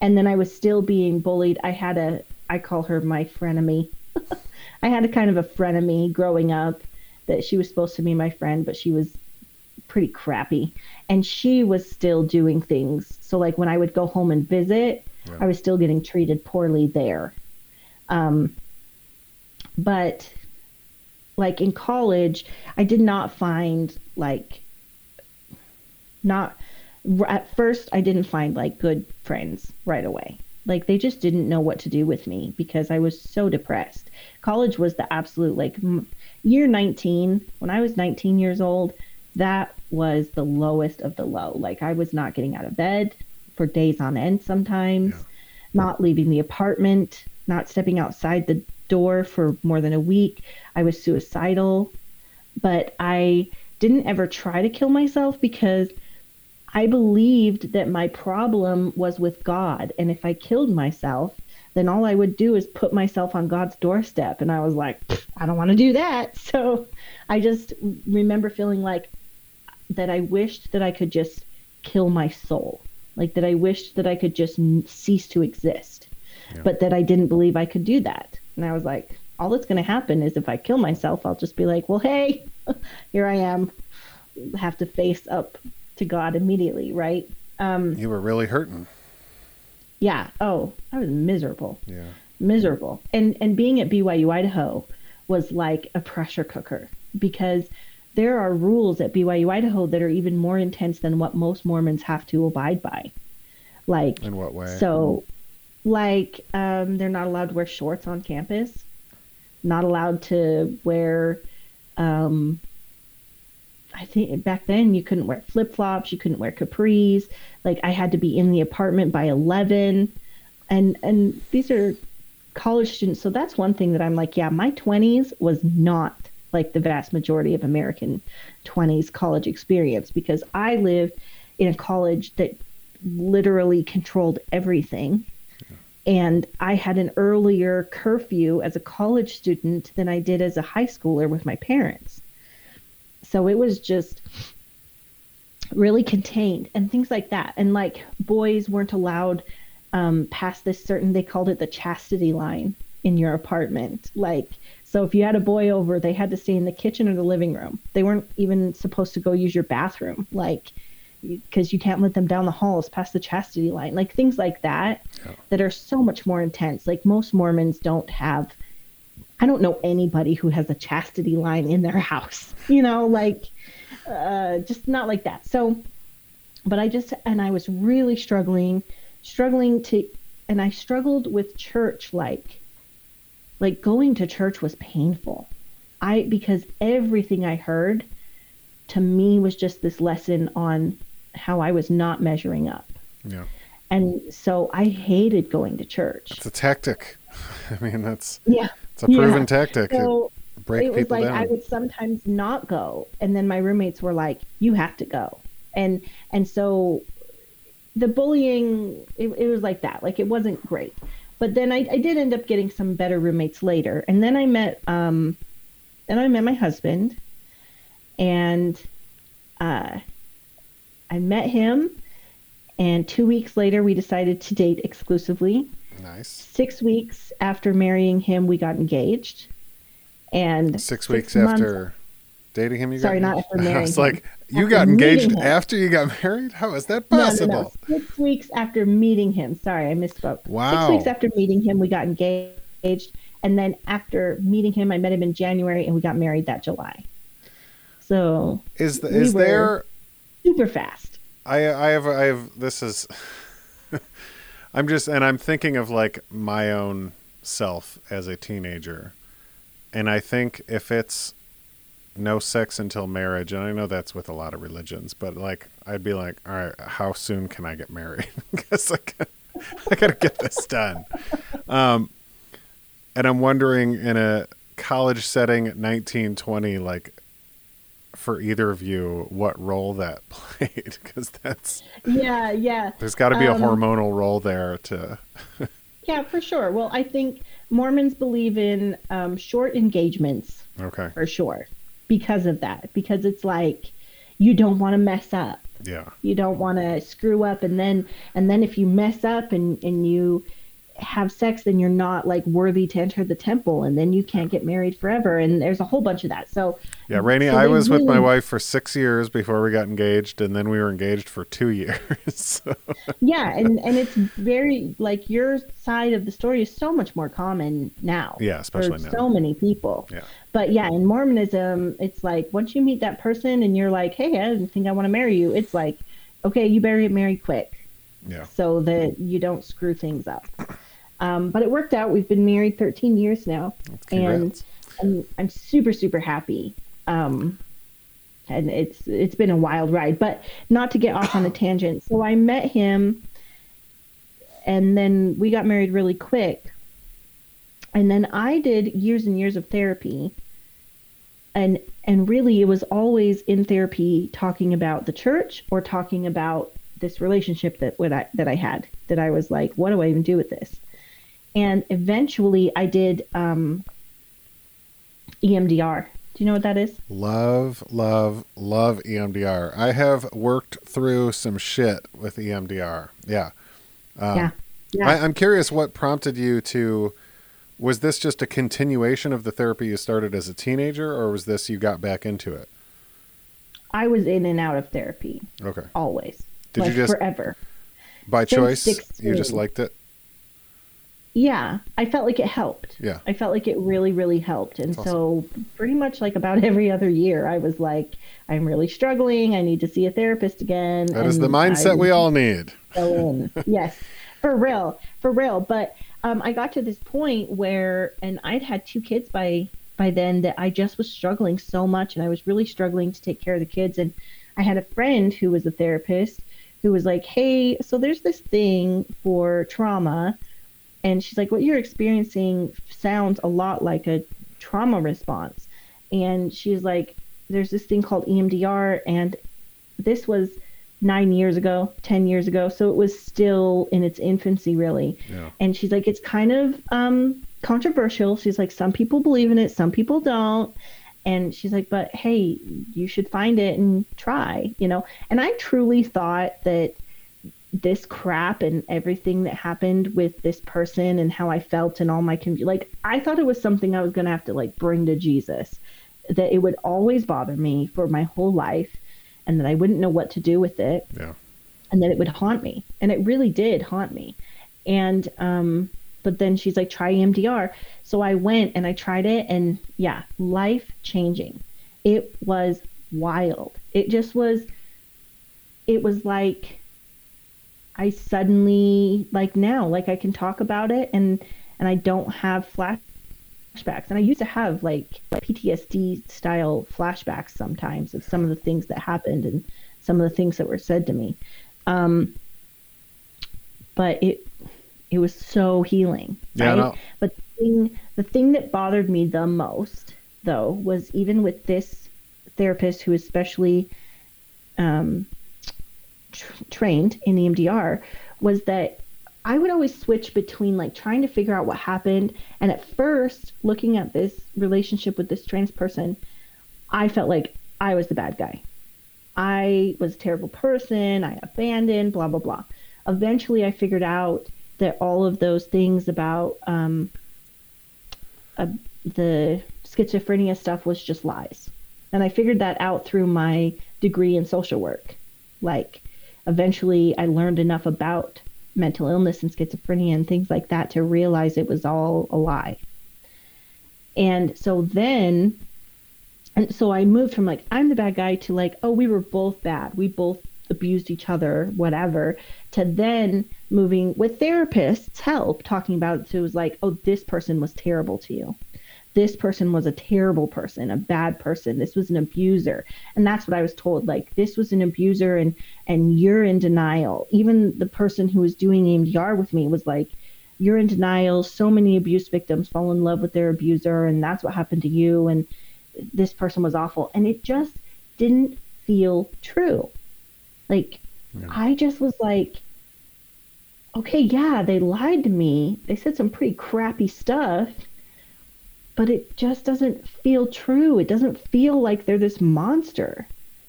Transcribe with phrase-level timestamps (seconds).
[0.00, 1.58] And then I was still being bullied.
[1.64, 3.88] I had a I call her my frenemy.
[4.82, 6.80] I had a kind of a frenemy growing up
[7.26, 9.16] that she was supposed to be my friend, but she was
[9.88, 10.72] pretty crappy.
[11.08, 13.18] And she was still doing things.
[13.20, 15.38] So like when I would go home and visit, Yeah.
[15.40, 17.32] I was still getting treated poorly there.
[18.08, 18.54] Um,
[19.76, 20.32] but
[21.36, 24.60] like in college, I did not find like
[26.22, 26.56] not
[27.26, 30.38] at first I didn't find like good friends right away.
[30.66, 34.10] Like they just didn't know what to do with me because I was so depressed.
[34.42, 36.06] College was the absolute like m-
[36.42, 38.92] year 19 when I was 19 years old,
[39.36, 41.52] that was the lowest of the low.
[41.56, 43.14] Like I was not getting out of bed
[43.54, 45.22] for days on end sometimes, Yeah.
[45.74, 50.42] not leaving the apartment, not stepping outside the door for more than a week.
[50.74, 51.92] I was suicidal,
[52.60, 53.48] but I
[53.78, 55.90] didn't ever try to kill myself because
[56.76, 59.94] I believed that my problem was with God.
[59.98, 61.34] And if I killed myself,
[61.72, 64.42] then all I would do is put myself on God's doorstep.
[64.42, 65.00] And I was like,
[65.38, 66.36] I don't want to do that.
[66.46, 66.86] So
[67.30, 67.72] I just
[68.06, 69.08] remember feeling like
[69.88, 71.46] that I wished that I could just
[71.82, 72.82] kill my soul.
[73.16, 76.08] Like that I wished that I could just cease to exist.
[76.54, 76.60] Yeah.
[76.62, 78.38] But that I didn't believe I could do that.
[78.54, 81.36] And I was like, all that's going to happen is if I kill myself, I'll
[81.36, 82.44] just be like, well, hey,
[83.12, 83.72] here I am.
[84.58, 85.56] Have to face up
[85.96, 87.28] to God immediately, right?
[87.58, 88.86] Um, You were really hurting.
[89.98, 90.28] yeah.
[90.40, 92.04] Oh, I was miserable, Yeah.
[92.38, 93.00] miserable.
[93.12, 94.84] And and being at BYU Idaho
[95.28, 96.88] was like a pressure cooker
[97.18, 97.66] because
[98.14, 102.02] there are rules at BYU Idaho that are even more intense than what most Mormons
[102.02, 103.10] have to abide by.
[103.86, 104.76] Like In what way?
[104.78, 105.24] so,
[105.84, 108.72] like, um, they're not allowed to wear shorts on campus,
[109.62, 111.38] not allowed to wear,
[111.96, 112.58] um,
[113.96, 117.24] I think back then you couldn't wear flip flops, you couldn't wear capris.
[117.64, 120.12] Like, I had to be in the apartment by 11.
[120.68, 121.94] And, and these are
[122.54, 123.20] college students.
[123.20, 126.16] So that's one thing that I'm like, yeah, my 20s was not
[126.52, 128.20] like the vast majority of American
[128.64, 131.14] 20s college experience because I lived
[131.58, 132.56] in a college that
[133.16, 135.24] literally controlled everything.
[136.06, 140.62] And I had an earlier curfew as a college student than I did as a
[140.62, 142.20] high schooler with my parents.
[143.30, 144.22] So it was just
[145.74, 147.54] really contained and things like that.
[147.56, 149.42] And like boys weren't allowed
[149.92, 154.10] um, past this certain, they called it the chastity line in your apartment.
[154.14, 154.48] Like,
[154.84, 157.14] so if you had a boy over, they had to stay in the kitchen or
[157.14, 157.78] the living room.
[157.92, 160.26] They weren't even supposed to go use your bathroom.
[160.32, 160.72] Like,
[161.22, 164.62] because you can't let them down the halls past the chastity line, like things like
[164.62, 165.32] that, Yeah.
[165.50, 166.86] that are so much more intense.
[166.86, 168.52] Like most Mormons don't have.
[169.40, 172.54] I don't know anybody who has a chastity line in their house.
[172.68, 173.44] You know, like
[174.06, 175.46] uh, just not like that.
[175.46, 175.82] So,
[176.64, 178.82] but I just and I was really struggling,
[179.22, 180.08] struggling to,
[180.48, 182.12] and I struggled with church.
[182.12, 182.60] Like,
[183.60, 185.48] like going to church was painful.
[186.00, 188.04] I because everything I heard
[188.88, 190.98] to me was just this lesson on
[191.34, 192.90] how I was not measuring up.
[193.24, 193.44] Yeah.
[193.90, 196.32] And so I hated going to church.
[196.32, 197.16] It's a tactic.
[197.70, 198.68] I mean, that's Yeah.
[198.96, 199.46] It's a proven Yeah.
[199.46, 199.92] tactic.
[199.92, 200.32] It So
[200.64, 201.36] break it was people like down.
[201.36, 205.42] I would sometimes not go, and then my roommates were like, "You have to go,"
[205.74, 207.02] and and so
[207.94, 210.02] the bullying it, it was like that.
[210.02, 210.94] Like it wasn't great,
[211.38, 214.46] but then I, I did end up getting some better roommates later, and then I
[214.46, 215.36] met um,
[216.08, 217.16] then I met my husband,
[218.18, 218.80] and
[219.60, 220.00] uh,
[221.10, 221.90] I met him,
[222.78, 225.68] and two weeks later we decided to date exclusively
[226.02, 226.28] nice.
[226.28, 229.46] six weeks after marrying him, we got engaged.
[230.32, 231.94] And Six weeks months- after
[232.54, 234.02] dating him, you Sorry, got not after I marrying was him.
[234.04, 236.52] like, you After got engaged after you got married?
[236.52, 237.72] How is that No, no, possible?
[237.88, 239.54] no, Six weeks after meeting him.
[239.62, 240.46] Sorry, I misspoke.
[240.46, 240.70] Wow.
[240.88, 243.12] Six weeks after meeting him, we got engaged.
[243.42, 246.62] And then after meeting him, I met him in January and we got married that
[246.62, 247.04] July.
[248.00, 249.84] So Is the, is there
[250.44, 251.18] super fast.
[251.44, 253.06] I I have I have this is
[254.76, 257.12] I'm just and I'm thinking of like my own
[257.42, 259.14] self as a teenager.
[259.92, 261.32] And I think if it's
[262.14, 265.68] no sex until marriage, and I know that's with a lot of religions, but like
[265.86, 268.28] I'd be like, all right, how soon can I get married?
[268.50, 269.28] Because I, got-
[269.90, 271.04] I got to get this done.
[271.68, 272.10] Um,
[273.14, 274.46] and I'm wondering in a
[274.76, 277.14] college setting, 1920, like
[278.16, 280.98] for either of you, what role that played?
[281.02, 282.92] Because that's Yeah, yeah.
[282.98, 285.18] there's got to be a Um, hormonal role there to.
[286.08, 286.70] Yeah, for sure.
[286.70, 291.08] Well, I think Mormons believe in um, short engagements Okay.
[291.12, 291.66] for sure
[292.06, 292.92] because of that.
[292.92, 293.90] Because it's like
[294.38, 295.58] you don't want to mess up.
[295.82, 296.08] Yeah.
[296.22, 298.06] You don't want to screw up, and then
[298.36, 300.44] and then if you mess up and and you
[300.98, 304.50] have sex, then you're not like worthy to enter the temple, and then you can't
[304.50, 305.38] get married forever.
[305.38, 306.48] And there's a whole bunch of that.
[306.50, 306.78] So
[307.08, 310.40] Yeah, Rainey, So I was with my wife for six years before we got engaged,
[310.40, 311.98] and then we were engaged for two years.
[312.26, 312.74] so,
[313.20, 317.28] yeah, and and it's very like your side of the story is so much more
[317.28, 318.36] common now.
[318.40, 319.10] Yeah, especially now.
[319.10, 320.08] so many people.
[320.12, 320.22] yeah.
[320.52, 324.40] But yeah, in Mormonism, it's like once you meet that person and you're like, hey,
[324.40, 325.54] I didn't think I want to marry you.
[325.54, 325.98] It's like,
[326.44, 327.78] okay, you better get married quick
[328.26, 328.44] Yeah.
[328.46, 330.46] so that you don't screw things up.
[331.20, 332.10] Um, but it worked out.
[332.10, 333.74] We've been married 13 years now,
[334.10, 334.62] and
[335.02, 336.74] I'm, I'm super super happy.
[337.06, 337.58] Um,
[338.48, 342.04] and it's it's been a wild ride, but not to get off on a tangent.
[342.04, 343.22] So I met him,
[344.66, 346.64] and then we got married really quick.
[347.94, 350.30] And then I did years and years of therapy,
[351.54, 356.72] and and really it was always in therapy talking about the church or talking about
[356.98, 360.08] this relationship that what I that I had that I was like, what do I
[360.08, 360.76] even do with this?
[361.56, 363.82] And eventually I did um,
[365.42, 366.06] EMDR.
[366.34, 366.94] Do you know what that is?
[367.08, 369.76] Love, love, love EMDR.
[369.76, 373.08] I have worked through some shit with EMDR.
[373.26, 373.50] Yeah.
[374.18, 374.50] Um, yeah.
[374.92, 375.08] Yeah.
[375.08, 377.14] I, I'm curious what prompted you to.
[377.78, 381.46] Was this just a continuation of the therapy you started as a teenager, or was
[381.46, 382.68] this you got back into it?
[383.92, 385.82] I was in and out of therapy Okay.
[385.94, 386.42] always.
[386.74, 387.56] Did you just- forever.
[388.28, 388.50] By Since
[388.84, 389.20] choice?
[389.22, 389.94] You just liked it?
[391.36, 392.96] Yeah, I felt like it helped.
[392.98, 393.18] Yeah.
[393.26, 394.78] I felt like it really, really helped.
[394.78, 395.44] And That's so,
[395.76, 398.14] pretty much like about every other year, I was like,
[398.48, 399.54] I'm really struggling.
[399.54, 401.08] I need to see a therapist again.
[401.08, 402.72] That is the mindset I we all need.
[403.66, 404.02] yes,
[404.40, 405.60] for real, for real.
[405.60, 409.68] But um, I got to this point where, and I'd had two kids by
[409.98, 413.20] by then that I just was struggling so much, and I was really struggling to
[413.20, 413.98] take care of the kids.
[413.98, 414.14] And
[414.56, 416.40] I had a friend who was a therapist
[416.80, 420.38] who was like, "Hey, so there's this thing for trauma."
[421.04, 424.24] And she's like, what you're experiencing sounds a lot like a
[424.58, 425.68] trauma response.
[426.12, 427.16] And she's like,
[427.48, 429.36] there's this thing called EMDR, and
[429.98, 430.50] this was
[431.00, 432.68] nine years ago, 10 years ago.
[432.68, 435.18] So it was still in its infancy, really.
[435.28, 435.50] Yeah.
[435.60, 438.36] And she's like, it's kind of um, controversial.
[438.36, 440.74] She's like, some people believe in it, some people don't.
[441.24, 442.58] And she's like, but hey,
[442.94, 445.04] you should find it and try, you know?
[445.28, 446.94] And I truly thought that
[447.82, 452.22] this crap and everything that happened with this person and how I felt and all
[452.22, 455.06] my like I thought it was something I was going to have to like bring
[455.06, 455.78] to Jesus.
[456.28, 458.96] That it would always bother me for my whole life
[459.46, 461.06] and that I wouldn't know what to do with it.
[461.16, 461.34] Yeah.
[461.92, 462.84] and that it would haunt me.
[463.00, 464.34] And it really did haunt me.
[464.86, 465.90] And um
[466.22, 467.72] but then she's like try EMDR
[468.02, 471.60] so I went and I tried it and yeah life changing.
[472.04, 472.80] It was
[473.12, 473.72] wild.
[473.92, 474.62] It just was
[475.86, 476.75] it was like
[477.96, 481.42] I suddenly like now like I can talk about it and
[481.78, 484.08] and I don't have flashbacks.
[484.08, 488.86] And I used to have like PTSD style flashbacks sometimes of some of the things
[488.86, 489.64] that happened and
[490.00, 491.34] some of the things that were said to me.
[491.86, 492.34] Um
[493.94, 494.46] but it
[495.10, 496.76] it was so healing Yeah, right?
[496.76, 496.94] no.
[497.20, 502.08] but the thing the thing that bothered me the most though was even with this
[502.56, 503.88] therapist who especially
[504.78, 505.26] um
[506.36, 508.02] tr- trained in E EMDR
[508.40, 509.00] was that
[509.44, 513.52] I would always switch between like trying to figure out what happened and at first
[513.62, 516.16] looking at this relationship with this trans person
[516.90, 518.62] I felt like I was the bad guy.
[519.36, 522.64] I was a terrible person, I abandoned, blah blah blah.
[523.06, 524.46] Eventually I figured out
[524.78, 527.10] that all of those things about um
[528.58, 528.66] uh,
[529.04, 531.70] the schizophrenia stuff was just lies.
[532.12, 535.16] And I figured that out through my degree in social work.
[535.62, 536.02] Like,
[536.46, 538.40] eventually, I learned enough about
[538.74, 542.76] mental illness and schizophrenia and things like that to realize it was all a lie.
[544.16, 545.58] And so then,
[546.54, 549.20] and so I moved from like, I'm the bad guy to like, oh, we were
[549.20, 549.94] both bad.
[549.94, 550.38] We both
[550.70, 552.36] abused each other, whatever,
[552.72, 556.28] to then moving with therapists' help, talking about it.
[556.28, 558.54] So it was like, oh, this person was terrible to you.
[559.16, 561.78] This person was a terrible person, a bad person.
[561.78, 562.84] This was an abuser.
[563.16, 564.06] And that's what I was told.
[564.06, 565.54] Like this was an abuser and
[565.86, 567.26] and you're in denial.
[567.30, 570.10] Even the person who was doing EMDR with me was like,
[570.58, 571.42] You're in denial.
[571.42, 574.88] So many abuse victims fall in love with their abuser and that's what happened to
[574.88, 575.46] you and
[576.12, 577.10] this person was awful.
[577.14, 577.72] And it just
[578.18, 579.88] didn't feel true.
[580.68, 581.00] Like
[581.32, 581.46] Yeah.
[581.50, 582.56] I just was like,
[583.96, 585.78] okay, yeah, they lied to me.
[585.86, 587.70] They said some pretty crappy stuff,
[588.96, 590.98] but it just doesn't feel true.
[590.98, 593.26] It doesn't feel like they're this monster.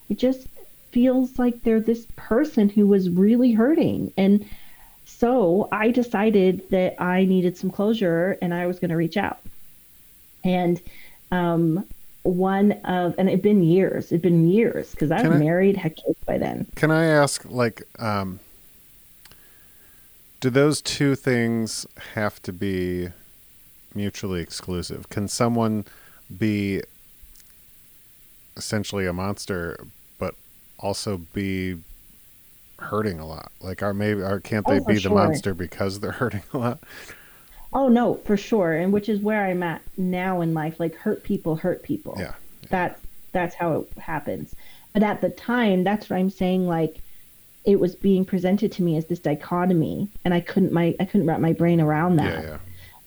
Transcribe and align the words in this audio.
It 0.09 0.17
just 0.17 0.47
feels 0.91 1.37
like 1.37 1.63
they're 1.63 1.81
this 1.81 2.07
person 2.15 2.69
who 2.69 2.87
was 2.87 3.09
really 3.09 3.51
hurting. 3.51 4.13
And 4.17 4.47
so 5.05 5.67
I 5.71 5.91
decided 5.91 6.69
that 6.69 7.01
I 7.01 7.25
needed 7.25 7.57
some 7.57 7.69
closure 7.69 8.37
and 8.41 8.53
I 8.53 8.67
was 8.67 8.79
going 8.79 8.89
to 8.89 8.95
reach 8.95 9.17
out. 9.17 9.39
And 10.43 10.81
um, 11.31 11.85
one 12.23 12.71
of, 12.85 13.15
and 13.17 13.27
it'd 13.27 13.41
been 13.41 13.63
years, 13.63 14.11
it'd 14.11 14.21
been 14.21 14.49
years 14.49 14.91
because 14.91 15.11
I 15.11 15.21
was 15.21 15.35
I- 15.35 15.39
married, 15.39 15.75
had 15.75 15.95
kids 15.97 16.17
by 16.25 16.37
then. 16.37 16.65
Can 16.75 16.89
I 16.89 17.05
ask, 17.05 17.43
like, 17.49 17.83
um, 17.99 18.39
do 20.39 20.49
those 20.49 20.81
two 20.81 21.15
things 21.15 21.85
have 22.13 22.41
to 22.43 22.53
be 22.53 23.09
mutually 23.93 24.41
exclusive? 24.41 25.09
Can 25.09 25.27
someone 25.27 25.85
be 26.37 26.81
essentially 28.55 29.05
a 29.05 29.13
monster, 29.13 29.77
but 30.19 30.35
also 30.79 31.17
be 31.33 31.77
hurting 32.79 33.19
a 33.19 33.25
lot? 33.25 33.51
Like, 33.61 33.81
are 33.83 33.93
maybe, 33.93 34.21
or 34.21 34.39
can't 34.39 34.65
they 34.65 34.79
Oh, 34.79 34.85
be 34.85 34.97
the 34.97 35.09
monster 35.09 35.53
because 35.53 35.99
they're 35.99 36.11
hurting 36.23 36.43
a 36.53 36.57
lot? 36.57 36.79
Oh 37.73 37.89
no, 37.89 38.15
for 38.25 38.37
sure, 38.37 38.73
and 38.73 38.93
which 38.93 39.09
is 39.09 39.19
where 39.19 39.43
I'm 39.45 39.61
at 39.61 39.81
now 39.97 40.41
in 40.41 40.53
life. 40.53 40.79
Like 40.79 40.95
hurt 40.95 41.23
people 41.23 41.57
hurt 41.57 41.83
people. 41.83 42.15
Yeah. 42.17 42.33
That's 42.69 42.99
that's 43.33 43.55
how 43.55 43.73
it 43.81 43.99
happens. 43.99 44.55
But 44.93 45.03
at 45.03 45.21
the 45.21 45.29
time, 45.29 45.83
that's 45.83 46.09
what 46.09 46.17
I'm 46.17 46.29
saying. 46.29 46.65
Like 46.65 46.97
it 47.65 47.79
was 47.79 47.93
being 47.93 48.23
presented 48.23 48.71
to 48.73 48.83
me 48.83 48.95
as 48.97 49.05
this 49.05 49.19
dichotomy, 49.19 50.07
and 50.23 50.33
I 50.33 50.39
couldn't 50.39 50.71
my 50.71 50.95
I 50.99 51.05
couldn't 51.05 51.27
wrap 51.27 51.41
my 51.41 51.53
brain 51.53 51.81
around 51.81 52.15
that. 52.15 52.43
Yeah, 52.43 52.49
yeah. 52.51 52.57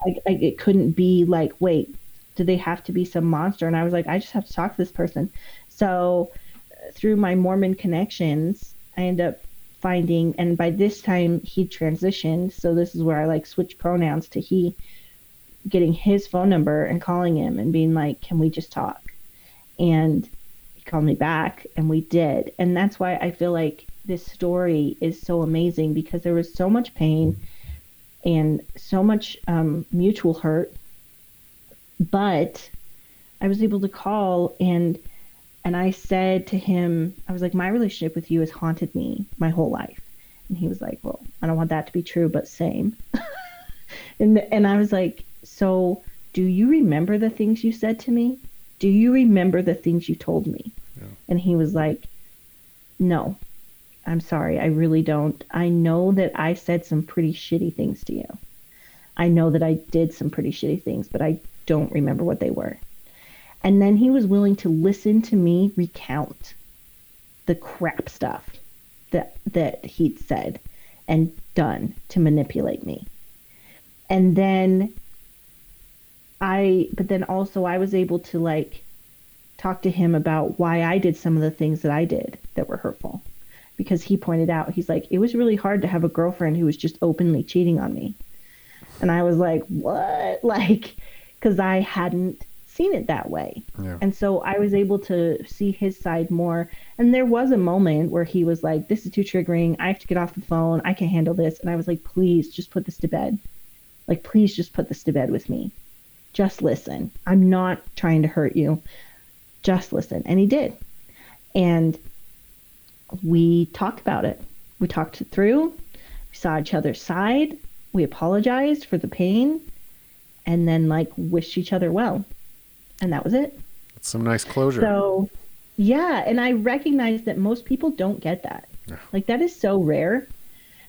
I, 0.07 0.15
it 0.27 0.59
couldn't 0.59 0.93
be 0.93 1.25
like, 1.25 1.53
wait, 1.61 1.95
do 2.37 2.45
they 2.45 2.57
have 2.57 2.83
to 2.85 2.93
be 2.93 3.05
some 3.05 3.25
monster? 3.25 3.67
And 3.67 3.77
I 3.77 3.85
was 3.85 3.93
like, 3.93 4.07
I 4.07 4.19
just 4.19 4.33
have 4.33 4.47
to 4.47 4.53
talk 4.53 4.73
to 4.73 4.77
this 4.79 4.93
person. 4.93 5.31
So 5.69 6.33
uh, 6.73 6.93
through 6.95 7.17
my 7.17 7.35
Mormon 7.35 7.75
connections, 7.75 8.75
I 8.97 9.03
end 9.03 9.21
up 9.21 9.41
finding, 9.81 10.35
and 10.39 10.57
by 10.57 10.71
this 10.71 11.01
time 11.03 11.41
he 11.43 11.67
transitioned. 11.67 12.53
So 12.53 12.75
this 12.75 12.95
is 12.95 13.03
where 13.03 13.21
I 13.21 13.27
like 13.27 13.47
switch 13.47 13.79
pronouns 13.79 14.29
to 14.31 14.41
he, 14.41 14.77
getting 15.69 15.93
his 15.93 16.27
phone 16.27 16.49
number 16.49 16.85
and 16.85 17.01
calling 17.01 17.37
him 17.37 17.59
and 17.59 17.73
being 17.73 17.95
like, 17.95 18.21
can 18.21 18.39
we 18.39 18.51
just 18.51 18.73
talk? 18.73 19.13
And 19.79 20.29
he 20.75 20.83
called 20.83 21.05
me 21.05 21.15
back 21.15 21.67
and 21.77 21.89
we 21.89 22.03
did. 22.03 22.53
And 22.59 22.77
that's 22.77 22.99
why 22.99 23.17
I 23.17 23.31
feel 23.31 23.53
like 23.53 23.87
this 24.05 24.25
story 24.25 24.97
is 25.01 25.21
so 25.21 25.43
amazing 25.43 25.95
because 25.95 26.23
there 26.23 26.35
was 26.35 26.55
so 26.55 26.71
much 26.71 26.95
pain 26.95 27.37
and 28.25 28.61
so 28.77 29.03
much 29.03 29.37
um, 29.47 29.87
mutual 29.93 30.35
hurt. 30.35 30.73
But 31.99 32.69
I 33.41 33.49
was 33.49 33.63
able 33.63 33.81
to 33.81 33.89
call 33.89 34.57
and 34.61 34.99
and 35.63 35.77
I 35.77 35.91
said 35.91 36.47
to 36.49 36.59
him, 36.59 37.15
I 37.29 37.33
was 37.33 37.43
like, 37.43 37.53
my 37.53 37.69
relationship 37.69 38.15
with 38.15 38.31
you 38.31 38.41
has 38.41 38.51
haunted 38.51 38.95
me 38.95 39.27
my 39.39 39.51
whole 39.51 39.69
life. 39.71 40.01
And 40.49 40.57
he 40.57 40.69
was 40.69 40.81
like, 40.81 40.99
well, 41.03 41.21
I 41.43 41.47
don't 41.47 41.57
want 41.57 41.69
that 41.69 41.87
to 41.87 41.93
be 41.93 42.03
true, 42.03 42.31
but 42.31 42.49
same. 42.49 42.97
and 44.21 44.39
and 44.39 44.67
I 44.67 44.79
was 44.79 44.93
like, 44.93 45.25
so 45.43 46.03
do 46.33 46.43
you 46.43 46.69
remember 46.69 47.19
the 47.19 47.31
things 47.31 47.65
you 47.65 47.73
said 47.73 48.01
to 48.01 48.11
me? 48.11 48.39
Do 48.79 48.89
you 48.89 49.13
remember 49.13 49.63
the 49.63 49.75
things 49.75 50.09
you 50.09 50.15
told 50.15 50.47
me? 50.47 50.73
Yeah. 50.97 51.09
And 51.29 51.41
he 51.41 51.57
was 51.57 51.75
like, 51.75 52.05
no, 52.99 53.37
I'm 54.11 54.19
sorry, 54.19 54.59
I 54.59 54.67
really 54.67 55.03
don't. 55.03 55.45
I 55.53 55.69
know 55.69 56.11
that 56.11 56.33
I 56.35 56.55
said 56.55 56.85
some 56.85 57.05
pretty 57.05 57.33
shitty 57.33 57.73
things 57.73 58.03
to 58.05 58.13
you. 58.13 58.27
I 59.17 59.29
know 59.29 59.51
that 59.51 59.63
I 59.63 59.75
did 59.75 60.13
some 60.13 60.31
pretty 60.31 60.51
shitty 60.51 60.83
things, 60.83 61.07
but 61.07 61.23
I 61.23 61.39
don't 61.67 61.93
remember 61.93 62.25
what 62.25 62.41
they 62.41 62.51
were. 62.51 62.77
And 63.63 63.81
then 63.81 63.97
he 63.97 64.11
was 64.11 64.27
willing 64.27 64.57
to 64.57 64.69
listen 64.69 65.23
to 65.23 65.37
me 65.37 65.71
recount 65.77 66.55
the 67.47 67.55
crap 67.55 68.09
stuff 68.09 68.51
that 69.13 69.37
that 69.53 69.85
he'd 69.85 70.19
said 70.19 70.59
and 71.07 71.33
done 71.55 71.95
to 72.09 72.19
manipulate 72.19 72.85
me. 72.85 73.07
And 74.09 74.35
then 74.35 74.93
I 76.41 76.89
but 76.95 77.07
then 77.07 77.23
also 77.23 77.65
I 77.65 77.79
was 77.79 77.95
able 77.95 78.19
to 78.31 78.41
like 78.41 78.83
talk 79.57 79.83
to 79.83 79.91
him 79.91 80.17
about 80.17 80.59
why 80.59 80.83
I 80.83 80.99
did 80.99 81.17
some 81.17 81.37
of 81.37 81.43
the 81.43 81.51
things 81.53 81.83
that 81.83 81.93
I 81.93 82.07
did 82.07 82.39
that 82.57 82.69
were 82.69 82.79
hurtful. 82.79 83.23
Because 83.81 84.03
he 84.03 84.19
pointed 84.19 84.51
out, 84.51 84.75
he's 84.75 84.91
like, 84.91 85.07
it 85.11 85.17
was 85.17 85.35
really 85.35 85.57
hard 85.57 85.81
to 85.81 85.89
have 85.89 86.05
a 86.05 86.09
girlfriend 86.09 86.59
who 86.59 86.67
was 86.67 86.77
just 86.77 86.99
openly 87.01 87.43
cheating 87.43 87.81
on 87.81 87.95
me. 87.95 88.15
And 89.01 89.11
I 89.11 89.23
was 89.23 89.39
like, 89.39 89.65
what? 89.69 90.45
Like, 90.45 90.95
because 91.39 91.59
I 91.59 91.81
hadn't 91.81 92.45
seen 92.67 92.93
it 92.93 93.07
that 93.07 93.31
way. 93.31 93.63
Yeah. 93.83 93.97
And 94.03 94.15
so 94.15 94.41
I 94.41 94.59
was 94.59 94.75
able 94.75 94.99
to 95.01 95.43
see 95.47 95.71
his 95.71 95.99
side 95.99 96.31
more. 96.31 96.71
And 96.99 97.15
there 97.15 97.25
was 97.25 97.53
a 97.53 97.57
moment 97.57 98.11
where 98.11 98.25
he 98.25 98.45
was 98.45 98.63
like, 98.63 98.89
this 98.89 99.07
is 99.07 99.13
too 99.13 99.23
triggering. 99.23 99.77
I 99.79 99.89
have 99.89 100.01
to 100.01 100.07
get 100.07 100.19
off 100.19 100.35
the 100.35 100.43
phone. 100.43 100.83
I 100.85 100.93
can't 100.93 101.11
handle 101.11 101.33
this. 101.33 101.59
And 101.61 101.71
I 101.71 101.77
was 101.77 101.89
like, 101.89 102.05
please 102.05 102.51
just 102.51 102.71
put 102.71 102.85
this 102.85 102.99
to 102.99 103.09
bed. 103.09 103.39
Like, 104.07 104.23
please 104.23 104.55
just 104.55 104.75
put 104.75 104.91
this 104.91 105.03
to 105.05 105.13
bed 105.13 105.31
with 105.31 105.49
me. 105.49 105.71
Just 106.35 106.61
listen. 106.61 107.11
I'm 107.27 107.49
not 107.49 107.81
trying 107.97 108.21
to 108.23 108.29
hurt 108.29 108.55
you. 108.55 108.83
Just 109.63 109.95
listen. 109.95 110.23
And 110.27 110.39
he 110.39 110.47
did. 110.47 110.77
And 111.55 111.99
we 113.23 113.67
talked 113.67 114.01
about 114.01 114.25
it. 114.25 114.41
We 114.79 114.89
talked 114.89 115.21
it 115.21 115.31
through. 115.31 115.71
We 115.71 116.37
saw 116.37 116.59
each 116.59 116.75
other's 116.75 117.03
side. 117.03 117.57
We 117.93 118.05
apologized 118.05 118.85
for 118.85 118.99
the 118.99 119.09
pain 119.09 119.61
and 120.47 120.67
then 120.67 120.89
like 120.89 121.11
wished 121.17 121.59
each 121.59 121.73
other 121.73 121.93
well. 121.93 122.25
And 123.03 123.13
that 123.13 123.25
was 123.25 123.35
it. 123.35 123.59
It's 123.97 124.09
some 124.09 124.25
nice 124.25 124.45
closure. 124.45 124.81
So, 124.81 125.29
yeah, 125.77 126.23
and 126.27 126.41
I 126.41 126.53
recognize 126.53 127.23
that 127.23 127.39
most 127.39 127.65
people 127.65 127.91
don't 127.91 128.21
get 128.21 128.43
that. 128.43 128.69
Yeah. 128.87 128.97
Like 129.13 129.27
that 129.27 129.41
is 129.41 129.55
so 129.55 129.79
rare. 129.79 130.27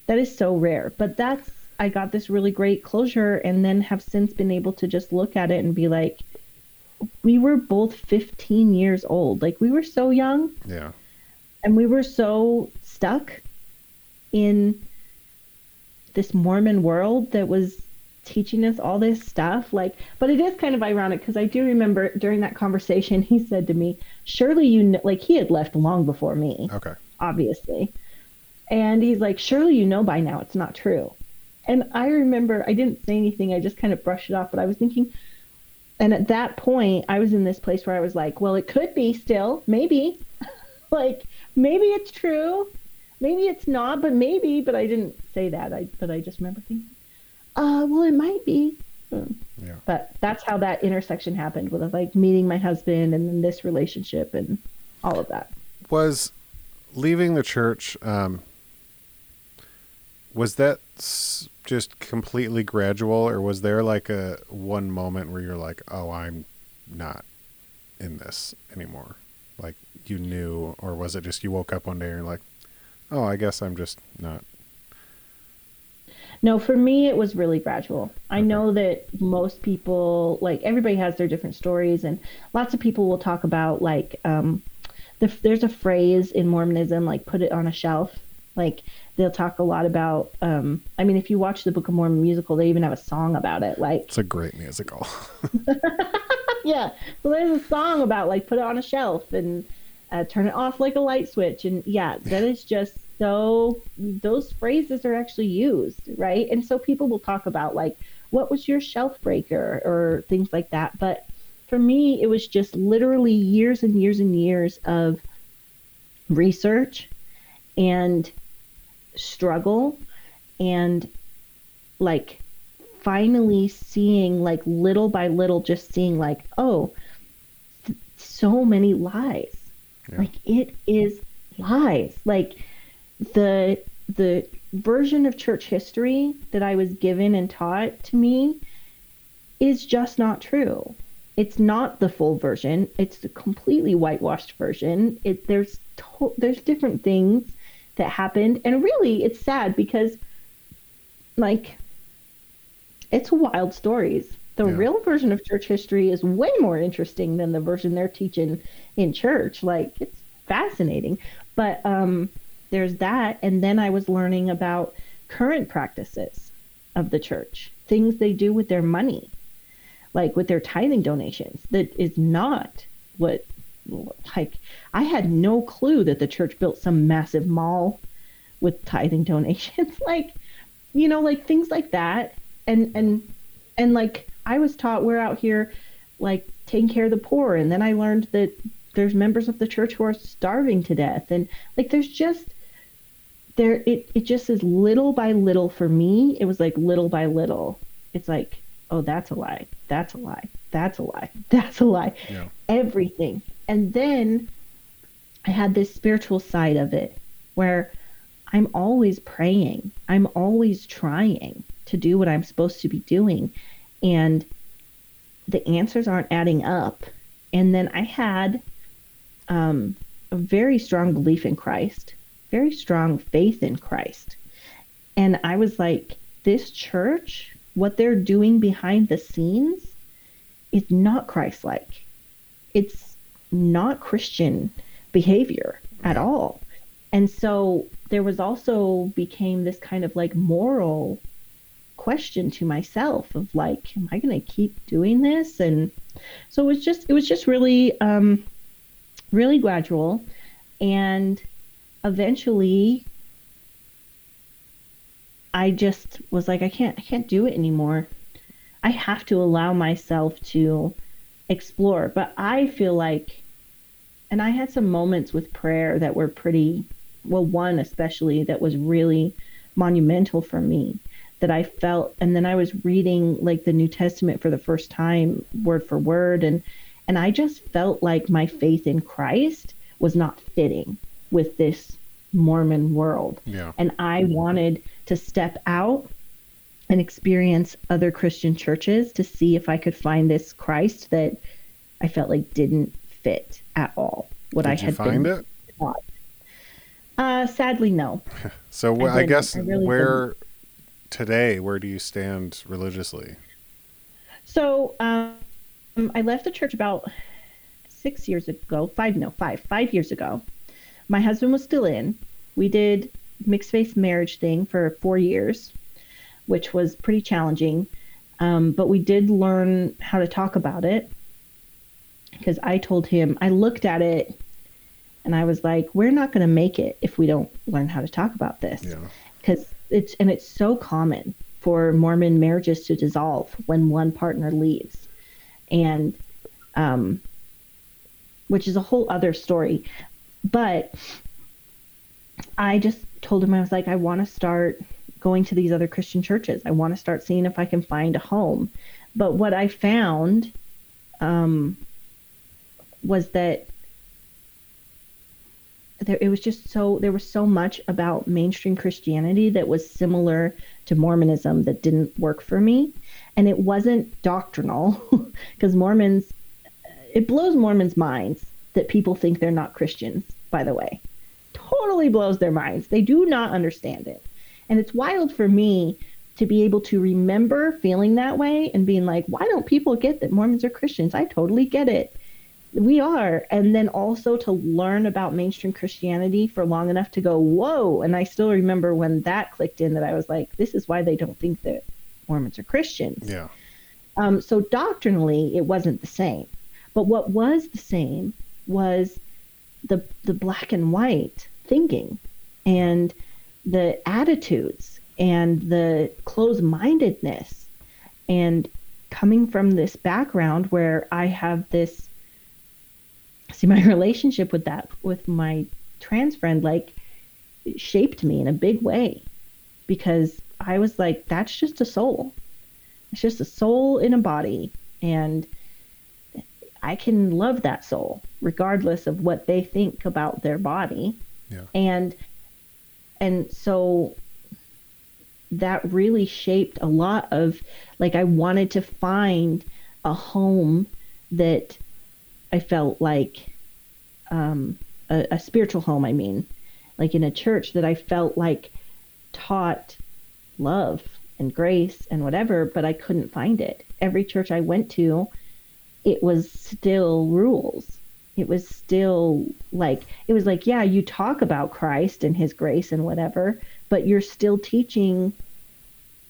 That 0.07 0.17
is 0.17 0.35
so 0.35 0.55
rare. 0.55 0.93
But 0.97 1.17
that's 1.17 1.49
I 1.79 1.89
got 1.89 2.11
this 2.11 2.29
really 2.29 2.51
great 2.51 2.83
closure 2.83 3.37
and 3.37 3.65
then 3.65 3.81
have 3.81 4.03
since 4.03 4.33
been 4.33 4.51
able 4.51 4.73
to 4.73 4.87
just 4.87 5.11
look 5.11 5.35
at 5.35 5.49
it 5.51 5.63
and 5.63 5.73
be 5.73 5.87
like 5.87 6.19
we 7.23 7.39
were 7.39 7.57
both 7.57 7.95
15 7.95 8.75
years 8.75 9.03
old. 9.05 9.41
Like 9.41 9.59
we 9.59 9.71
were 9.71 9.83
so 9.83 10.11
young 10.11 10.51
yeah. 10.65 10.91
And 11.63 11.75
we 11.75 11.85
were 11.85 12.03
so 12.03 12.69
stuck 12.83 13.41
in 14.31 14.79
this 16.13 16.33
Mormon 16.33 16.83
world 16.83 17.31
that 17.31 17.47
was 17.47 17.81
teaching 18.25 18.63
us 18.65 18.79
all 18.79 18.99
this 18.99 19.21
stuff. 19.21 19.73
Like 19.73 19.95
but 20.19 20.29
it 20.29 20.39
is 20.39 20.57
kind 20.59 20.75
of 20.75 20.83
ironic 20.83 21.19
because 21.19 21.37
I 21.37 21.45
do 21.45 21.63
remember 21.65 22.15
during 22.17 22.41
that 22.41 22.55
conversation 22.55 23.21
he 23.21 23.39
said 23.45 23.67
to 23.67 23.73
me 23.73 23.97
surely 24.25 24.67
you 24.67 24.83
know 24.83 25.01
like 25.03 25.21
he 25.21 25.35
had 25.35 25.49
left 25.49 25.75
long 25.75 26.05
before 26.05 26.35
me 26.35 26.69
Okay. 26.71 26.93
obviously. 27.19 27.91
And 28.69 29.01
he's 29.03 29.19
like 29.19 29.39
surely 29.39 29.75
you 29.75 29.85
know 29.85 30.03
by 30.03 30.19
now 30.19 30.39
it's 30.39 30.55
not 30.55 30.75
true. 30.75 31.13
And 31.67 31.89
I 31.93 32.07
remember 32.07 32.63
I 32.67 32.73
didn't 32.73 33.05
say 33.05 33.17
anything 33.17 33.53
I 33.53 33.59
just 33.59 33.77
kind 33.77 33.91
of 33.93 34.03
brushed 34.03 34.29
it 34.29 34.33
off 34.33 34.51
but 34.51 34.59
I 34.59 34.65
was 34.65 34.77
thinking 34.77 35.11
and 35.99 36.13
at 36.13 36.27
that 36.29 36.57
point 36.57 37.05
I 37.09 37.19
was 37.19 37.33
in 37.33 37.43
this 37.43 37.59
place 37.59 37.85
where 37.85 37.95
I 37.95 37.99
was 38.01 38.15
like 38.15 38.39
well 38.39 38.55
it 38.55 38.67
could 38.67 38.93
be 38.95 39.13
still 39.13 39.63
maybe 39.67 40.19
like 40.91 41.23
maybe 41.55 41.85
it's 41.85 42.11
true 42.11 42.67
maybe 43.19 43.43
it's 43.47 43.67
not 43.67 44.01
but 44.01 44.13
maybe 44.13 44.61
but 44.61 44.75
i 44.75 44.85
didn't 44.85 45.15
say 45.33 45.49
that 45.49 45.73
i 45.73 45.87
but 45.99 46.11
i 46.11 46.19
just 46.19 46.39
remember 46.39 46.61
thinking 46.61 46.87
uh 47.55 47.85
well 47.89 48.03
it 48.03 48.13
might 48.13 48.45
be 48.45 48.75
Hmm. 49.11 49.33
Yeah. 49.57 49.75
but 49.85 50.15
that's 50.21 50.41
how 50.41 50.57
that 50.59 50.85
intersection 50.85 51.35
happened 51.35 51.69
with 51.69 51.93
like 51.93 52.15
meeting 52.15 52.47
my 52.47 52.57
husband 52.57 53.13
and 53.13 53.27
then 53.27 53.41
this 53.41 53.65
relationship 53.65 54.33
and 54.33 54.57
all 55.03 55.19
of 55.19 55.27
that 55.27 55.51
was 55.89 56.31
leaving 56.93 57.35
the 57.35 57.43
church 57.43 57.97
um 58.03 58.41
was 60.33 60.55
that 60.55 60.79
just 61.65 61.99
completely 61.99 62.63
gradual, 62.63 63.27
or 63.27 63.41
was 63.41 63.61
there 63.61 63.83
like 63.83 64.09
a 64.09 64.39
one 64.49 64.89
moment 64.91 65.29
where 65.29 65.41
you're 65.41 65.57
like, 65.57 65.81
"Oh, 65.89 66.09
I'm 66.09 66.45
not 66.87 67.25
in 67.99 68.17
this 68.17 68.55
anymore"? 68.73 69.15
Like 69.61 69.75
you 70.09 70.17
knew, 70.17 70.75
or 70.79 70.95
was 70.95 71.15
it 71.15 71.23
just 71.23 71.43
you 71.43 71.51
woke 71.51 71.73
up 71.73 71.87
one 71.87 71.99
day 71.99 72.07
and 72.07 72.17
you're 72.17 72.25
like, 72.25 72.41
"Oh, 73.11 73.23
I 73.23 73.35
guess 73.35 73.61
I'm 73.61 73.75
just 73.75 73.99
not." 74.19 74.43
No, 76.43 76.57
for 76.57 76.75
me, 76.75 77.07
it 77.07 77.15
was 77.15 77.35
really 77.35 77.59
gradual. 77.59 78.11
I 78.29 78.41
know 78.41 78.71
that 78.73 79.05
most 79.21 79.61
people, 79.61 80.39
like 80.41 80.61
everybody 80.63 80.95
has 80.95 81.15
their 81.17 81.27
different 81.27 81.55
stories, 81.55 82.03
and 82.03 82.19
lots 82.53 82.73
of 82.73 82.79
people 82.79 83.07
will 83.07 83.19
talk 83.19 83.43
about 83.43 83.81
like, 83.81 84.19
um, 84.25 84.63
the, 85.19 85.27
there's 85.43 85.63
a 85.63 85.69
phrase 85.69 86.31
in 86.31 86.47
Mormonism, 86.47 87.05
like 87.05 87.25
put 87.25 87.41
it 87.41 87.51
on 87.51 87.67
a 87.67 87.71
shelf. 87.71 88.17
Like 88.55 88.81
they'll 89.15 89.31
talk 89.31 89.59
a 89.59 89.63
lot 89.63 89.85
about, 89.85 90.31
um, 90.41 90.81
I 90.97 91.03
mean, 91.03 91.15
if 91.15 91.29
you 91.29 91.37
watch 91.37 91.63
the 91.63 91.71
Book 91.71 91.87
of 91.87 91.93
Mormon 91.93 92.21
musical, 92.21 92.55
they 92.55 92.69
even 92.69 92.83
have 92.83 92.91
a 92.91 92.97
song 92.97 93.35
about 93.35 93.61
it. 93.61 93.77
Like, 93.77 94.01
It's 94.01 94.17
a 94.17 94.23
great 94.23 94.57
musical. 94.57 95.07
yeah. 96.65 96.89
So 97.21 97.29
there's 97.29 97.61
a 97.61 97.63
song 97.65 98.01
about 98.01 98.27
like 98.27 98.47
put 98.47 98.57
it 98.57 98.63
on 98.63 98.79
a 98.79 98.81
shelf 98.81 99.31
and 99.31 99.63
uh, 100.11 100.23
turn 100.25 100.47
it 100.47 100.53
off 100.53 100.79
like 100.79 100.95
a 100.95 100.99
light 100.99 101.29
switch. 101.29 101.65
And 101.65 101.85
yeah, 101.85 102.17
that 102.23 102.43
is 102.43 102.63
just 102.63 102.93
so, 103.17 103.81
those 103.97 104.51
phrases 104.53 105.05
are 105.05 105.15
actually 105.15 105.47
used, 105.47 106.01
right? 106.17 106.47
And 106.49 106.65
so 106.65 106.79
people 106.79 107.07
will 107.07 107.19
talk 107.19 107.45
about 107.45 107.75
like, 107.75 107.97
what 108.31 108.49
was 108.49 108.67
your 108.67 108.81
shelf 108.81 109.21
breaker 109.21 109.81
or 109.85 110.23
things 110.27 110.51
like 110.51 110.69
that. 110.71 110.97
But 110.97 111.25
for 111.67 111.77
me, 111.77 112.21
it 112.21 112.27
was 112.27 112.47
just 112.47 112.75
literally 112.75 113.33
years 113.33 113.83
and 113.83 114.01
years 114.01 114.19
and 114.19 114.35
years 114.35 114.79
of 114.85 115.21
research 116.29 117.09
and 117.77 118.31
struggle 119.15 119.97
and 120.59 121.09
like 121.99 122.39
finally 123.01 123.67
seeing 123.67 124.43
like 124.43 124.61
little 124.65 125.09
by 125.09 125.27
little 125.27 125.61
just 125.61 125.91
seeing 125.93 126.17
like 126.17 126.43
oh 126.57 126.93
th- 127.85 127.97
so 128.17 128.63
many 128.63 128.93
lies 128.93 129.55
Yeah. 130.11 130.17
like 130.19 130.31
it 130.45 130.75
is 130.87 131.19
lies. 131.57 132.15
Like 132.25 132.53
the 133.33 133.81
the 134.09 134.45
version 134.73 135.25
of 135.25 135.37
church 135.37 135.65
history 135.65 136.33
that 136.51 136.63
i 136.63 136.75
was 136.75 136.93
given 136.93 137.35
and 137.35 137.49
taught 137.49 138.01
to 138.05 138.15
me 138.15 138.55
is 139.59 139.85
just 139.85 140.17
not 140.17 140.41
true. 140.41 140.95
It's 141.37 141.59
not 141.59 141.99
the 141.99 142.09
full 142.09 142.37
version. 142.37 142.89
It's 142.97 143.17
the 143.19 143.29
completely 143.29 143.95
whitewashed 143.95 144.53
version. 144.53 145.19
It 145.23 145.47
there's 145.47 145.79
to- 145.97 146.33
there's 146.37 146.61
different 146.61 147.03
things 147.03 147.43
that 147.95 148.09
happened. 148.09 148.61
And 148.65 148.83
really 148.83 149.23
it's 149.23 149.39
sad 149.39 149.75
because 149.75 150.17
like 151.37 151.77
it's 153.11 153.31
wild 153.31 153.73
stories. 153.73 154.31
The 154.57 154.65
Yeah. 154.65 154.71
real 154.77 155.01
version 155.03 155.31
of 155.31 155.43
church 155.45 155.67
history 155.67 156.09
is 156.11 156.23
way 156.23 156.51
more 156.59 156.77
interesting 156.77 157.37
than 157.37 157.51
the 157.51 157.59
version 157.61 157.95
they're 157.95 158.07
teaching 158.09 158.61
in 158.97 159.13
church. 159.13 159.63
Like 159.63 159.95
it's 159.99 160.23
fascinating. 160.47 161.19
But 161.55 161.81
um 161.85 162.31
there's 162.71 162.97
that 162.97 163.39
and 163.43 163.63
then 163.63 163.79
I 163.79 163.89
was 163.89 164.09
learning 164.09 164.49
about 164.49 164.93
current 165.29 165.69
practices 165.69 166.51
of 166.95 167.09
the 167.09 167.19
church, 167.19 167.75
things 167.87 168.17
they 168.17 168.33
do 168.33 168.53
with 168.53 168.67
their 168.69 168.81
money, 168.81 169.33
like 170.13 170.35
with 170.35 170.47
their 170.47 170.59
tithing 170.59 171.03
donations 171.03 171.65
that 171.71 171.93
is 171.99 172.17
not 172.17 172.85
what 173.17 173.45
like 174.35 174.59
I 174.93 175.03
had 175.03 175.31
no 175.31 175.61
clue 175.63 176.03
that 176.03 176.19
the 176.19 176.27
church 176.27 176.59
built 176.59 176.77
some 176.77 177.07
massive 177.07 177.47
mall 177.47 178.03
with 178.61 178.85
tithing 178.85 179.23
donations 179.25 179.99
like 180.07 180.35
you 180.93 181.07
know 181.09 181.21
like 181.21 181.47
things 181.47 181.69
like 181.71 181.91
that 181.91 182.35
and 182.67 182.91
and 182.95 183.33
and 183.77 183.93
like 183.93 184.30
i 184.45 184.59
was 184.59 184.75
taught 184.75 185.03
we're 185.03 185.19
out 185.19 185.39
here 185.39 185.71
like 186.19 186.47
taking 186.71 186.87
care 186.87 187.05
of 187.05 187.11
the 187.11 187.17
poor. 187.17 187.55
And 187.55 187.71
then 187.71 187.81
i 187.81 187.93
learned 187.93 188.27
that 188.31 188.51
there's 188.93 189.13
members 189.13 189.47
of 189.47 189.59
the 189.59 189.67
church 189.67 189.93
who 189.93 190.03
are 190.03 190.13
starving 190.13 190.83
to 190.83 190.95
death. 190.95 191.31
And 191.31 191.47
like 191.77 191.89
there's 191.89 192.07
just 192.07 192.45
there 193.57 193.83
it, 193.85 194.09
it 194.15 194.21
just 194.21 194.49
is 194.49 194.63
little 194.63 195.13
by 195.13 195.33
little 195.33 195.69
for 195.69 195.89
me 195.89 196.37
it 196.39 196.45
was 196.45 196.59
like 196.59 196.77
little 196.77 197.09
by 197.09 197.25
little. 197.25 197.79
It's 198.13 198.27
like 198.27 198.57
oh 198.89 199.01
that's 199.01 199.31
a 199.31 199.35
lie. 199.35 199.67
That's 199.87 200.13
a 200.13 200.17
lie. 200.17 200.47
That's 200.71 200.99
a 200.99 201.03
lie. 201.03 201.29
That's 201.49 201.81
a 201.81 201.85
lie. 201.85 202.13
Yeah. 202.29 202.47
everything. 202.69 203.41
And 203.67 203.93
then 203.93 204.47
i 205.45 205.51
had 205.51 205.73
this 205.73 205.93
spiritual 205.93 206.39
side 206.39 206.77
of 206.77 206.93
it 206.93 207.17
where 207.55 207.91
i'm 208.53 208.67
always 208.73 209.19
praying. 209.19 209.91
I'm 210.07 210.27
always 210.35 210.85
trying 210.85 211.63
to 211.87 211.97
do 211.97 212.17
what 212.17 212.29
i'm 212.29 212.43
supposed 212.43 212.79
to 212.81 212.87
be 212.87 212.99
doing 212.99 213.51
and 214.01 214.45
the 215.47 215.65
answers 215.67 216.07
aren't 216.07 216.31
adding 216.31 216.63
up. 216.63 217.03
And 217.53 217.75
then 217.75 217.89
i 217.93 218.01
had 218.01 218.61
um, 219.49 219.95
a 220.31 220.35
very 220.35 220.79
strong 220.79 221.13
belief 221.13 221.45
in 221.45 221.55
christ 221.55 222.15
very 222.49 222.71
strong 222.71 223.17
faith 223.17 223.63
in 223.63 223.77
christ. 223.77 224.35
And 225.17 225.39
i 225.43 225.57
was 225.57 225.79
like 225.79 226.17
this 226.43 226.71
church 226.71 227.51
what 227.73 227.97
they're 227.97 228.15
doing 228.15 228.59
behind 228.59 229.07
the 229.07 229.17
scenes 229.17 229.85
is 230.71 230.89
not 230.89 231.27
christ-like. 231.27 232.03
It's 232.73 233.15
not 233.51 233.99
christian 233.99 234.71
behavior 235.11 235.79
at 236.03 236.17
all. 236.17 236.61
And 237.13 237.29
so 237.29 237.87
there 238.09 238.23
was 238.23 238.39
also 238.39 239.11
became 239.15 239.63
this 239.63 239.79
kind 239.79 240.05
of 240.05 240.15
like 240.15 240.35
moral 240.35 241.19
question 242.01 242.49
to 242.49 242.65
myself 242.65 243.35
of 243.35 243.53
like 243.53 243.95
am 243.95 244.09
i 244.11 244.17
going 244.17 244.41
to 244.41 244.51
keep 244.51 244.73
doing 244.87 245.21
this? 245.21 245.59
And 245.59 245.91
so 246.49 246.63
it 246.63 246.65
was 246.65 246.83
just 246.83 247.05
it 247.07 247.13
was 247.13 247.27
just 247.27 247.45
really 247.45 248.01
um 248.01 248.43
really 249.31 249.59
gradual. 249.59 250.25
And 250.79 251.39
eventually 252.03 253.05
i 255.53 255.69
just 255.69 256.19
was 256.31 256.47
like 256.47 256.63
i 256.63 256.69
can't 256.69 256.97
i 256.97 257.03
can't 257.03 257.27
do 257.27 257.45
it 257.45 257.53
anymore. 257.53 258.07
I 258.81 258.89
have 258.89 259.23
to 259.27 259.39
allow 259.39 259.71
myself 259.73 260.39
to 260.53 260.95
explore. 261.49 262.07
But 262.07 262.33
i 262.35 262.65
feel 262.65 262.95
like 262.95 263.43
and 264.31 264.41
i 264.41 264.49
had 264.49 264.71
some 264.71 264.89
moments 264.89 265.33
with 265.33 265.53
prayer 265.53 265.99
that 265.99 266.15
were 266.15 266.27
pretty 266.27 266.83
well 267.23 267.45
one 267.45 267.77
especially 267.77 268.43
that 268.45 268.59
was 268.59 268.75
really 268.75 269.35
monumental 269.75 270.41
for 270.41 270.59
me 270.59 270.97
that 271.41 271.51
i 271.51 271.61
felt 271.63 272.15
and 272.21 272.35
then 272.35 272.45
i 272.45 272.55
was 272.55 272.73
reading 272.85 273.37
like 273.43 273.65
the 273.65 273.73
new 273.73 273.87
testament 273.87 274.41
for 274.41 274.49
the 274.49 274.57
first 274.57 274.89
time 274.89 275.43
word 275.63 275.85
for 275.85 275.97
word 275.97 276.43
and 276.43 276.63
and 277.07 277.19
i 277.19 277.29
just 277.29 277.61
felt 277.65 278.01
like 278.01 278.29
my 278.29 278.45
faith 278.45 278.87
in 278.87 279.01
christ 279.01 279.73
was 279.99 280.15
not 280.15 280.39
fitting 280.39 280.97
with 281.31 281.57
this 281.57 281.91
mormon 282.33 282.93
world 282.93 283.41
Yeah. 283.45 283.73
and 283.77 283.91
I 283.99 284.23
wanted 284.23 284.81
to 285.07 285.17
step 285.17 285.61
out 285.67 286.09
and 286.89 287.01
experience 287.01 287.75
other 287.89 288.09
Christian 288.11 288.55
churches 288.55 289.11
to 289.13 289.23
see 289.23 289.55
if 289.57 289.67
I 289.69 289.77
could 289.77 289.95
find 289.95 290.29
this 290.29 290.53
Christ 290.53 291.09
that 291.11 291.35
I 292.01 292.07
felt 292.07 292.29
like 292.29 292.53
didn't 292.53 292.95
fit 293.21 293.61
at 293.75 293.91
all 293.97 294.29
what 294.53 294.65
I 294.65 294.71
Did 294.75 294.79
you 294.81 294.85
had 294.87 294.95
find 294.95 295.23
been 295.23 295.39
it? 295.39 295.45
taught. 295.77 296.03
Uh, 297.17 297.47
sadly, 297.47 297.91
no. 297.91 298.21
So 298.69 298.95
I 299.05 299.19
I, 299.19 299.25
guess 299.25 299.55
I 299.55 299.59
really 299.59 299.85
where 299.85 300.35
today, 301.11 301.59
where 301.59 301.77
do 301.77 301.87
you 301.87 301.99
stand 301.99 302.63
religiously? 302.65 303.35
So 304.45 304.95
um, 304.99 305.35
I 306.15 306.21
left 306.21 306.45
the 306.45 306.51
church 306.51 306.73
about 306.73 307.09
six 307.89 308.27
years 308.27 308.47
ago. 308.47 308.87
Five, 308.87 309.15
no, 309.15 309.29
five, 309.29 309.59
five 309.59 309.93
years 309.93 310.11
ago. 310.11 310.41
My 311.07 311.19
husband 311.19 311.51
was 311.51 311.63
still 311.63 311.85
in. 311.85 312.17
We 312.55 312.67
did 312.67 313.11
mixed 313.45 313.69
faith 313.69 313.95
marriage 313.95 314.39
thing 314.39 314.65
for 314.65 314.97
four 315.01 315.17
years, 315.17 315.71
which 316.47 316.73
was 316.73 316.95
pretty 316.95 317.21
challenging. 317.21 317.87
Um, 318.39 318.71
but 318.71 318.89
we 318.89 318.99
did 318.99 319.29
learn 319.29 319.95
how 320.01 320.19
to 320.19 320.27
talk 320.27 320.55
about 320.55 320.83
it 320.83 321.11
because 322.31 322.57
I 322.63 322.79
told 322.79 323.05
him 323.05 323.37
I 323.39 323.49
looked 323.49 323.85
at 323.85 324.01
it 324.01 324.39
and 325.23 325.35
I 325.35 325.45
was 325.45 325.63
like, 325.63 325.93
"We're 325.93 326.11
not 326.11 326.31
going 326.31 326.41
to 326.41 326.51
make 326.51 326.79
it 326.79 326.97
if 327.01 327.19
we 327.19 327.27
don't 327.27 327.49
learn 327.67 327.87
how 327.87 328.01
to 328.01 328.07
talk 328.07 328.33
about 328.33 328.61
this." 328.61 328.83
Yeah. 328.83 328.97
It's 329.91 330.15
and 330.19 330.31
it's 330.31 330.47
so 330.47 330.75
common 330.75 331.33
for 331.59 331.93
Mormon 331.93 332.39
marriages 332.39 332.85
to 332.87 332.95
dissolve 332.95 333.53
when 333.67 333.89
one 333.89 334.11
partner 334.11 334.51
leaves, 334.51 335.07
and 335.69 336.15
um, 336.75 337.21
which 338.47 338.67
is 338.67 338.75
a 338.75 338.81
whole 338.81 339.05
other 339.09 339.33
story. 339.33 339.83
But 340.43 340.93
I 342.57 342.79
just 342.79 342.99
told 343.21 343.43
him 343.43 343.53
I 343.53 343.61
was 343.61 343.71
like, 343.71 343.87
I 343.87 343.95
want 343.95 344.21
to 344.21 344.25
start 344.25 344.81
going 345.19 345.45
to 345.45 345.55
these 345.55 345.71
other 345.71 345.87
Christian 345.87 346.23
churches. 346.23 346.63
I 346.65 346.71
want 346.71 346.93
to 346.93 346.99
start 346.99 347.23
seeing 347.23 347.45
if 347.45 347.59
I 347.59 347.65
can 347.65 347.83
find 347.83 348.15
a 348.15 348.19
home. 348.19 348.69
But 349.15 349.33
what 349.35 349.53
I 349.53 349.67
found 349.67 350.51
um, 351.19 351.77
was 353.03 353.29
that 353.29 353.67
there 356.01 356.17
it 356.19 356.29
was 356.29 356.39
just 356.39 356.69
so 356.69 356.99
there 356.99 357.11
was 357.11 357.27
so 357.27 357.45
much 357.45 357.79
about 357.87 358.27
mainstream 358.27 358.75
Christianity 358.75 359.49
that 359.51 359.67
was 359.67 359.87
similar 359.89 360.55
to 360.85 360.95
Mormonism 360.95 361.63
that 361.63 361.81
didn't 361.81 362.17
work 362.19 362.41
for 362.41 362.59
me, 362.59 362.91
and 363.37 363.47
it 363.47 363.59
wasn't 363.59 364.21
doctrinal 364.21 365.01
because 365.55 365.75
Mormons 365.75 366.31
it 367.13 367.27
blows 367.27 367.55
Mormons' 367.55 367.97
minds 367.97 368.45
that 368.73 368.87
people 368.87 369.15
think 369.15 369.39
they're 369.39 369.51
not 369.51 369.73
Christians. 369.73 370.23
By 370.49 370.63
the 370.63 370.73
way, 370.73 370.99
totally 371.53 372.09
blows 372.09 372.39
their 372.39 372.51
minds. 372.51 372.87
They 372.87 373.01
do 373.01 373.25
not 373.25 373.51
understand 373.51 374.07
it, 374.07 374.23
and 374.69 374.79
it's 374.79 374.93
wild 374.93 375.31
for 375.31 375.47
me 375.47 375.97
to 376.37 376.45
be 376.47 376.63
able 376.63 376.81
to 376.81 376.99
remember 376.99 377.73
feeling 377.73 378.15
that 378.15 378.37
way 378.37 378.71
and 378.73 378.85
being 378.85 379.05
like, 379.05 379.25
why 379.27 379.41
don't 379.41 379.65
people 379.65 379.95
get 379.95 380.21
that 380.21 380.31
Mormons 380.31 380.63
are 380.63 380.69
Christians? 380.69 381.13
I 381.13 381.25
totally 381.25 381.65
get 381.65 381.87
it 381.87 382.15
we 382.73 382.99
are. 382.99 383.45
And 383.51 383.75
then 383.75 383.89
also 383.89 384.37
to 384.37 384.51
learn 384.51 385.05
about 385.05 385.33
mainstream 385.33 385.73
christianity 385.73 386.47
for 386.47 386.65
long 386.65 386.89
enough 386.89 387.11
to 387.11 387.21
go 387.21 387.37
whoa. 387.37 388.01
And 388.01 388.15
i 388.15 388.23
still 388.23 388.51
remember 388.51 388.93
when 388.95 389.21
that 389.21 389.51
clicked 389.51 389.81
in 389.81 389.93
that 389.93 390.03
i 390.03 390.13
was 390.13 390.29
like 390.29 390.55
this 390.57 390.73
is 390.73 390.87
why 390.87 391.01
they 391.01 391.15
don't 391.15 391.37
think 391.37 391.61
that 391.63 391.83
mormons 392.27 392.57
are 392.59 392.63
christians. 392.63 393.29
Yeah. 393.29 393.49
um, 394.17 394.41
so 394.41 394.61
doctrinally 394.61 395.57
it 395.57 395.65
wasn't 395.65 396.01
the 396.01 396.07
same. 396.07 396.47
But 396.93 397.03
what 397.03 397.29
was 397.29 397.67
the 397.69 397.77
same 397.77 398.33
was 398.67 399.19
the 399.83 400.03
the 400.23 400.33
black 400.33 400.71
and 400.71 400.91
white 400.91 401.47
thinking 401.65 402.17
and 402.65 403.13
the 403.65 403.99
attitudes 404.07 404.99
and 405.19 405.61
the 405.61 406.11
closed-mindedness 406.25 407.65
and 408.29 408.67
coming 409.09 409.47
from 409.47 409.71
this 409.71 409.95
background 409.95 410.67
where 410.71 411.07
i 411.11 411.25
have 411.25 411.69
this 411.69 412.07
see 413.51 413.67
my 413.67 413.83
relationship 413.85 414.51
with 414.51 414.65
that 414.65 414.89
with 415.03 415.27
my 415.27 415.65
trans 415.99 416.35
friend 416.35 416.63
like 416.63 416.93
shaped 417.77 418.23
me 418.23 418.41
in 418.41 418.47
a 418.47 418.53
big 418.53 418.81
way 418.81 419.21
because 419.87 420.41
I 420.59 420.79
was 420.79 420.97
like 420.99 421.25
that's 421.27 421.55
just 421.55 421.81
a 421.81 421.85
soul. 421.85 422.33
It's 423.11 423.21
just 423.21 423.41
a 423.41 423.45
soul 423.45 423.97
in 423.97 424.13
a 424.13 424.17
body 424.17 424.71
and 425.01 425.45
I 426.83 426.95
can 426.95 427.31
love 427.31 427.61
that 427.61 427.85
soul 427.85 428.21
regardless 428.41 429.05
of 429.05 429.21
what 429.21 429.45
they 429.45 429.63
think 429.63 430.05
about 430.05 430.41
their 430.41 430.57
body. 430.57 431.15
Yeah. 431.49 431.65
And 431.75 432.15
and 433.19 433.51
so 433.51 434.15
that 435.51 435.83
really 435.91 436.25
shaped 436.25 436.79
a 436.81 436.87
lot 436.87 437.27
of 437.31 437.61
like 437.99 438.15
I 438.15 438.23
wanted 438.23 438.71
to 438.71 438.81
find 438.81 439.63
a 440.03 440.13
home 440.13 440.87
that 441.31 441.77
I 442.51 442.59
felt 442.59 443.01
like 443.01 443.53
um, 444.29 444.77
a, 445.09 445.27
a 445.31 445.39
spiritual 445.39 445.81
home. 445.81 446.05
I 446.05 446.13
mean, 446.13 446.45
like 446.97 447.15
in 447.15 447.23
a 447.23 447.31
church 447.31 447.73
that 447.73 447.85
I 447.85 447.95
felt 447.95 448.37
like 448.37 448.71
taught 449.33 449.95
love 450.57 451.03
and 451.39 451.53
grace 451.53 452.07
and 452.11 452.23
whatever, 452.23 452.65
but 452.65 452.85
I 452.85 452.93
couldn't 452.93 453.31
find 453.31 453.61
it. 453.61 453.85
Every 453.99 454.23
church 454.23 454.51
I 454.51 454.61
went 454.61 454.91
to, 454.91 455.27
it 456.03 456.21
was 456.21 456.51
still 456.51 457.25
rules. 457.27 457.97
It 458.37 458.47
was 458.47 458.67
still 458.67 459.45
like, 459.71 460.03
it 460.27 460.33
was 460.33 460.45
like, 460.45 460.65
yeah, 460.65 460.83
you 460.83 461.01
talk 461.01 461.41
about 461.41 461.71
Christ 461.71 462.23
and 462.23 462.35
his 462.35 462.53
grace 462.53 462.91
and 462.91 463.03
whatever, 463.03 463.59
but 463.89 464.07
you're 464.07 464.21
still 464.21 464.57
teaching 464.57 465.33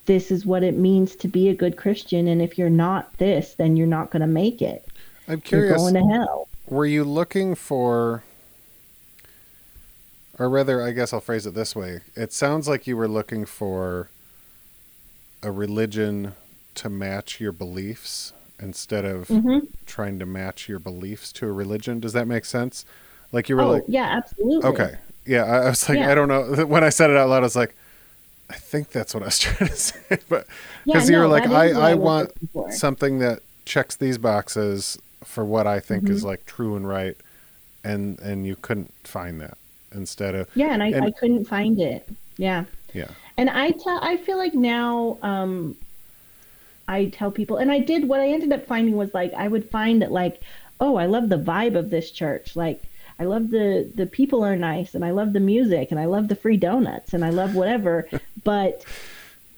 this 0.05 0.31
is 0.31 0.45
what 0.45 0.63
it 0.63 0.75
means 0.75 1.15
to 1.17 1.27
be 1.27 1.49
a 1.49 1.55
good 1.55 1.77
Christian. 1.77 2.27
And 2.27 2.41
if 2.41 2.57
you're 2.57 2.69
not 2.69 3.17
this, 3.17 3.53
then 3.53 3.77
you're 3.77 3.87
not 3.87 4.09
going 4.09 4.21
to 4.21 4.27
make 4.27 4.61
it. 4.61 4.85
I'm 5.31 5.37
You're 5.37 5.41
curious. 5.41 5.77
going 5.77 5.93
to 5.93 6.01
hell. 6.01 6.47
were 6.67 6.85
you 6.85 7.03
looking 7.03 7.55
for 7.55 8.23
or 10.39 10.49
rather 10.49 10.81
i 10.81 10.91
guess 10.91 11.13
i'll 11.13 11.19
phrase 11.19 11.45
it 11.45 11.53
this 11.53 11.75
way 11.75 12.01
it 12.15 12.31
sounds 12.33 12.67
like 12.67 12.87
you 12.87 12.95
were 12.97 13.07
looking 13.07 13.45
for 13.45 14.09
a 15.43 15.51
religion 15.51 16.33
to 16.75 16.89
match 16.89 17.39
your 17.39 17.51
beliefs 17.51 18.33
instead 18.59 19.05
of 19.05 19.27
Mhm. 19.27 19.67
trying 19.85 20.19
to 20.19 20.25
match 20.25 20.69
your 20.69 20.79
beliefs 20.79 21.31
to 21.33 21.47
a 21.47 21.51
religion 21.51 21.99
does 21.99 22.13
that 22.13 22.27
make 22.27 22.45
sense 22.45 22.85
like 23.31 23.49
you 23.49 23.55
were 23.55 23.63
Oh, 23.63 23.71
like 23.71 23.83
yeah, 23.87 24.17
absolutely. 24.17 24.69
okay 24.69 24.95
yeah 25.25 25.43
I, 25.43 25.57
I 25.65 25.69
was 25.69 25.87
like 25.89 25.97
Yeah. 25.99 26.11
i 26.11 26.15
don't 26.15 26.27
know 26.27 26.65
when 26.65 26.83
i 26.83 26.89
said 26.89 27.09
it 27.09 27.17
out 27.17 27.29
loud 27.29 27.37
i 27.37 27.41
was 27.41 27.55
like 27.55 27.75
i 28.49 28.55
think 28.55 28.89
that's 28.89 29.13
what 29.13 29.23
i 29.23 29.27
was 29.27 29.39
trying 29.45 29.69
to 29.69 29.75
say 29.75 30.17
but 30.29 30.47
Yeah, 30.85 30.93
because 30.93 31.09
you 31.09 31.17
were 31.17 31.27
like 31.27 31.43
that 31.43 31.53
i 31.53 31.91
i 31.91 31.93
want 31.93 32.31
something 32.71 33.19
that 33.19 33.39
checks 33.65 33.95
these 33.95 34.17
boxes 34.17 34.97
for 35.23 35.43
what 35.45 35.67
I 35.67 35.79
think 35.79 36.03
Mm-hmm. 36.05 36.13
is 36.13 36.23
like 36.23 36.45
true 36.45 36.75
and 36.75 36.87
right, 36.87 37.17
and 37.83 38.19
and 38.19 38.45
you 38.45 38.55
couldn't 38.55 38.93
find 39.03 39.39
that 39.41 39.57
instead 39.93 40.35
of 40.35 40.47
Yeah, 40.55 40.67
and 40.73 40.81
I, 40.83 40.87
and- 40.87 41.05
I 41.05 41.11
couldn't 41.11 41.45
find 41.45 41.79
it. 41.79 42.07
Yeah. 42.37 42.63
yeah 42.93 43.09
And 43.37 43.49
I 43.49 43.71
tell 43.71 43.99
I 44.01 44.17
feel 44.17 44.37
like 44.37 44.53
now 44.53 45.17
um 45.21 45.75
I 46.87 47.05
tell 47.05 47.29
people 47.31 47.57
and 47.57 47.71
I 47.71 47.79
did 47.79 48.07
what 48.07 48.19
I 48.19 48.29
ended 48.29 48.51
up 48.51 48.65
finding 48.67 48.95
was 48.95 49.13
like 49.13 49.33
I 49.33 49.47
would 49.47 49.69
find 49.69 50.01
that 50.01 50.11
like, 50.11 50.41
oh, 50.79 50.95
I 50.95 51.05
love 51.05 51.29
the 51.29 51.37
vibe 51.37 51.75
of 51.75 51.89
this 51.89 52.09
church. 52.11 52.55
Like 52.55 52.81
I 53.19 53.25
love 53.25 53.51
the 53.51 53.89
the 53.93 54.05
people 54.07 54.43
are 54.43 54.55
nice 54.55 54.95
and 54.95 55.05
I 55.05 55.11
love 55.11 55.33
the 55.33 55.39
music 55.39 55.91
and 55.91 55.99
I 55.99 56.05
love 56.05 56.27
the 56.29 56.35
free 56.35 56.57
donuts 56.57 57.13
and 57.13 57.23
I 57.23 57.29
love 57.29 57.53
whatever. 57.55 58.07
But 58.43 58.83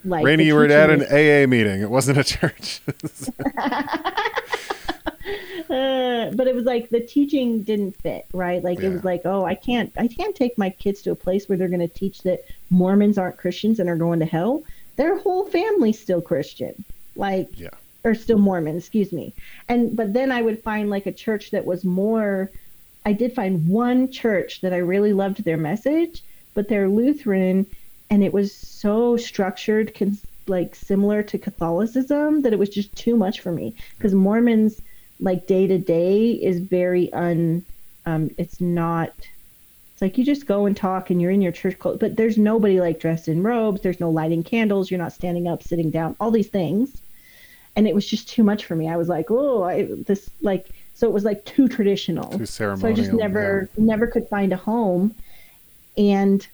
like 0.03 0.25
Rainy, 0.25 0.43
you 0.43 0.55
were 0.55 0.65
at 0.65 0.89
an 0.89 1.03
AA 1.03 1.47
meeting. 1.47 1.81
It 1.81 1.89
wasn't 1.89 2.17
a 2.17 2.23
church. 2.25 2.81
uh, 5.69 6.31
but 6.31 6.47
it 6.47 6.55
was 6.55 6.65
like 6.65 6.89
the 6.89 6.99
teaching 6.99 7.63
didn't 7.63 7.95
fit, 8.01 8.25
right? 8.33 8.63
Like 8.63 8.79
it 8.79 8.89
was 8.89 9.03
like, 9.03 9.21
oh, 9.25 9.45
I 9.45 9.55
can't, 9.55 9.91
I 9.97 10.07
can't 10.07 10.35
take 10.35 10.57
my 10.57 10.69
kids 10.69 11.01
to 11.03 11.11
a 11.11 11.15
place 11.15 11.47
where 11.47 11.57
they're 11.57 11.67
going 11.67 11.79
to 11.79 11.87
teach 11.87 12.21
that 12.23 12.45
Mormons 12.69 13.17
aren't 13.17 13.37
Christians 13.37 13.79
and 13.79 13.89
are 13.89 13.95
going 13.95 14.19
to 14.19 14.25
hell. 14.25 14.63
Their 14.95 15.17
whole 15.17 15.45
family's 15.45 15.99
still 15.99 16.21
Christian, 16.21 16.83
like, 17.15 17.49
yeah, 17.57 17.69
or 18.03 18.15
still 18.15 18.37
Mormon, 18.37 18.77
excuse 18.77 19.11
me. 19.11 19.33
And 19.69 19.95
but 19.95 20.13
then 20.13 20.31
I 20.31 20.41
would 20.41 20.61
find 20.61 20.89
like 20.89 21.05
a 21.05 21.11
church 21.11 21.51
that 21.51 21.65
was 21.65 21.83
more. 21.83 22.51
I 23.05 23.13
did 23.13 23.33
find 23.33 23.67
one 23.67 24.11
church 24.11 24.61
that 24.61 24.73
I 24.73 24.77
really 24.77 25.13
loved 25.13 25.43
their 25.43 25.57
message, 25.57 26.23
but 26.53 26.67
they're 26.69 26.89
Lutheran, 26.89 27.65
and 28.09 28.23
it 28.23 28.33
was 28.33 28.53
so 28.53 29.17
structured, 29.17 29.95
cons- 29.95 30.25
like 30.47 30.75
similar 30.75 31.23
to 31.23 31.37
Catholicism, 31.37 32.41
that 32.41 32.53
it 32.53 32.59
was 32.59 32.69
just 32.69 32.95
too 32.95 33.15
much 33.15 33.39
for 33.39 33.51
me. 33.51 33.73
Because 33.97 34.13
Mormons, 34.13 34.81
like 35.23 35.47
day 35.47 35.67
to 35.67 35.77
day, 35.77 36.31
is 36.31 36.59
very 36.59 37.11
un. 37.13 37.65
Um, 38.05 38.29
it's 38.37 38.61
not. 38.61 39.13
It's 39.93 40.01
like 40.01 40.17
you 40.17 40.25
just 40.25 40.45
go 40.45 40.65
and 40.65 40.75
talk, 40.77 41.09
and 41.09 41.21
you're 41.21 41.31
in 41.31 41.41
your 41.41 41.51
church 41.51 41.79
clothes, 41.79 41.99
but 41.99 42.17
there's 42.17 42.37
nobody 42.37 42.79
like 42.79 42.99
dressed 42.99 43.27
in 43.27 43.41
robes. 43.43 43.81
There's 43.81 43.99
no 43.99 44.09
lighting 44.09 44.43
candles. 44.43 44.91
You're 44.91 44.99
not 44.99 45.13
standing 45.13 45.47
up, 45.47 45.63
sitting 45.63 45.89
down. 45.89 46.15
All 46.19 46.31
these 46.31 46.49
things 46.49 47.01
and 47.75 47.87
it 47.87 47.95
was 47.95 48.07
just 48.07 48.29
too 48.29 48.43
much 48.43 48.65
for 48.65 48.75
me. 48.75 48.87
I 48.89 48.97
was 48.97 49.07
like, 49.07 49.31
oh, 49.31 49.63
I, 49.63 49.87
this 50.05 50.29
like 50.41 50.69
so 50.95 51.07
it 51.07 51.13
was 51.13 51.23
like 51.23 51.43
too 51.45 51.67
traditional. 51.67 52.37
Too 52.37 52.45
ceremonial 52.45 52.81
so 52.81 52.87
I 52.87 52.93
just 52.93 53.13
never 53.13 53.69
never 53.77 54.07
could 54.07 54.27
find 54.27 54.53
a 54.53 54.57
home, 54.57 55.15
and 55.97 56.45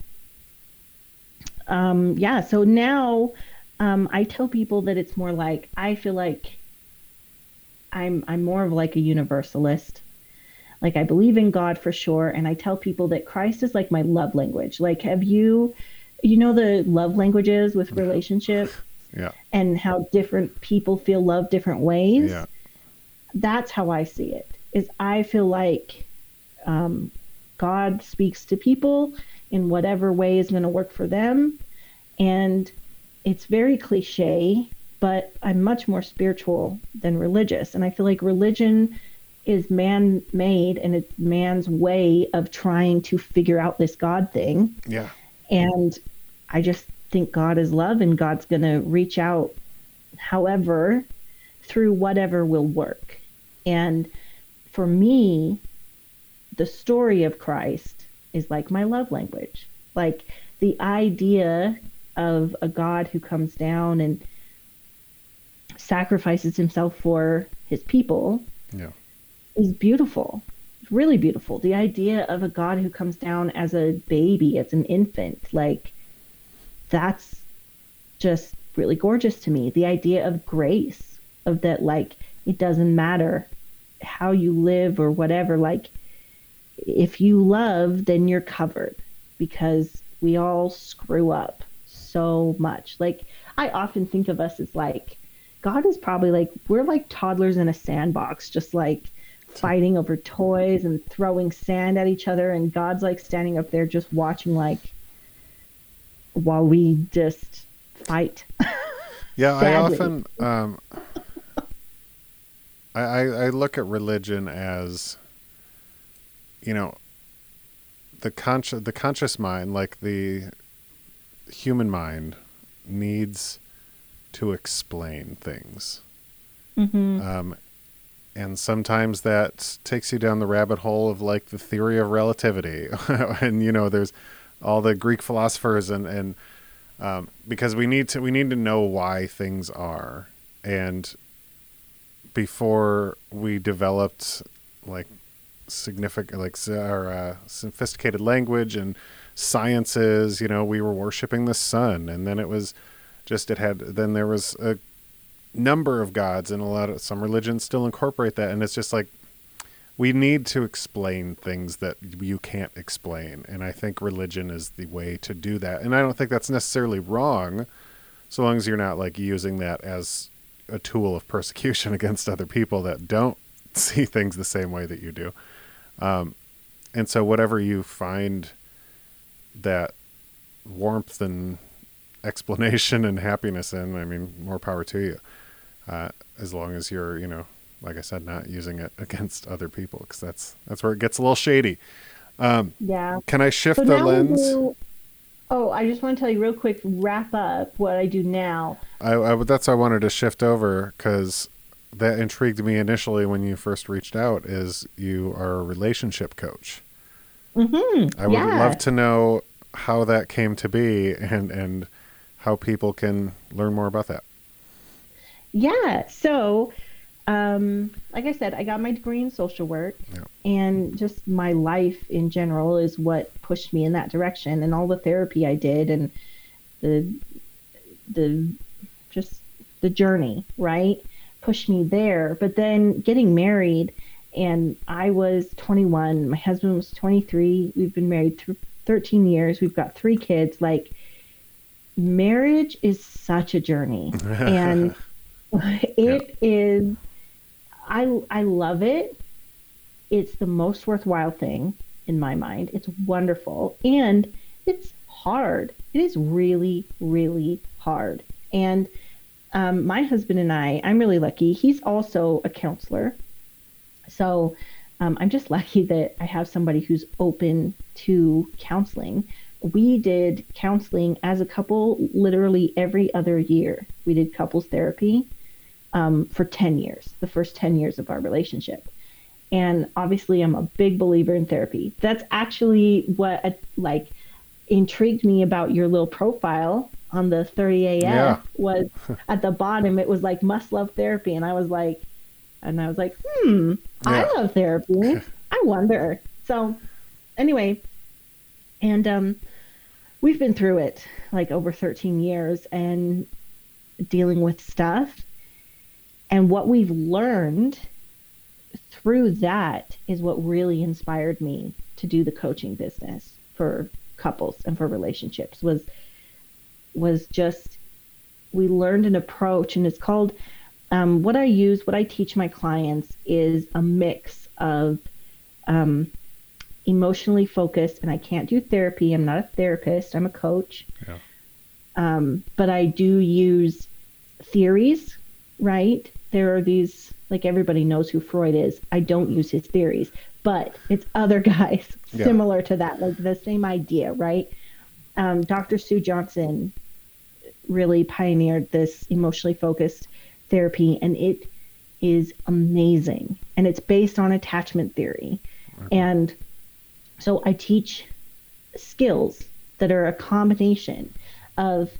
um, 1.67 2.17
yeah. 2.17 2.41
So 2.41 2.63
now 2.63 3.33
um, 3.79 4.09
I 4.11 4.23
tell 4.23 4.47
people 4.47 4.81
that 4.83 4.97
it's 4.97 5.17
more 5.17 5.31
like 5.31 5.69
I 5.75 5.95
feel 5.95 6.13
like 6.13 6.57
I'm 7.91 8.23
I'm 8.27 8.43
more 8.43 8.63
of 8.63 8.71
like 8.71 8.95
a 8.95 8.99
universalist. 8.99 10.01
Like 10.81 10.95
I 10.95 11.03
believe 11.03 11.37
in 11.37 11.51
God 11.51 11.77
for 11.77 11.91
sure, 11.91 12.29
and 12.29 12.47
I 12.47 12.53
tell 12.53 12.77
people 12.77 13.09
that 13.09 13.25
Christ 13.25 13.63
is 13.63 13.75
like 13.75 13.91
my 13.91 14.01
love 14.01 14.33
language. 14.35 14.79
Like, 14.79 15.01
have 15.01 15.23
you, 15.23 15.75
you 16.23 16.37
know, 16.37 16.53
the 16.53 16.83
love 16.83 17.17
languages 17.17 17.75
with 17.75 17.91
relationship 17.91 18.71
yeah, 19.15 19.31
and 19.51 19.77
how 19.77 20.07
different 20.11 20.61
people 20.61 20.97
feel 20.97 21.23
love 21.23 21.49
different 21.49 21.81
ways. 21.81 22.29
yeah, 22.29 22.45
That's 23.33 23.71
how 23.71 23.89
I 23.89 24.05
see 24.05 24.33
it. 24.33 24.47
Is 24.71 24.87
I 24.99 25.23
feel 25.23 25.47
like 25.47 26.05
um, 26.65 27.11
God 27.57 28.01
speaks 28.03 28.45
to 28.45 28.55
people 28.55 29.13
in 29.51 29.67
whatever 29.69 30.13
way 30.13 30.39
is 30.39 30.49
going 30.49 30.63
to 30.63 30.69
work 30.69 30.91
for 30.91 31.07
them, 31.07 31.59
and 32.17 32.71
it's 33.25 33.45
very 33.45 33.77
cliche, 33.77 34.69
but 34.99 35.33
I'm 35.41 35.61
much 35.63 35.87
more 35.87 36.01
spiritual 36.01 36.79
than 37.01 37.17
religious, 37.17 37.75
and 37.75 37.83
I 37.85 37.89
feel 37.89 38.05
like 38.05 38.21
religion 38.21 38.99
is 39.45 39.69
man-made 39.71 40.77
and 40.77 40.93
it's 40.95 41.17
man's 41.17 41.67
way 41.67 42.27
of 42.33 42.51
trying 42.51 43.01
to 43.01 43.17
figure 43.17 43.57
out 43.59 43.77
this 43.77 43.95
God 43.95 44.31
thing. 44.31 44.75
yeah. 44.85 45.09
And 45.49 45.97
I 46.49 46.61
just 46.61 46.85
think 47.09 47.31
God 47.31 47.57
is 47.57 47.73
love 47.73 48.01
and 48.01 48.17
God's 48.17 48.45
going 48.45 48.61
to 48.61 48.79
reach 48.81 49.17
out 49.17 49.51
however 50.17 51.03
through 51.63 51.93
whatever 51.93 52.45
will 52.45 52.65
work. 52.65 53.19
And 53.65 54.07
for 54.71 54.85
me, 54.85 55.59
the 56.55 56.65
story 56.65 57.23
of 57.23 57.39
Christ 57.39 58.05
is 58.33 58.51
like 58.51 58.69
my 58.69 58.83
love 58.83 59.11
language. 59.11 59.67
Like 59.95 60.25
the 60.59 60.79
idea 60.79 61.79
of 62.15 62.55
a 62.61 62.67
God 62.67 63.07
who 63.07 63.19
comes 63.19 63.55
down 63.55 64.01
and 64.01 64.21
sacrifices 65.89 66.55
himself 66.55 66.95
for 66.95 67.47
his 67.67 67.83
people 67.83 68.41
Yeah. 68.73 68.91
is 69.55 69.71
beautiful 69.73 70.41
really 70.91 71.17
beautiful. 71.17 71.59
The 71.59 71.75
idea 71.75 72.23
of 72.23 72.41
a 72.41 72.49
God 72.49 72.79
who 72.79 72.89
comes 72.89 73.15
down 73.15 73.51
as 73.51 73.75
a 73.75 73.91
baby, 74.07 74.57
as 74.57 74.73
an 74.73 74.85
infant, 74.85 75.53
like 75.53 75.93
that's 76.89 77.35
just 78.17 78.55
really 78.75 78.95
gorgeous 78.95 79.39
to 79.41 79.51
me. 79.51 79.69
The 79.69 79.85
idea 79.85 80.27
of 80.27 80.45
grace, 80.45 81.19
of 81.45 81.61
that, 81.61 81.83
like, 81.83 82.15
it 82.45 82.57
doesn't 82.57 82.95
matter 82.95 83.47
how 84.01 84.31
you 84.31 84.51
live 84.51 84.99
or 84.99 85.11
whatever. 85.11 85.57
Like, 85.57 85.89
if 86.77 87.21
you 87.21 87.41
love, 87.41 88.05
then 88.05 88.27
you're 88.27 88.41
covered 88.41 88.95
because 89.37 90.01
we 90.21 90.37
all 90.37 90.69
screw 90.69 91.31
up 91.31 91.63
so 91.85 92.55
much. 92.57 92.95
Like, 92.99 93.25
I 93.57 93.69
often 93.69 94.05
think 94.07 94.27
of 94.27 94.39
us 94.39 94.59
as 94.59 94.73
like, 94.73 95.17
God 95.61 95.85
is 95.85 95.97
probably 95.97 96.31
like, 96.31 96.51
we're 96.67 96.83
like 96.83 97.05
toddlers 97.09 97.57
in 97.57 97.67
a 97.67 97.73
sandbox, 97.73 98.49
just 98.49 98.73
like 98.73 99.03
fighting 99.47 99.97
over 99.97 100.15
toys 100.15 100.85
and 100.85 101.05
throwing 101.05 101.51
sand 101.51 101.97
at 101.97 102.07
each 102.07 102.27
other. 102.27 102.51
And 102.51 102.71
God's 102.71 103.03
like 103.03 103.19
standing 103.19 103.57
up 103.57 103.71
there 103.71 103.85
just 103.85 104.11
watching, 104.13 104.55
like, 104.55 104.79
while 106.33 106.65
we 106.65 107.05
just 107.11 107.65
fight. 107.95 108.45
Yeah, 109.35 109.55
I 109.55 109.75
often 109.75 110.25
um, 110.39 110.79
I, 112.93 113.01
I 113.01 113.21
I 113.25 113.49
look 113.49 113.77
at 113.77 113.85
religion 113.85 114.47
as 114.47 115.17
you 116.61 116.73
know 116.73 116.95
the 118.19 118.31
conscious 118.31 118.83
the 118.83 118.91
conscious 118.91 119.39
mind, 119.39 119.73
like 119.73 119.99
the 120.01 120.51
human 121.51 121.89
mind, 121.89 122.35
needs 122.85 123.59
to 124.33 124.51
explain 124.51 125.37
things. 125.39 126.01
hmm 126.75 127.19
Um, 127.21 127.55
and 128.35 128.57
sometimes 128.57 129.21
that 129.21 129.77
takes 129.83 130.13
you 130.13 130.19
down 130.19 130.39
the 130.39 130.47
rabbit 130.47 130.79
hole 130.79 131.09
of 131.09 131.21
like 131.21 131.47
the 131.47 131.57
theory 131.57 131.97
of 131.97 132.09
relativity, 132.09 132.87
and 133.41 133.61
you 133.63 133.71
know, 133.71 133.89
there's 133.89 134.13
all 134.61 134.81
the 134.81 134.95
Greek 134.95 135.21
philosophers, 135.21 135.89
and 135.89 136.07
and 136.07 136.35
um, 136.99 137.29
because 137.47 137.75
we 137.75 137.87
need 137.87 138.07
to 138.09 138.21
we 138.21 138.31
need 138.31 138.49
to 138.49 138.55
know 138.55 138.81
why 138.81 139.27
things 139.27 139.69
are, 139.69 140.29
and 140.63 141.15
before 142.33 143.17
we 143.31 143.59
developed 143.59 144.43
like 144.85 145.07
significant 145.67 146.39
like 146.39 146.57
or 146.67 147.09
uh, 147.09 147.35
sophisticated 147.47 148.21
language 148.21 148.75
and 148.75 148.95
sciences, 149.35 150.41
you 150.41 150.47
know, 150.47 150.63
we 150.63 150.81
were 150.81 150.93
worshiping 150.93 151.45
the 151.45 151.53
sun, 151.53 152.09
and 152.09 152.27
then 152.27 152.39
it 152.39 152.47
was 152.47 152.73
just 153.29 153.51
it 153.51 153.59
had 153.59 153.77
then 153.79 154.13
there 154.13 154.25
was 154.25 154.55
a 154.55 154.79
number 155.53 156.01
of 156.01 156.13
gods 156.13 156.49
and 156.49 156.63
a 156.63 156.65
lot 156.65 156.89
of 156.89 156.99
some 156.99 157.21
religions 157.21 157.63
still 157.63 157.85
incorporate 157.85 158.35
that. 158.35 158.49
And 158.49 158.63
it's 158.63 158.73
just 158.73 158.91
like 158.91 159.05
we 159.97 160.13
need 160.13 160.47
to 160.47 160.63
explain 160.63 161.35
things 161.35 161.77
that 161.77 161.97
you 162.01 162.39
can't 162.39 162.71
explain. 162.75 163.45
And 163.47 163.63
i 163.63 163.71
think 163.71 164.01
religion 164.01 164.49
is 164.49 164.69
the 164.69 164.87
way 164.87 165.15
to 165.17 165.35
do 165.35 165.59
that. 165.59 165.81
And 165.83 165.95
i 165.95 166.01
don't 166.01 166.17
think 166.17 166.31
that's 166.31 166.49
necessarily 166.49 166.99
wrong 166.99 167.67
so 168.29 168.43
long 168.43 168.57
as 168.57 168.67
you're 168.67 168.77
not 168.77 168.97
like 168.97 169.19
using 169.19 169.57
that 169.57 169.81
as 169.81 170.29
a 170.67 170.79
tool 170.79 171.15
of 171.15 171.27
persecution 171.27 171.93
against 171.99 172.27
other 172.27 172.47
people 172.47 172.81
that 172.81 173.07
don't 173.07 173.37
see 173.75 174.05
things 174.05 174.37
the 174.37 174.43
same 174.43 174.71
way 174.71 174.87
that 174.87 175.03
you 175.03 175.11
do. 175.11 175.33
Um, 175.99 176.33
and 176.95 177.07
so 177.07 177.23
whatever 177.23 177.59
you 177.59 177.83
find 177.83 178.49
that 179.53 179.91
warmth 180.65 181.21
and 181.21 181.59
explanation 182.23 183.05
and 183.09 183.19
happiness 183.19 183.73
in 183.73 183.95
i 183.95 184.03
mean 184.05 184.33
more 184.43 184.59
power 184.59 184.83
to 184.83 184.99
you 184.99 185.19
uh, 185.87 186.09
as 186.39 186.53
long 186.53 186.73
as 186.73 186.91
you're 186.91 187.17
you 187.17 187.27
know 187.27 187.45
like 187.81 187.97
i 187.97 188.01
said 188.01 188.25
not 188.25 188.47
using 188.49 188.79
it 188.79 188.91
against 188.97 189.47
other 189.47 189.69
people 189.69 189.99
because 189.99 190.19
that's 190.19 190.55
that's 190.67 190.83
where 190.83 190.93
it 190.93 190.99
gets 190.99 191.17
a 191.17 191.21
little 191.21 191.35
shady 191.35 191.77
um, 192.39 192.73
Yeah. 192.79 193.19
can 193.27 193.41
i 193.41 193.49
shift 193.49 193.77
So 193.77 193.85
the 193.85 193.97
lens 194.03 194.41
do- 194.41 194.75
oh, 195.51 195.71
I 195.71 195.89
just 195.89 196.01
want 196.03 196.15
to 196.15 196.19
tell 196.21 196.29
you 196.29 196.39
real 196.39 196.53
quick, 196.53 196.79
wrap 196.83 197.33
up 197.33 197.73
what 197.79 197.95
I 197.95 198.05
do 198.05 198.21
now. 198.21 198.77
I, 199.01 199.15
I 199.15 199.35
that's 199.43 199.67
why 199.67 199.73
i 199.73 199.75
wanted 199.75 200.01
to 200.01 200.09
shift 200.09 200.43
over 200.43 200.93
because 200.95 201.49
that 201.91 202.19
intrigued 202.19 202.63
me 202.63 202.75
initially 202.77 203.25
when 203.25 203.41
you 203.41 203.55
first 203.55 203.89
reached 203.89 204.15
out 204.15 204.45
is 204.45 204.85
you 204.95 205.33
are 205.35 205.55
a 205.59 205.63
relationship 205.63 206.35
coach 206.35 206.81
Mm-hmm. 207.55 208.19
i 208.21 208.27
would 208.27 208.33
Yeah. 208.33 208.59
love 208.59 208.77
to 208.79 208.91
know 208.91 209.41
how 209.73 210.03
that 210.05 210.29
came 210.29 210.55
to 210.57 210.69
be 210.69 211.13
and 211.13 211.49
and 211.51 211.87
how 212.39 212.55
people 212.55 212.93
can 212.93 213.31
learn 213.53 213.73
more 213.73 213.87
about 213.87 214.07
that 214.07 214.23
Yeah. 215.51 216.07
So, 216.07 216.73
um, 217.27 217.89
like 218.13 218.25
I 218.25 218.33
said, 218.33 218.53
I 218.53 218.63
got 218.63 218.79
my 218.81 218.91
degree 218.91 219.21
in 219.21 219.31
social 219.31 219.65
work, 219.67 219.95
Yeah. 220.13 220.23
and 220.45 220.95
just 220.97 221.27
my 221.27 221.53
life 221.53 222.09
in 222.09 222.29
general 222.29 222.77
is 222.77 222.99
what 222.99 223.31
pushed 223.41 223.73
me 223.73 223.83
in 223.83 223.93
that 223.93 224.11
direction, 224.11 224.61
and 224.63 224.73
all 224.75 224.87
the 224.87 224.97
therapy 224.97 225.45
I 225.47 225.55
did, 225.55 225.89
and 225.89 226.11
the 226.81 227.11
the 228.13 228.47
just 229.11 229.41
the 229.81 229.89
journey, 229.89 230.43
right, 230.57 230.97
pushed 231.41 231.67
me 231.69 231.83
there. 231.83 232.37
But 232.39 232.55
then 232.55 232.99
getting 233.01 233.33
married, 233.35 233.91
and 234.35 234.75
I 234.87 235.09
was 235.11 235.47
21, 235.57 236.29
my 236.29 236.37
husband 236.37 236.75
was 236.75 236.91
23. 236.91 237.73
We've 237.75 237.93
been 237.93 238.09
married 238.09 238.39
th- 238.39 238.57
13 238.85 239.25
years. 239.27 239.61
We've 239.61 239.73
got 239.75 239.95
three 239.95 240.17
kids. 240.17 240.61
Like, 240.61 240.91
marriage 241.99 242.77
is 242.81 243.03
such 243.03 243.53
a 243.53 243.59
journey, 243.59 244.13
and 244.25 244.95
it 245.53 246.37
is 246.41 246.95
I 247.87 248.21
I 248.29 248.43
love 248.43 248.83
it. 248.83 249.19
It's 250.09 250.35
the 250.35 250.45
most 250.45 250.87
worthwhile 250.87 251.31
thing 251.31 251.73
in 252.07 252.19
my 252.19 252.35
mind. 252.35 252.71
It's 252.73 252.87
wonderful 253.05 253.77
and 253.83 254.31
it's 254.65 254.93
hard. 255.07 255.73
It 255.93 256.01
is 256.01 256.15
really 256.15 256.85
really 256.99 257.59
hard. 257.79 258.23
And 258.53 258.87
um, 259.53 259.85
my 259.85 260.03
husband 260.03 260.39
and 260.39 260.53
I, 260.53 260.79
I'm 260.83 260.99
really 260.99 261.19
lucky. 261.19 261.53
He's 261.53 261.81
also 261.81 262.41
a 262.43 262.49
counselor, 262.49 263.15
so 264.07 264.55
um, 264.99 265.17
I'm 265.19 265.29
just 265.29 265.49
lucky 265.51 265.83
that 265.85 266.15
I 266.21 266.25
have 266.25 266.47
somebody 266.47 266.81
who's 266.81 267.05
open 267.19 267.73
to 267.95 268.49
counseling. 268.57 269.27
We 269.61 269.97
did 269.99 270.45
counseling 270.53 271.17
as 271.23 271.41
a 271.41 271.45
couple 271.45 271.97
literally 272.13 272.73
every 272.77 273.13
other 273.13 273.37
year. 273.37 273.85
We 274.05 274.13
did 274.13 274.33
couples 274.33 274.65
therapy 274.67 275.27
um, 275.93 276.25
for 276.25 276.45
10 276.45 276.77
years, 276.77 277.09
the 277.19 277.27
first 277.27 277.55
10 277.55 277.77
years 277.77 277.99
of 277.99 278.09
our 278.09 278.19
relationship. 278.19 278.87
And 279.51 279.89
obviously, 279.95 280.41
I'm 280.41 280.55
a 280.55 280.61
big 280.61 280.99
believer 280.99 281.33
in 281.33 281.45
therapy. 281.45 281.91
That's 281.99 282.23
actually 282.31 283.01
what 283.15 283.43
uh, 283.43 283.51
like 283.77 284.07
intrigued 284.67 285.25
me 285.25 285.41
about 285.41 285.71
your 285.73 285.87
little 285.87 286.07
profile 286.07 286.91
on 287.11 287.29
the 287.29 287.43
30 287.43 287.87
a.m. 287.87 288.01
Yeah. 288.01 288.39
was 288.57 288.87
at 289.27 289.41
the 289.41 289.51
bottom. 289.51 289.97
It 289.97 290.07
was 290.07 290.21
like 290.21 290.43
must 290.43 290.71
love 290.71 290.91
therapy, 290.91 291.35
and 291.35 291.43
I 291.43 291.53
was 291.53 291.69
like, 291.69 291.99
and 292.61 292.79
I 292.79 292.87
was 292.87 292.97
like, 292.97 293.17
hmm, 293.25 293.73
I 294.05 294.23
love 294.35 294.53
therapy. 294.53 295.21
I 295.51 295.61
wonder. 295.63 296.21
So, 296.45 296.75
anyway, 297.37 297.81
and 298.81 299.07
um, 299.07 299.35
we've 300.21 300.39
been 300.39 300.53
through 300.53 300.79
it 300.79 301.05
like 301.31 301.51
over 301.51 301.71
13 301.71 302.19
years 302.19 302.65
and 302.71 303.25
dealing 304.09 304.41
with 304.41 304.61
stuff. 304.61 305.21
And 306.29 306.49
what 306.49 306.67
we've 306.67 306.91
learned 306.91 307.79
through 308.91 309.31
that 309.31 309.97
is 310.07 310.21
what 310.21 310.45
really 310.45 310.83
inspired 310.83 311.41
me 311.41 311.73
to 311.97 312.07
do 312.07 312.23
the 312.23 312.31
coaching 312.31 312.75
business 312.75 313.33
for 313.55 313.89
couples 314.17 314.61
and 314.65 314.77
for 314.77 314.87
relationships 314.87 315.63
was 315.63 315.81
was 316.93 317.25
just 317.27 317.77
we 318.51 318.67
learned 318.67 319.05
an 319.05 319.15
approach 319.15 319.75
and 319.75 319.87
it's 319.87 319.97
called 319.97 320.33
um, 320.91 321.21
what 321.21 321.35
I 321.35 321.43
use, 321.43 321.85
what 321.85 321.95
I 321.95 322.03
teach 322.03 322.35
my 322.35 322.47
clients 322.47 323.13
is 323.25 323.67
a 323.75 323.81
mix 323.81 324.47
of 324.57 324.97
um, 325.67 326.11
emotionally 326.89 327.45
focused, 327.45 327.99
and 328.01 328.09
I 328.11 328.17
can't 328.17 328.49
do 328.49 328.59
therapy. 328.59 329.13
I'm 329.13 329.25
not 329.25 329.37
a 329.39 329.43
therapist, 329.43 330.15
I'm 330.15 330.25
a 330.25 330.29
coach. 330.29 330.85
Yeah. 331.07 331.17
Um, 331.95 332.43
but 332.55 332.69
I 332.69 332.85
do 332.85 333.17
use 333.19 333.87
theories, 334.41 335.17
right? 335.59 336.09
There 336.31 336.55
are 336.55 336.61
these, 336.61 337.13
like 337.29 337.45
everybody 337.45 337.83
knows 337.83 338.09
who 338.09 338.19
Freud 338.19 338.55
is. 338.55 338.79
I 338.91 338.99
don't 339.01 339.29
use 339.31 339.51
his 339.51 339.65
theories, 339.67 340.11
but 340.43 340.75
it's 340.89 341.05
other 341.13 341.39
guys 341.55 341.85
Yeah. 342.13 342.25
similar 342.25 342.61
to 342.63 342.77
that, 342.77 342.99
like 343.01 343.17
the 343.17 343.35
same 343.35 343.63
idea, 343.65 344.13
right? 344.13 344.47
Um, 345.17 345.41
Dr. 345.41 345.77
Sue 345.77 345.99
Johnson 345.99 346.71
really 347.67 348.03
pioneered 348.03 348.71
this 348.71 349.05
emotionally 349.09 349.53
focused 349.53 350.07
therapy, 350.49 350.97
and 351.01 351.15
it 351.17 351.47
is 352.01 352.33
amazing. 352.47 353.37
And 353.57 353.67
it's 353.67 353.79
based 353.81 354.17
on 354.17 354.31
attachment 354.31 354.95
theory. 354.95 355.39
And 355.91 356.33
so 357.19 357.41
I 357.45 357.53
teach 357.53 358.05
skills 358.75 359.43
that 359.79 359.91
are 359.91 360.07
a 360.07 360.13
combination 360.13 361.13
of 361.57 361.91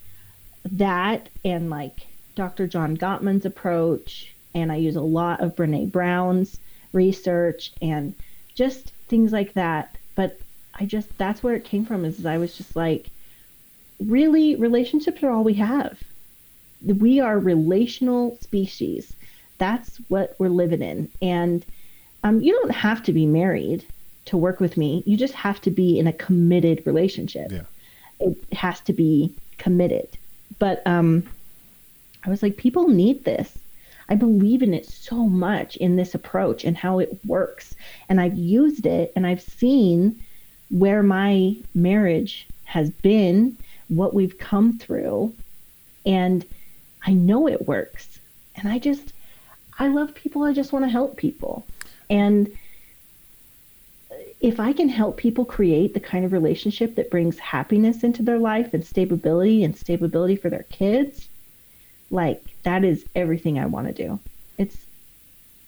that 0.72 1.30
and 1.44 1.70
like 1.70 2.08
Dr. 2.36 2.68
John 2.68 2.96
Gottman's 2.98 3.46
approach. 3.46 4.34
And 4.54 4.72
I 4.72 4.78
use 4.78 4.96
a 4.96 5.02
lot 5.02 5.42
of 5.42 5.56
Brene 5.56 5.92
Brown's 5.92 6.60
research 6.94 7.72
and 7.82 8.16
just 8.56 8.92
things 9.08 9.32
like 9.32 9.54
that. 9.54 9.96
But 10.16 10.40
I 10.74 10.86
just 10.86 11.18
that's 11.18 11.44
where 11.44 11.56
it 11.56 11.66
came 11.66 11.86
from 11.86 12.06
is 12.06 12.26
I 12.26 12.38
was 12.38 12.58
just 12.58 12.76
like, 12.76 13.10
really, 14.00 14.56
relationships 14.56 15.22
are 15.24 15.30
all 15.30 15.44
we 15.44 15.56
have. 15.56 16.02
We 16.86 17.20
are 17.20 17.38
relational 17.38 18.38
species. 18.42 19.14
That's 19.58 19.98
what 20.08 20.36
we're 20.40 20.48
living 20.48 20.82
in. 20.82 21.12
And 21.22 21.66
um, 22.24 22.42
you 22.42 22.54
don't 22.54 22.72
have 22.72 23.04
to 23.04 23.14
be 23.14 23.26
married 23.26 23.86
to 24.30 24.38
work 24.38 24.60
with 24.60 24.78
me. 24.78 25.04
You 25.06 25.18
just 25.18 25.34
have 25.34 25.60
to 25.62 25.72
be 25.72 25.98
in 25.98 26.08
a 26.08 26.14
committed 26.14 26.84
relationship. 26.86 27.52
Yeah. 27.52 27.64
It 28.20 28.38
has 28.54 28.80
to 28.82 28.94
be 28.94 29.34
committed. 29.58 30.08
But 30.60 30.86
um, 30.86 31.28
I 32.24 32.30
was 32.30 32.44
like, 32.44 32.58
people 32.58 32.88
need 32.88 33.26
this. 33.26 33.58
I 34.08 34.16
believe 34.16 34.62
in 34.62 34.74
it 34.74 34.86
so 34.88 35.28
much 35.28 35.78
in 35.78 35.96
this 35.96 36.14
approach 36.16 36.64
and 36.64 36.78
how 36.78 37.00
it 37.00 37.20
works. 37.26 37.76
And 38.08 38.22
I've 38.22 38.38
used 38.38 38.86
it 38.86 39.12
and 39.16 39.26
I've 39.26 39.42
seen 39.42 40.20
where 40.70 41.02
my 41.02 41.56
marriage 41.74 42.48
has 42.66 42.90
been, 42.90 43.58
what 43.88 44.14
we've 44.14 44.38
come 44.38 44.78
through. 44.78 45.34
And 46.06 46.46
I 47.06 47.14
know 47.14 47.48
it 47.48 47.68
works. 47.68 48.20
And 48.56 48.68
I 48.68 48.78
just, 48.78 49.14
I 49.80 49.88
love 49.88 50.14
people. 50.14 50.44
I 50.44 50.54
just 50.54 50.72
want 50.72 50.86
to 50.86 50.90
help 50.90 51.18
people. 51.18 51.66
And 52.10 52.56
if 54.42 54.60
I 54.60 54.72
can 54.72 54.88
help 54.88 55.18
people 55.18 55.44
create 55.44 55.94
the 55.94 56.00
kind 56.00 56.24
of 56.24 56.32
relationship 56.32 56.96
that 56.96 57.12
brings 57.12 57.38
happiness 57.40 58.04
into 58.04 58.24
their 58.24 58.40
life 58.40 58.74
and 58.74 58.86
stability 58.86 59.64
and 59.64 59.76
stability 59.76 60.38
for 60.38 60.50
their 60.50 60.64
kids, 60.64 61.28
like 62.10 62.42
that 62.64 62.84
is 62.84 63.06
everything 63.16 63.60
I 63.60 63.66
want 63.66 63.88
to 63.88 64.08
do. 64.08 64.20
It's 64.58 64.78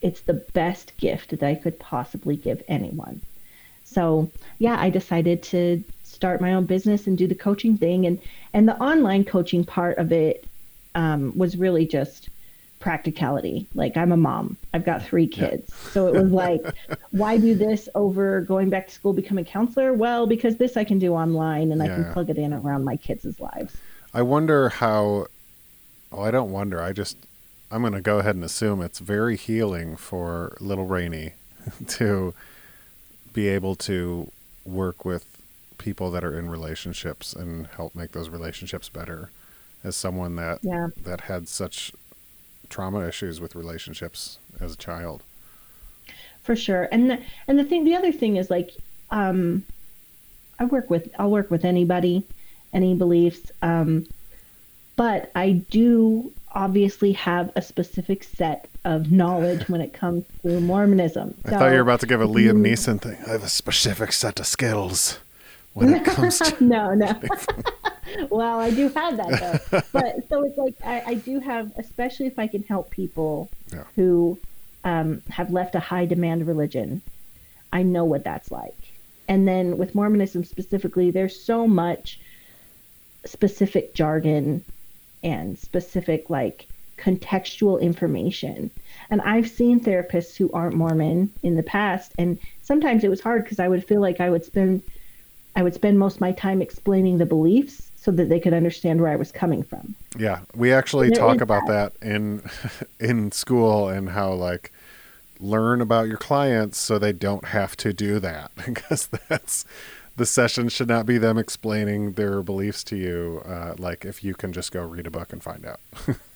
it's 0.02 0.22
the 0.22 0.46
best 0.54 0.98
gift 0.98 1.30
that 1.30 1.44
I 1.44 1.54
could 1.56 1.78
possibly 1.78 2.36
give 2.36 2.64
anyone. 2.68 3.22
So, 3.84 4.32
yeah, 4.58 4.80
I 4.80 4.90
decided 4.90 5.44
to 5.44 5.84
start 6.04 6.42
my 6.42 6.54
own 6.54 6.66
business 6.66 7.08
and 7.08 7.18
do 7.18 7.28
the 7.28 7.36
coaching 7.36 7.78
thing 7.78 8.06
and 8.06 8.20
and 8.54 8.68
the 8.68 8.78
online 8.78 9.26
coaching 9.26 9.66
part 9.66 9.98
of 9.98 10.12
it 10.12 10.46
um, 10.96 11.38
was 11.38 11.58
really 11.58 11.86
just 11.86 12.30
practicality. 12.82 13.68
Like 13.74 13.96
I'm 13.96 14.12
a 14.12 14.18
mom. 14.18 14.58
I've 14.74 14.86
got 14.86 15.04
three 15.04 15.28
kids. 15.28 15.70
Yeah. 15.70 15.92
so 15.92 16.08
it 16.08 16.22
was 16.22 16.32
like, 16.32 16.62
why 17.12 17.38
do 17.38 17.56
this 17.56 17.88
over 17.96 18.42
going 18.42 18.70
back 18.70 18.88
to 18.88 18.94
school, 18.94 19.14
become 19.14 19.38
a 19.38 19.44
counselor? 19.46 19.94
Well, 19.94 20.28
because 20.28 20.58
this 20.58 20.76
I 20.76 20.84
can 20.84 21.00
do 21.00 21.14
online 21.14 21.72
and 21.72 21.82
yeah. 21.82 21.86
I 21.86 21.96
can 21.96 22.12
plug 22.12 22.30
it 22.30 22.38
in 22.38 22.54
around 22.54 22.84
my 22.84 22.98
kids' 22.98 23.40
lives. 23.40 23.78
I 24.14 24.24
wonder 24.24 24.68
how 24.68 25.28
Oh, 26.12 26.22
I 26.22 26.32
don't 26.32 26.52
wonder. 26.52 26.82
I 26.82 26.92
just 26.92 27.18
I'm 27.72 27.82
going 27.82 27.94
to 27.94 28.02
go 28.02 28.20
ahead 28.20 28.36
and 28.36 28.44
assume 28.44 28.82
it's 28.82 29.00
very 29.00 29.38
healing 29.38 29.96
for 29.96 30.58
little 30.60 30.86
Rainy 30.86 31.34
to 31.88 32.34
be 33.32 33.48
able 33.48 33.76
to 33.76 34.30
work 34.66 35.06
with 35.06 35.26
people 35.78 36.12
that 36.12 36.24
are 36.24 36.38
in 36.38 36.50
relationships 36.50 37.34
and 37.34 37.68
help 37.68 37.96
make 37.96 38.12
those 38.12 38.30
relationships 38.30 38.90
better 38.90 39.30
as 39.84 39.96
someone 39.96 40.36
that 40.36 40.60
yeah. 40.62 40.90
that 41.02 41.22
had 41.22 41.48
such 41.48 41.94
trauma 42.72 43.08
issues 43.08 43.40
with 43.40 43.56
relationships 43.56 44.40
as 44.60 44.74
a 44.74 44.78
child. 44.78 45.24
For 46.44 46.56
sure. 46.56 46.88
And 46.92 47.12
the, 47.12 47.20
and 47.48 47.60
the 47.60 47.64
thing 47.64 47.84
the 47.84 47.96
other 47.96 48.12
thing 48.12 48.38
is 48.38 48.50
like 48.50 48.72
um 49.12 49.64
I 50.60 50.66
work 50.66 50.90
with 50.90 51.10
I'll 51.20 51.30
work 51.30 51.52
with 51.52 51.66
anybody, 51.66 52.24
any 52.74 52.96
beliefs. 52.96 53.52
Um 53.62 54.08
but 54.96 55.32
I 55.36 55.52
do 55.52 56.32
obviously 56.54 57.14
have 57.14 57.52
a 57.56 57.62
specific 57.62 58.24
set 58.24 58.70
of 58.84 59.12
knowledge 59.12 59.70
when 59.70 59.82
it 59.82 59.94
comes 59.94 60.26
to 60.42 60.60
Mormonism. 60.60 61.36
I 61.46 61.50
thought 61.52 61.68
you 61.68 61.76
were 61.76 61.82
about 61.82 62.02
to 62.02 62.08
give 62.08 62.22
a 62.22 62.28
Liam 62.28 62.62
Neeson 62.62 63.00
thing. 63.00 63.18
I 63.26 63.32
have 63.32 63.44
a 63.44 63.50
specific 63.50 64.12
set 64.12 64.40
of 64.40 64.48
skills 64.48 65.20
when 65.74 65.94
it 65.94 66.06
comes 66.06 66.40
to. 66.40 66.64
no, 66.64 66.94
no. 66.94 67.20
well, 68.30 68.60
I 68.60 68.72
do 68.72 68.90
have 68.90 69.18
that 69.18 69.40
though. 69.72 69.82
But 69.92 70.30
so 70.30 70.44
it's 70.44 70.58
like 70.58 70.76
I, 70.84 71.04
I 71.08 71.14
do 71.16 71.40
have, 71.40 71.72
especially 71.78 72.28
if 72.28 72.40
I 72.40 72.48
can 72.48 72.64
help 72.64 72.90
people 72.92 73.50
yeah. 73.72 73.84
who 73.96 74.38
um, 74.84 75.22
have 75.30 75.52
left 75.52 75.76
a 75.76 75.80
high 75.80 76.06
demand 76.06 76.48
religion. 76.48 77.02
I 77.74 77.84
know 77.84 78.04
what 78.04 78.24
that's 78.24 78.52
like. 78.52 78.76
And 79.28 79.48
then 79.48 79.78
with 79.78 79.96
Mormonism 79.96 80.44
specifically, 80.44 81.12
there's 81.12 81.40
so 81.40 81.68
much 81.68 82.20
specific 83.26 83.94
jargon 83.94 84.64
and 85.24 85.58
specific 85.58 86.30
like 86.30 86.68
contextual 86.98 87.80
information. 87.80 88.72
And 89.10 89.22
I've 89.22 89.50
seen 89.50 89.80
therapists 89.80 90.36
who 90.36 90.52
aren't 90.52 90.76
Mormon 90.76 91.32
in 91.44 91.56
the 91.56 91.64
past 91.64 92.14
and 92.18 92.38
sometimes 92.62 93.04
it 93.04 93.10
was 93.10 93.22
hard 93.22 93.44
because 93.44 93.60
I 93.60 93.68
would 93.68 93.86
feel 93.86 94.02
like 94.02 94.20
I 94.20 94.30
would 94.30 94.46
spend 94.46 94.82
I 95.56 95.64
would 95.64 95.74
spend 95.74 96.00
most 96.00 96.16
of 96.16 96.22
my 96.22 96.32
time 96.32 96.62
explaining 96.62 97.18
the 97.18 97.26
beliefs 97.26 97.92
so 97.96 98.12
that 98.12 98.30
they 98.30 98.40
could 98.40 98.54
understand 98.54 99.00
where 99.00 99.12
I 99.12 99.16
was 99.16 99.32
coming 99.32 99.64
from. 99.64 99.96
Yeah, 100.18 100.40
we 100.56 100.74
actually 100.74 101.12
talk 101.12 101.40
about 101.40 101.68
that. 101.68 101.94
that 102.02 102.08
in 102.08 102.42
in 103.00 103.32
school 103.32 103.90
and 103.90 104.10
how 104.10 104.34
like 104.34 104.72
learn 105.40 105.82
about 105.82 106.08
your 106.08 106.18
clients 106.18 106.78
so 106.78 107.00
they 107.00 107.12
don't 107.14 107.46
have 107.46 107.76
to 107.76 107.92
do 107.94 108.20
that 108.20 108.52
because 108.66 109.08
that's 109.28 109.66
the 110.18 110.26
session 110.26 110.70
should 110.70 110.88
not 110.88 111.06
be 111.06 111.18
them 111.18 111.38
explaining 111.38 112.14
their 112.14 112.42
beliefs 112.42 112.84
to 112.86 112.96
you. 112.96 113.42
Uh, 113.46 113.76
like 113.78 114.06
if 114.06 114.24
you 114.24 114.34
can 114.34 114.54
just 114.54 114.72
go 114.72 114.84
read 114.84 115.08
a 115.08 115.12
book 115.12 115.32
and 115.32 115.44
find 115.44 115.66
out. 115.66 115.80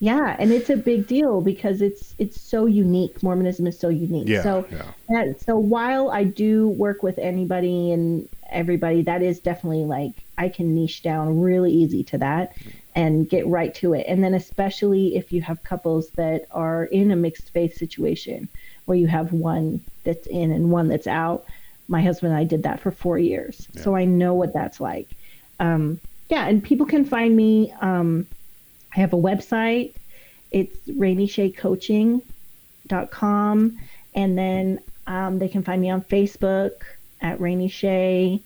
yeah, 0.00 0.36
and 0.38 0.52
it's 0.52 0.70
a 0.70 0.76
big 0.76 1.06
deal 1.06 1.40
because 1.40 1.82
it's 1.82 2.14
it's 2.18 2.40
so 2.40 2.66
unique. 2.66 3.22
Mormonism 3.22 3.66
is 3.66 3.78
so 3.78 3.88
unique. 3.88 4.28
Yeah, 4.28 4.42
so 4.42 4.66
yeah. 5.10 5.32
so 5.38 5.56
while 5.56 6.10
I 6.10 6.24
do 6.24 6.68
work 6.68 7.02
with 7.02 7.18
anybody 7.18 7.92
and 7.92 8.28
everybody, 8.50 9.02
that 9.02 9.22
is 9.22 9.38
definitely 9.40 9.84
like 9.84 10.12
I 10.38 10.48
can 10.48 10.74
niche 10.74 11.02
down 11.02 11.40
really 11.40 11.72
easy 11.72 12.04
to 12.04 12.18
that 12.18 12.56
and 12.94 13.28
get 13.28 13.46
right 13.46 13.74
to 13.76 13.94
it. 13.94 14.04
And 14.06 14.22
then 14.22 14.34
especially 14.34 15.16
if 15.16 15.32
you 15.32 15.40
have 15.42 15.62
couples 15.62 16.10
that 16.10 16.46
are 16.50 16.84
in 16.86 17.10
a 17.10 17.16
mixed 17.16 17.50
faith 17.50 17.76
situation 17.76 18.48
where 18.84 18.98
you 18.98 19.06
have 19.06 19.32
one 19.32 19.82
that's 20.04 20.26
in 20.26 20.52
and 20.52 20.70
one 20.70 20.88
that's 20.88 21.06
out 21.06 21.44
my 21.88 22.02
husband 22.02 22.32
and 22.32 22.40
I 22.40 22.44
did 22.44 22.62
that 22.64 22.80
for 22.80 22.90
four 22.90 23.18
years. 23.18 23.68
Yeah. 23.72 23.82
So 23.82 23.96
I 23.96 24.04
know 24.04 24.34
what 24.34 24.52
that's 24.52 24.80
like. 24.80 25.08
Um, 25.60 26.00
yeah, 26.28 26.46
and 26.46 26.62
people 26.62 26.86
can 26.86 27.04
find 27.04 27.36
me. 27.36 27.72
Um, 27.80 28.26
I 28.94 29.00
have 29.00 29.12
a 29.12 29.16
website. 29.16 29.94
It's 30.50 30.76
rainyshaycoaching.com. 30.88 33.78
And 34.14 34.38
then 34.38 34.78
um, 35.06 35.38
they 35.38 35.48
can 35.48 35.62
find 35.62 35.80
me 35.80 35.88
on 35.90 36.02
Facebook 36.02 36.82
at 37.20 37.40
Rainy 37.40 37.68
Shay. 37.68 38.42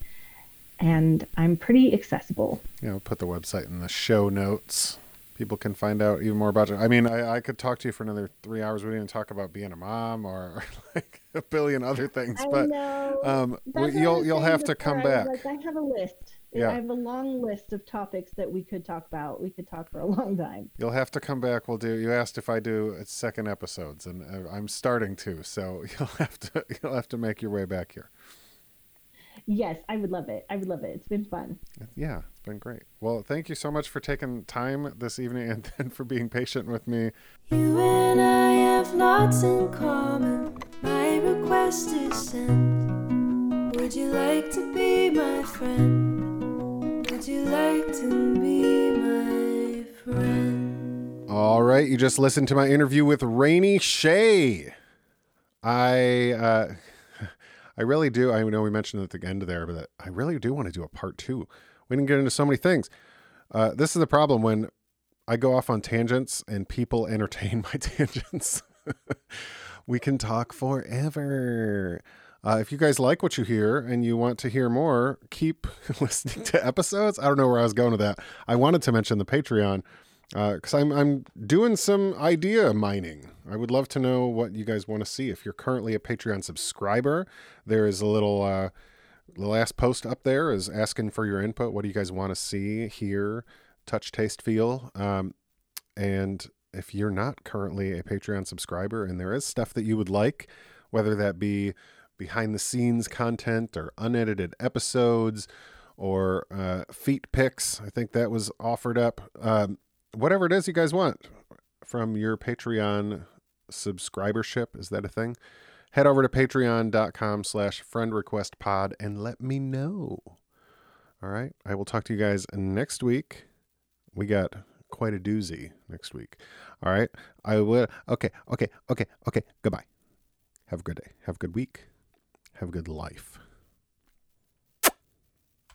And 0.78 1.27
I'm 1.36 1.56
pretty 1.56 1.93
accessible. 1.93 2.60
Yeah, 2.82 2.90
I'll 2.90 3.01
put 3.01 3.18
the 3.18 3.27
website 3.27 3.66
in 3.66 3.81
the 3.81 3.89
show 3.89 4.28
notes 4.28 4.98
people 5.36 5.56
can 5.56 5.74
find 5.74 6.01
out 6.01 6.23
even 6.23 6.36
more 6.36 6.48
about 6.48 6.70
you. 6.70 6.77
I 6.77 6.89
mean, 6.89 7.06
I, 7.06 7.36
I 7.36 7.40
could 7.40 7.59
talk 7.59 7.78
to 7.81 7.89
you 7.89 7.93
for 7.93 8.02
another 8.02 8.31
three 8.43 8.62
hours. 8.62 8.82
We 8.82 8.89
didn't 8.89 8.98
even 8.98 9.09
talk 9.09 9.31
about 9.31 9.52
being 9.52 9.73
a 9.73 9.77
mom 9.77 10.24
or, 10.24 10.64
like 10.94 11.20
a 11.35 11.43
billion 11.43 11.85
other 11.85 12.09
things, 12.09 12.40
but 12.51 12.70
um, 13.24 13.59
you'll 13.74 14.24
you'll 14.24 14.40
have 14.40 14.64
to 14.64 14.74
come 14.74 15.02
back. 15.02 15.27
Like, 15.27 15.47
I 15.47 15.55
have 15.64 15.77
a 15.77 15.81
list. 15.81 16.35
Yeah. 16.56 16.70
I 16.70 16.74
have 16.74 16.90
a 16.90 16.94
long 16.94 17.42
list 17.42 17.72
of 17.72 17.84
topics 17.84 18.32
that 18.36 18.50
we 18.50 18.62
could 18.62 18.84
talk 18.84 19.06
about. 19.06 19.42
We 19.42 19.50
could 19.50 19.68
talk 19.68 19.90
for 19.90 20.00
a 20.00 20.06
long 20.16 20.36
time. 20.36 20.70
You'll 20.78 20.92
have 20.92 21.10
to 21.12 21.20
come 21.20 21.40
back. 21.40 21.68
We'll 21.68 21.78
do. 21.78 21.94
You 21.94 22.12
asked 22.12 22.38
if 22.38 22.48
I 22.48 22.60
do 22.60 22.96
second 23.04 23.48
episodes, 23.48 24.06
and 24.06 24.22
uh, 24.22 24.50
I'm 24.50 24.68
starting 24.68 25.16
to. 25.16 25.42
So 25.42 25.84
you'll 25.98 26.08
have 26.18 26.38
to 26.40 26.64
you'll 26.82 26.94
have 26.94 27.08
to 27.08 27.18
make 27.18 27.42
your 27.42 27.50
way 27.50 27.64
back 27.64 27.92
here. 27.92 28.10
Yes, 29.46 29.76
I 29.88 29.96
would 29.96 30.10
love 30.10 30.28
it. 30.28 30.44
I 30.50 30.56
would 30.56 30.68
love 30.68 30.82
it. 30.82 30.96
It's 30.96 31.08
been 31.08 31.24
fun. 31.24 31.58
Yeah, 31.94 32.22
it's 32.30 32.40
been 32.40 32.58
great. 32.58 32.82
Well, 33.00 33.22
thank 33.22 33.48
you 33.48 33.54
so 33.54 33.70
much 33.70 33.88
for 33.88 34.00
taking 34.00 34.44
time 34.44 34.92
this 34.96 35.18
evening 35.18 35.50
and 35.50 35.72
then 35.76 35.90
for 35.90 36.04
being 36.04 36.28
patient 36.28 36.68
with 36.68 36.86
me. 36.86 37.10
You 37.50 37.78
and 37.78 38.20
I 38.20 38.50
have 38.50 38.94
lots 38.94 39.42
in 39.42 39.70
common. 39.72 40.58
My 40.82 41.18
request 41.18 41.90
is 41.90 42.30
sent. 42.30 43.76
Would 43.76 43.94
you 43.94 44.10
like 44.10 44.50
to 44.52 44.74
be 44.74 45.10
my 45.10 45.42
friend? 45.42 46.35
All 51.28 51.60
right, 51.60 51.88
you 51.88 51.96
just 51.96 52.20
listened 52.20 52.46
to 52.46 52.54
my 52.54 52.68
interview 52.68 53.04
with 53.04 53.20
Rainy 53.20 53.80
Shay. 53.80 54.72
I 55.60 56.30
uh 56.30 56.74
I 57.76 57.82
really 57.82 58.10
do. 58.10 58.32
I 58.32 58.44
know 58.44 58.62
we 58.62 58.70
mentioned 58.70 59.02
at 59.02 59.10
the 59.10 59.26
end 59.26 59.42
there, 59.42 59.66
but 59.66 59.90
I 59.98 60.08
really 60.08 60.38
do 60.38 60.54
want 60.54 60.66
to 60.66 60.72
do 60.72 60.84
a 60.84 60.88
part 60.88 61.18
two. 61.18 61.48
We 61.88 61.96
didn't 61.96 62.06
get 62.06 62.20
into 62.20 62.30
so 62.30 62.44
many 62.44 62.58
things. 62.58 62.88
Uh, 63.50 63.72
this 63.74 63.96
is 63.96 64.00
the 64.00 64.06
problem 64.06 64.42
when 64.42 64.68
I 65.26 65.36
go 65.36 65.56
off 65.56 65.68
on 65.68 65.80
tangents 65.80 66.44
and 66.46 66.68
people 66.68 67.06
entertain 67.08 67.64
my 67.64 67.72
tangents. 67.80 68.62
we 69.84 69.98
can 69.98 70.16
talk 70.16 70.52
forever. 70.52 72.00
Uh, 72.47 72.59
if 72.59 72.70
you 72.70 72.78
guys 72.78 73.01
like 73.01 73.24
what 73.24 73.36
you 73.36 73.43
hear 73.43 73.77
and 73.77 74.05
you 74.05 74.16
want 74.16 74.39
to 74.39 74.48
hear 74.48 74.68
more, 74.68 75.18
keep 75.31 75.66
listening 76.01 76.44
to 76.44 76.64
episodes. 76.64 77.18
I 77.18 77.24
don't 77.24 77.36
know 77.36 77.48
where 77.48 77.59
I 77.59 77.64
was 77.64 77.73
going 77.73 77.90
with 77.90 77.98
that. 77.98 78.20
I 78.47 78.55
wanted 78.55 78.82
to 78.82 78.93
mention 78.93 79.18
the 79.18 79.24
Patreon. 79.24 79.82
because 80.31 80.73
I'm 80.73 80.93
I'm 80.93 81.24
doing 81.44 81.74
some 81.74 82.14
idea 82.14 82.73
mining. 82.73 83.31
I 83.51 83.56
would 83.56 83.73
love 83.73 83.89
to 83.89 83.98
know 83.98 84.27
what 84.27 84.55
you 84.55 84.64
guys 84.64 84.86
want 84.86 85.01
to 85.01 85.10
see. 85.10 85.28
If 85.28 85.44
you're 85.44 85.55
currently 85.55 85.93
a 85.97 85.98
Patreon 85.98 86.44
subscriber, 86.44 87.27
there 87.66 87.85
is 87.85 88.01
a 88.01 88.06
little 88.06 88.44
uh, 88.44 88.68
the 89.35 89.48
last 89.48 89.77
post 89.77 90.06
up 90.06 90.23
there 90.23 90.52
is 90.52 90.68
asking 90.68 91.10
for 91.10 91.27
your 91.27 91.43
input. 91.43 91.73
What 91.73 91.82
do 91.82 91.89
you 91.89 91.94
guys 91.94 92.12
want 92.12 92.31
to 92.31 92.36
see, 92.36 92.86
hear, 92.86 93.44
touch, 93.86 94.12
taste, 94.12 94.40
feel? 94.40 94.93
Um, 94.94 95.35
and 95.97 96.47
if 96.73 96.94
you're 96.94 97.10
not 97.10 97.43
currently 97.43 97.98
a 97.98 98.05
Patreon 98.05 98.47
subscriber 98.47 99.05
and 99.05 99.18
there 99.18 99.35
is 99.35 99.44
stuff 99.44 99.74
that 99.74 99.85
you 99.85 99.97
would 99.97 100.10
like, 100.10 100.47
whether 100.90 101.16
that 101.16 101.40
be 101.40 101.74
behind 102.18 102.55
the 102.55 102.59
scenes 102.59 103.09
content 103.09 103.76
or 103.76 103.93
unedited 103.98 104.55
episodes 104.60 105.47
or 105.97 106.47
uh, 106.51 106.84
feet 106.93 107.30
pics, 107.32 107.80
I 107.84 107.90
think 107.90 108.12
that 108.12 108.30
was 108.30 108.51
offered 108.60 108.98
up. 108.98 109.30
Um, 109.40 109.78
whatever 110.14 110.47
it 110.47 110.52
is 110.52 110.66
you 110.66 110.74
guys 110.74 110.93
want 110.93 111.26
from 111.84 112.16
your 112.16 112.36
Patreon 112.36 113.24
subscribership, 113.70 114.78
is 114.78 114.88
that 114.90 115.05
a 115.05 115.09
thing? 115.09 115.36
Head 115.93 116.06
over 116.06 116.22
to 116.22 116.28
patreon.com 116.28 117.44
slash 117.44 117.80
friend 117.80 118.14
request 118.14 118.59
pod 118.59 118.94
and 119.01 119.22
let 119.22 119.40
me 119.40 119.59
know. 119.59 120.18
All 121.22 121.30
right. 121.30 121.52
I 121.64 121.74
will 121.74 121.86
talk 121.86 122.05
to 122.05 122.12
you 122.12 122.18
guys 122.18 122.47
next 122.52 123.02
week. 123.02 123.47
We 124.14 124.26
got 124.26 124.55
quite 124.90 125.14
a 125.14 125.18
doozy 125.18 125.70
next 125.88 126.12
week. 126.12 126.36
All 126.82 126.93
right. 126.93 127.09
I 127.44 127.60
will. 127.60 127.86
Okay. 128.09 128.30
Okay. 128.52 128.68
Okay. 128.90 129.06
Okay. 129.26 129.43
Goodbye. 129.62 129.84
Have 130.66 130.80
a 130.80 130.82
good 130.82 130.97
day. 130.97 131.12
Have 131.24 131.36
a 131.36 131.38
good 131.38 131.55
week. 131.55 131.84
Have 132.60 132.70
a 132.70 132.72
good 132.72 132.88
life. 132.88 133.38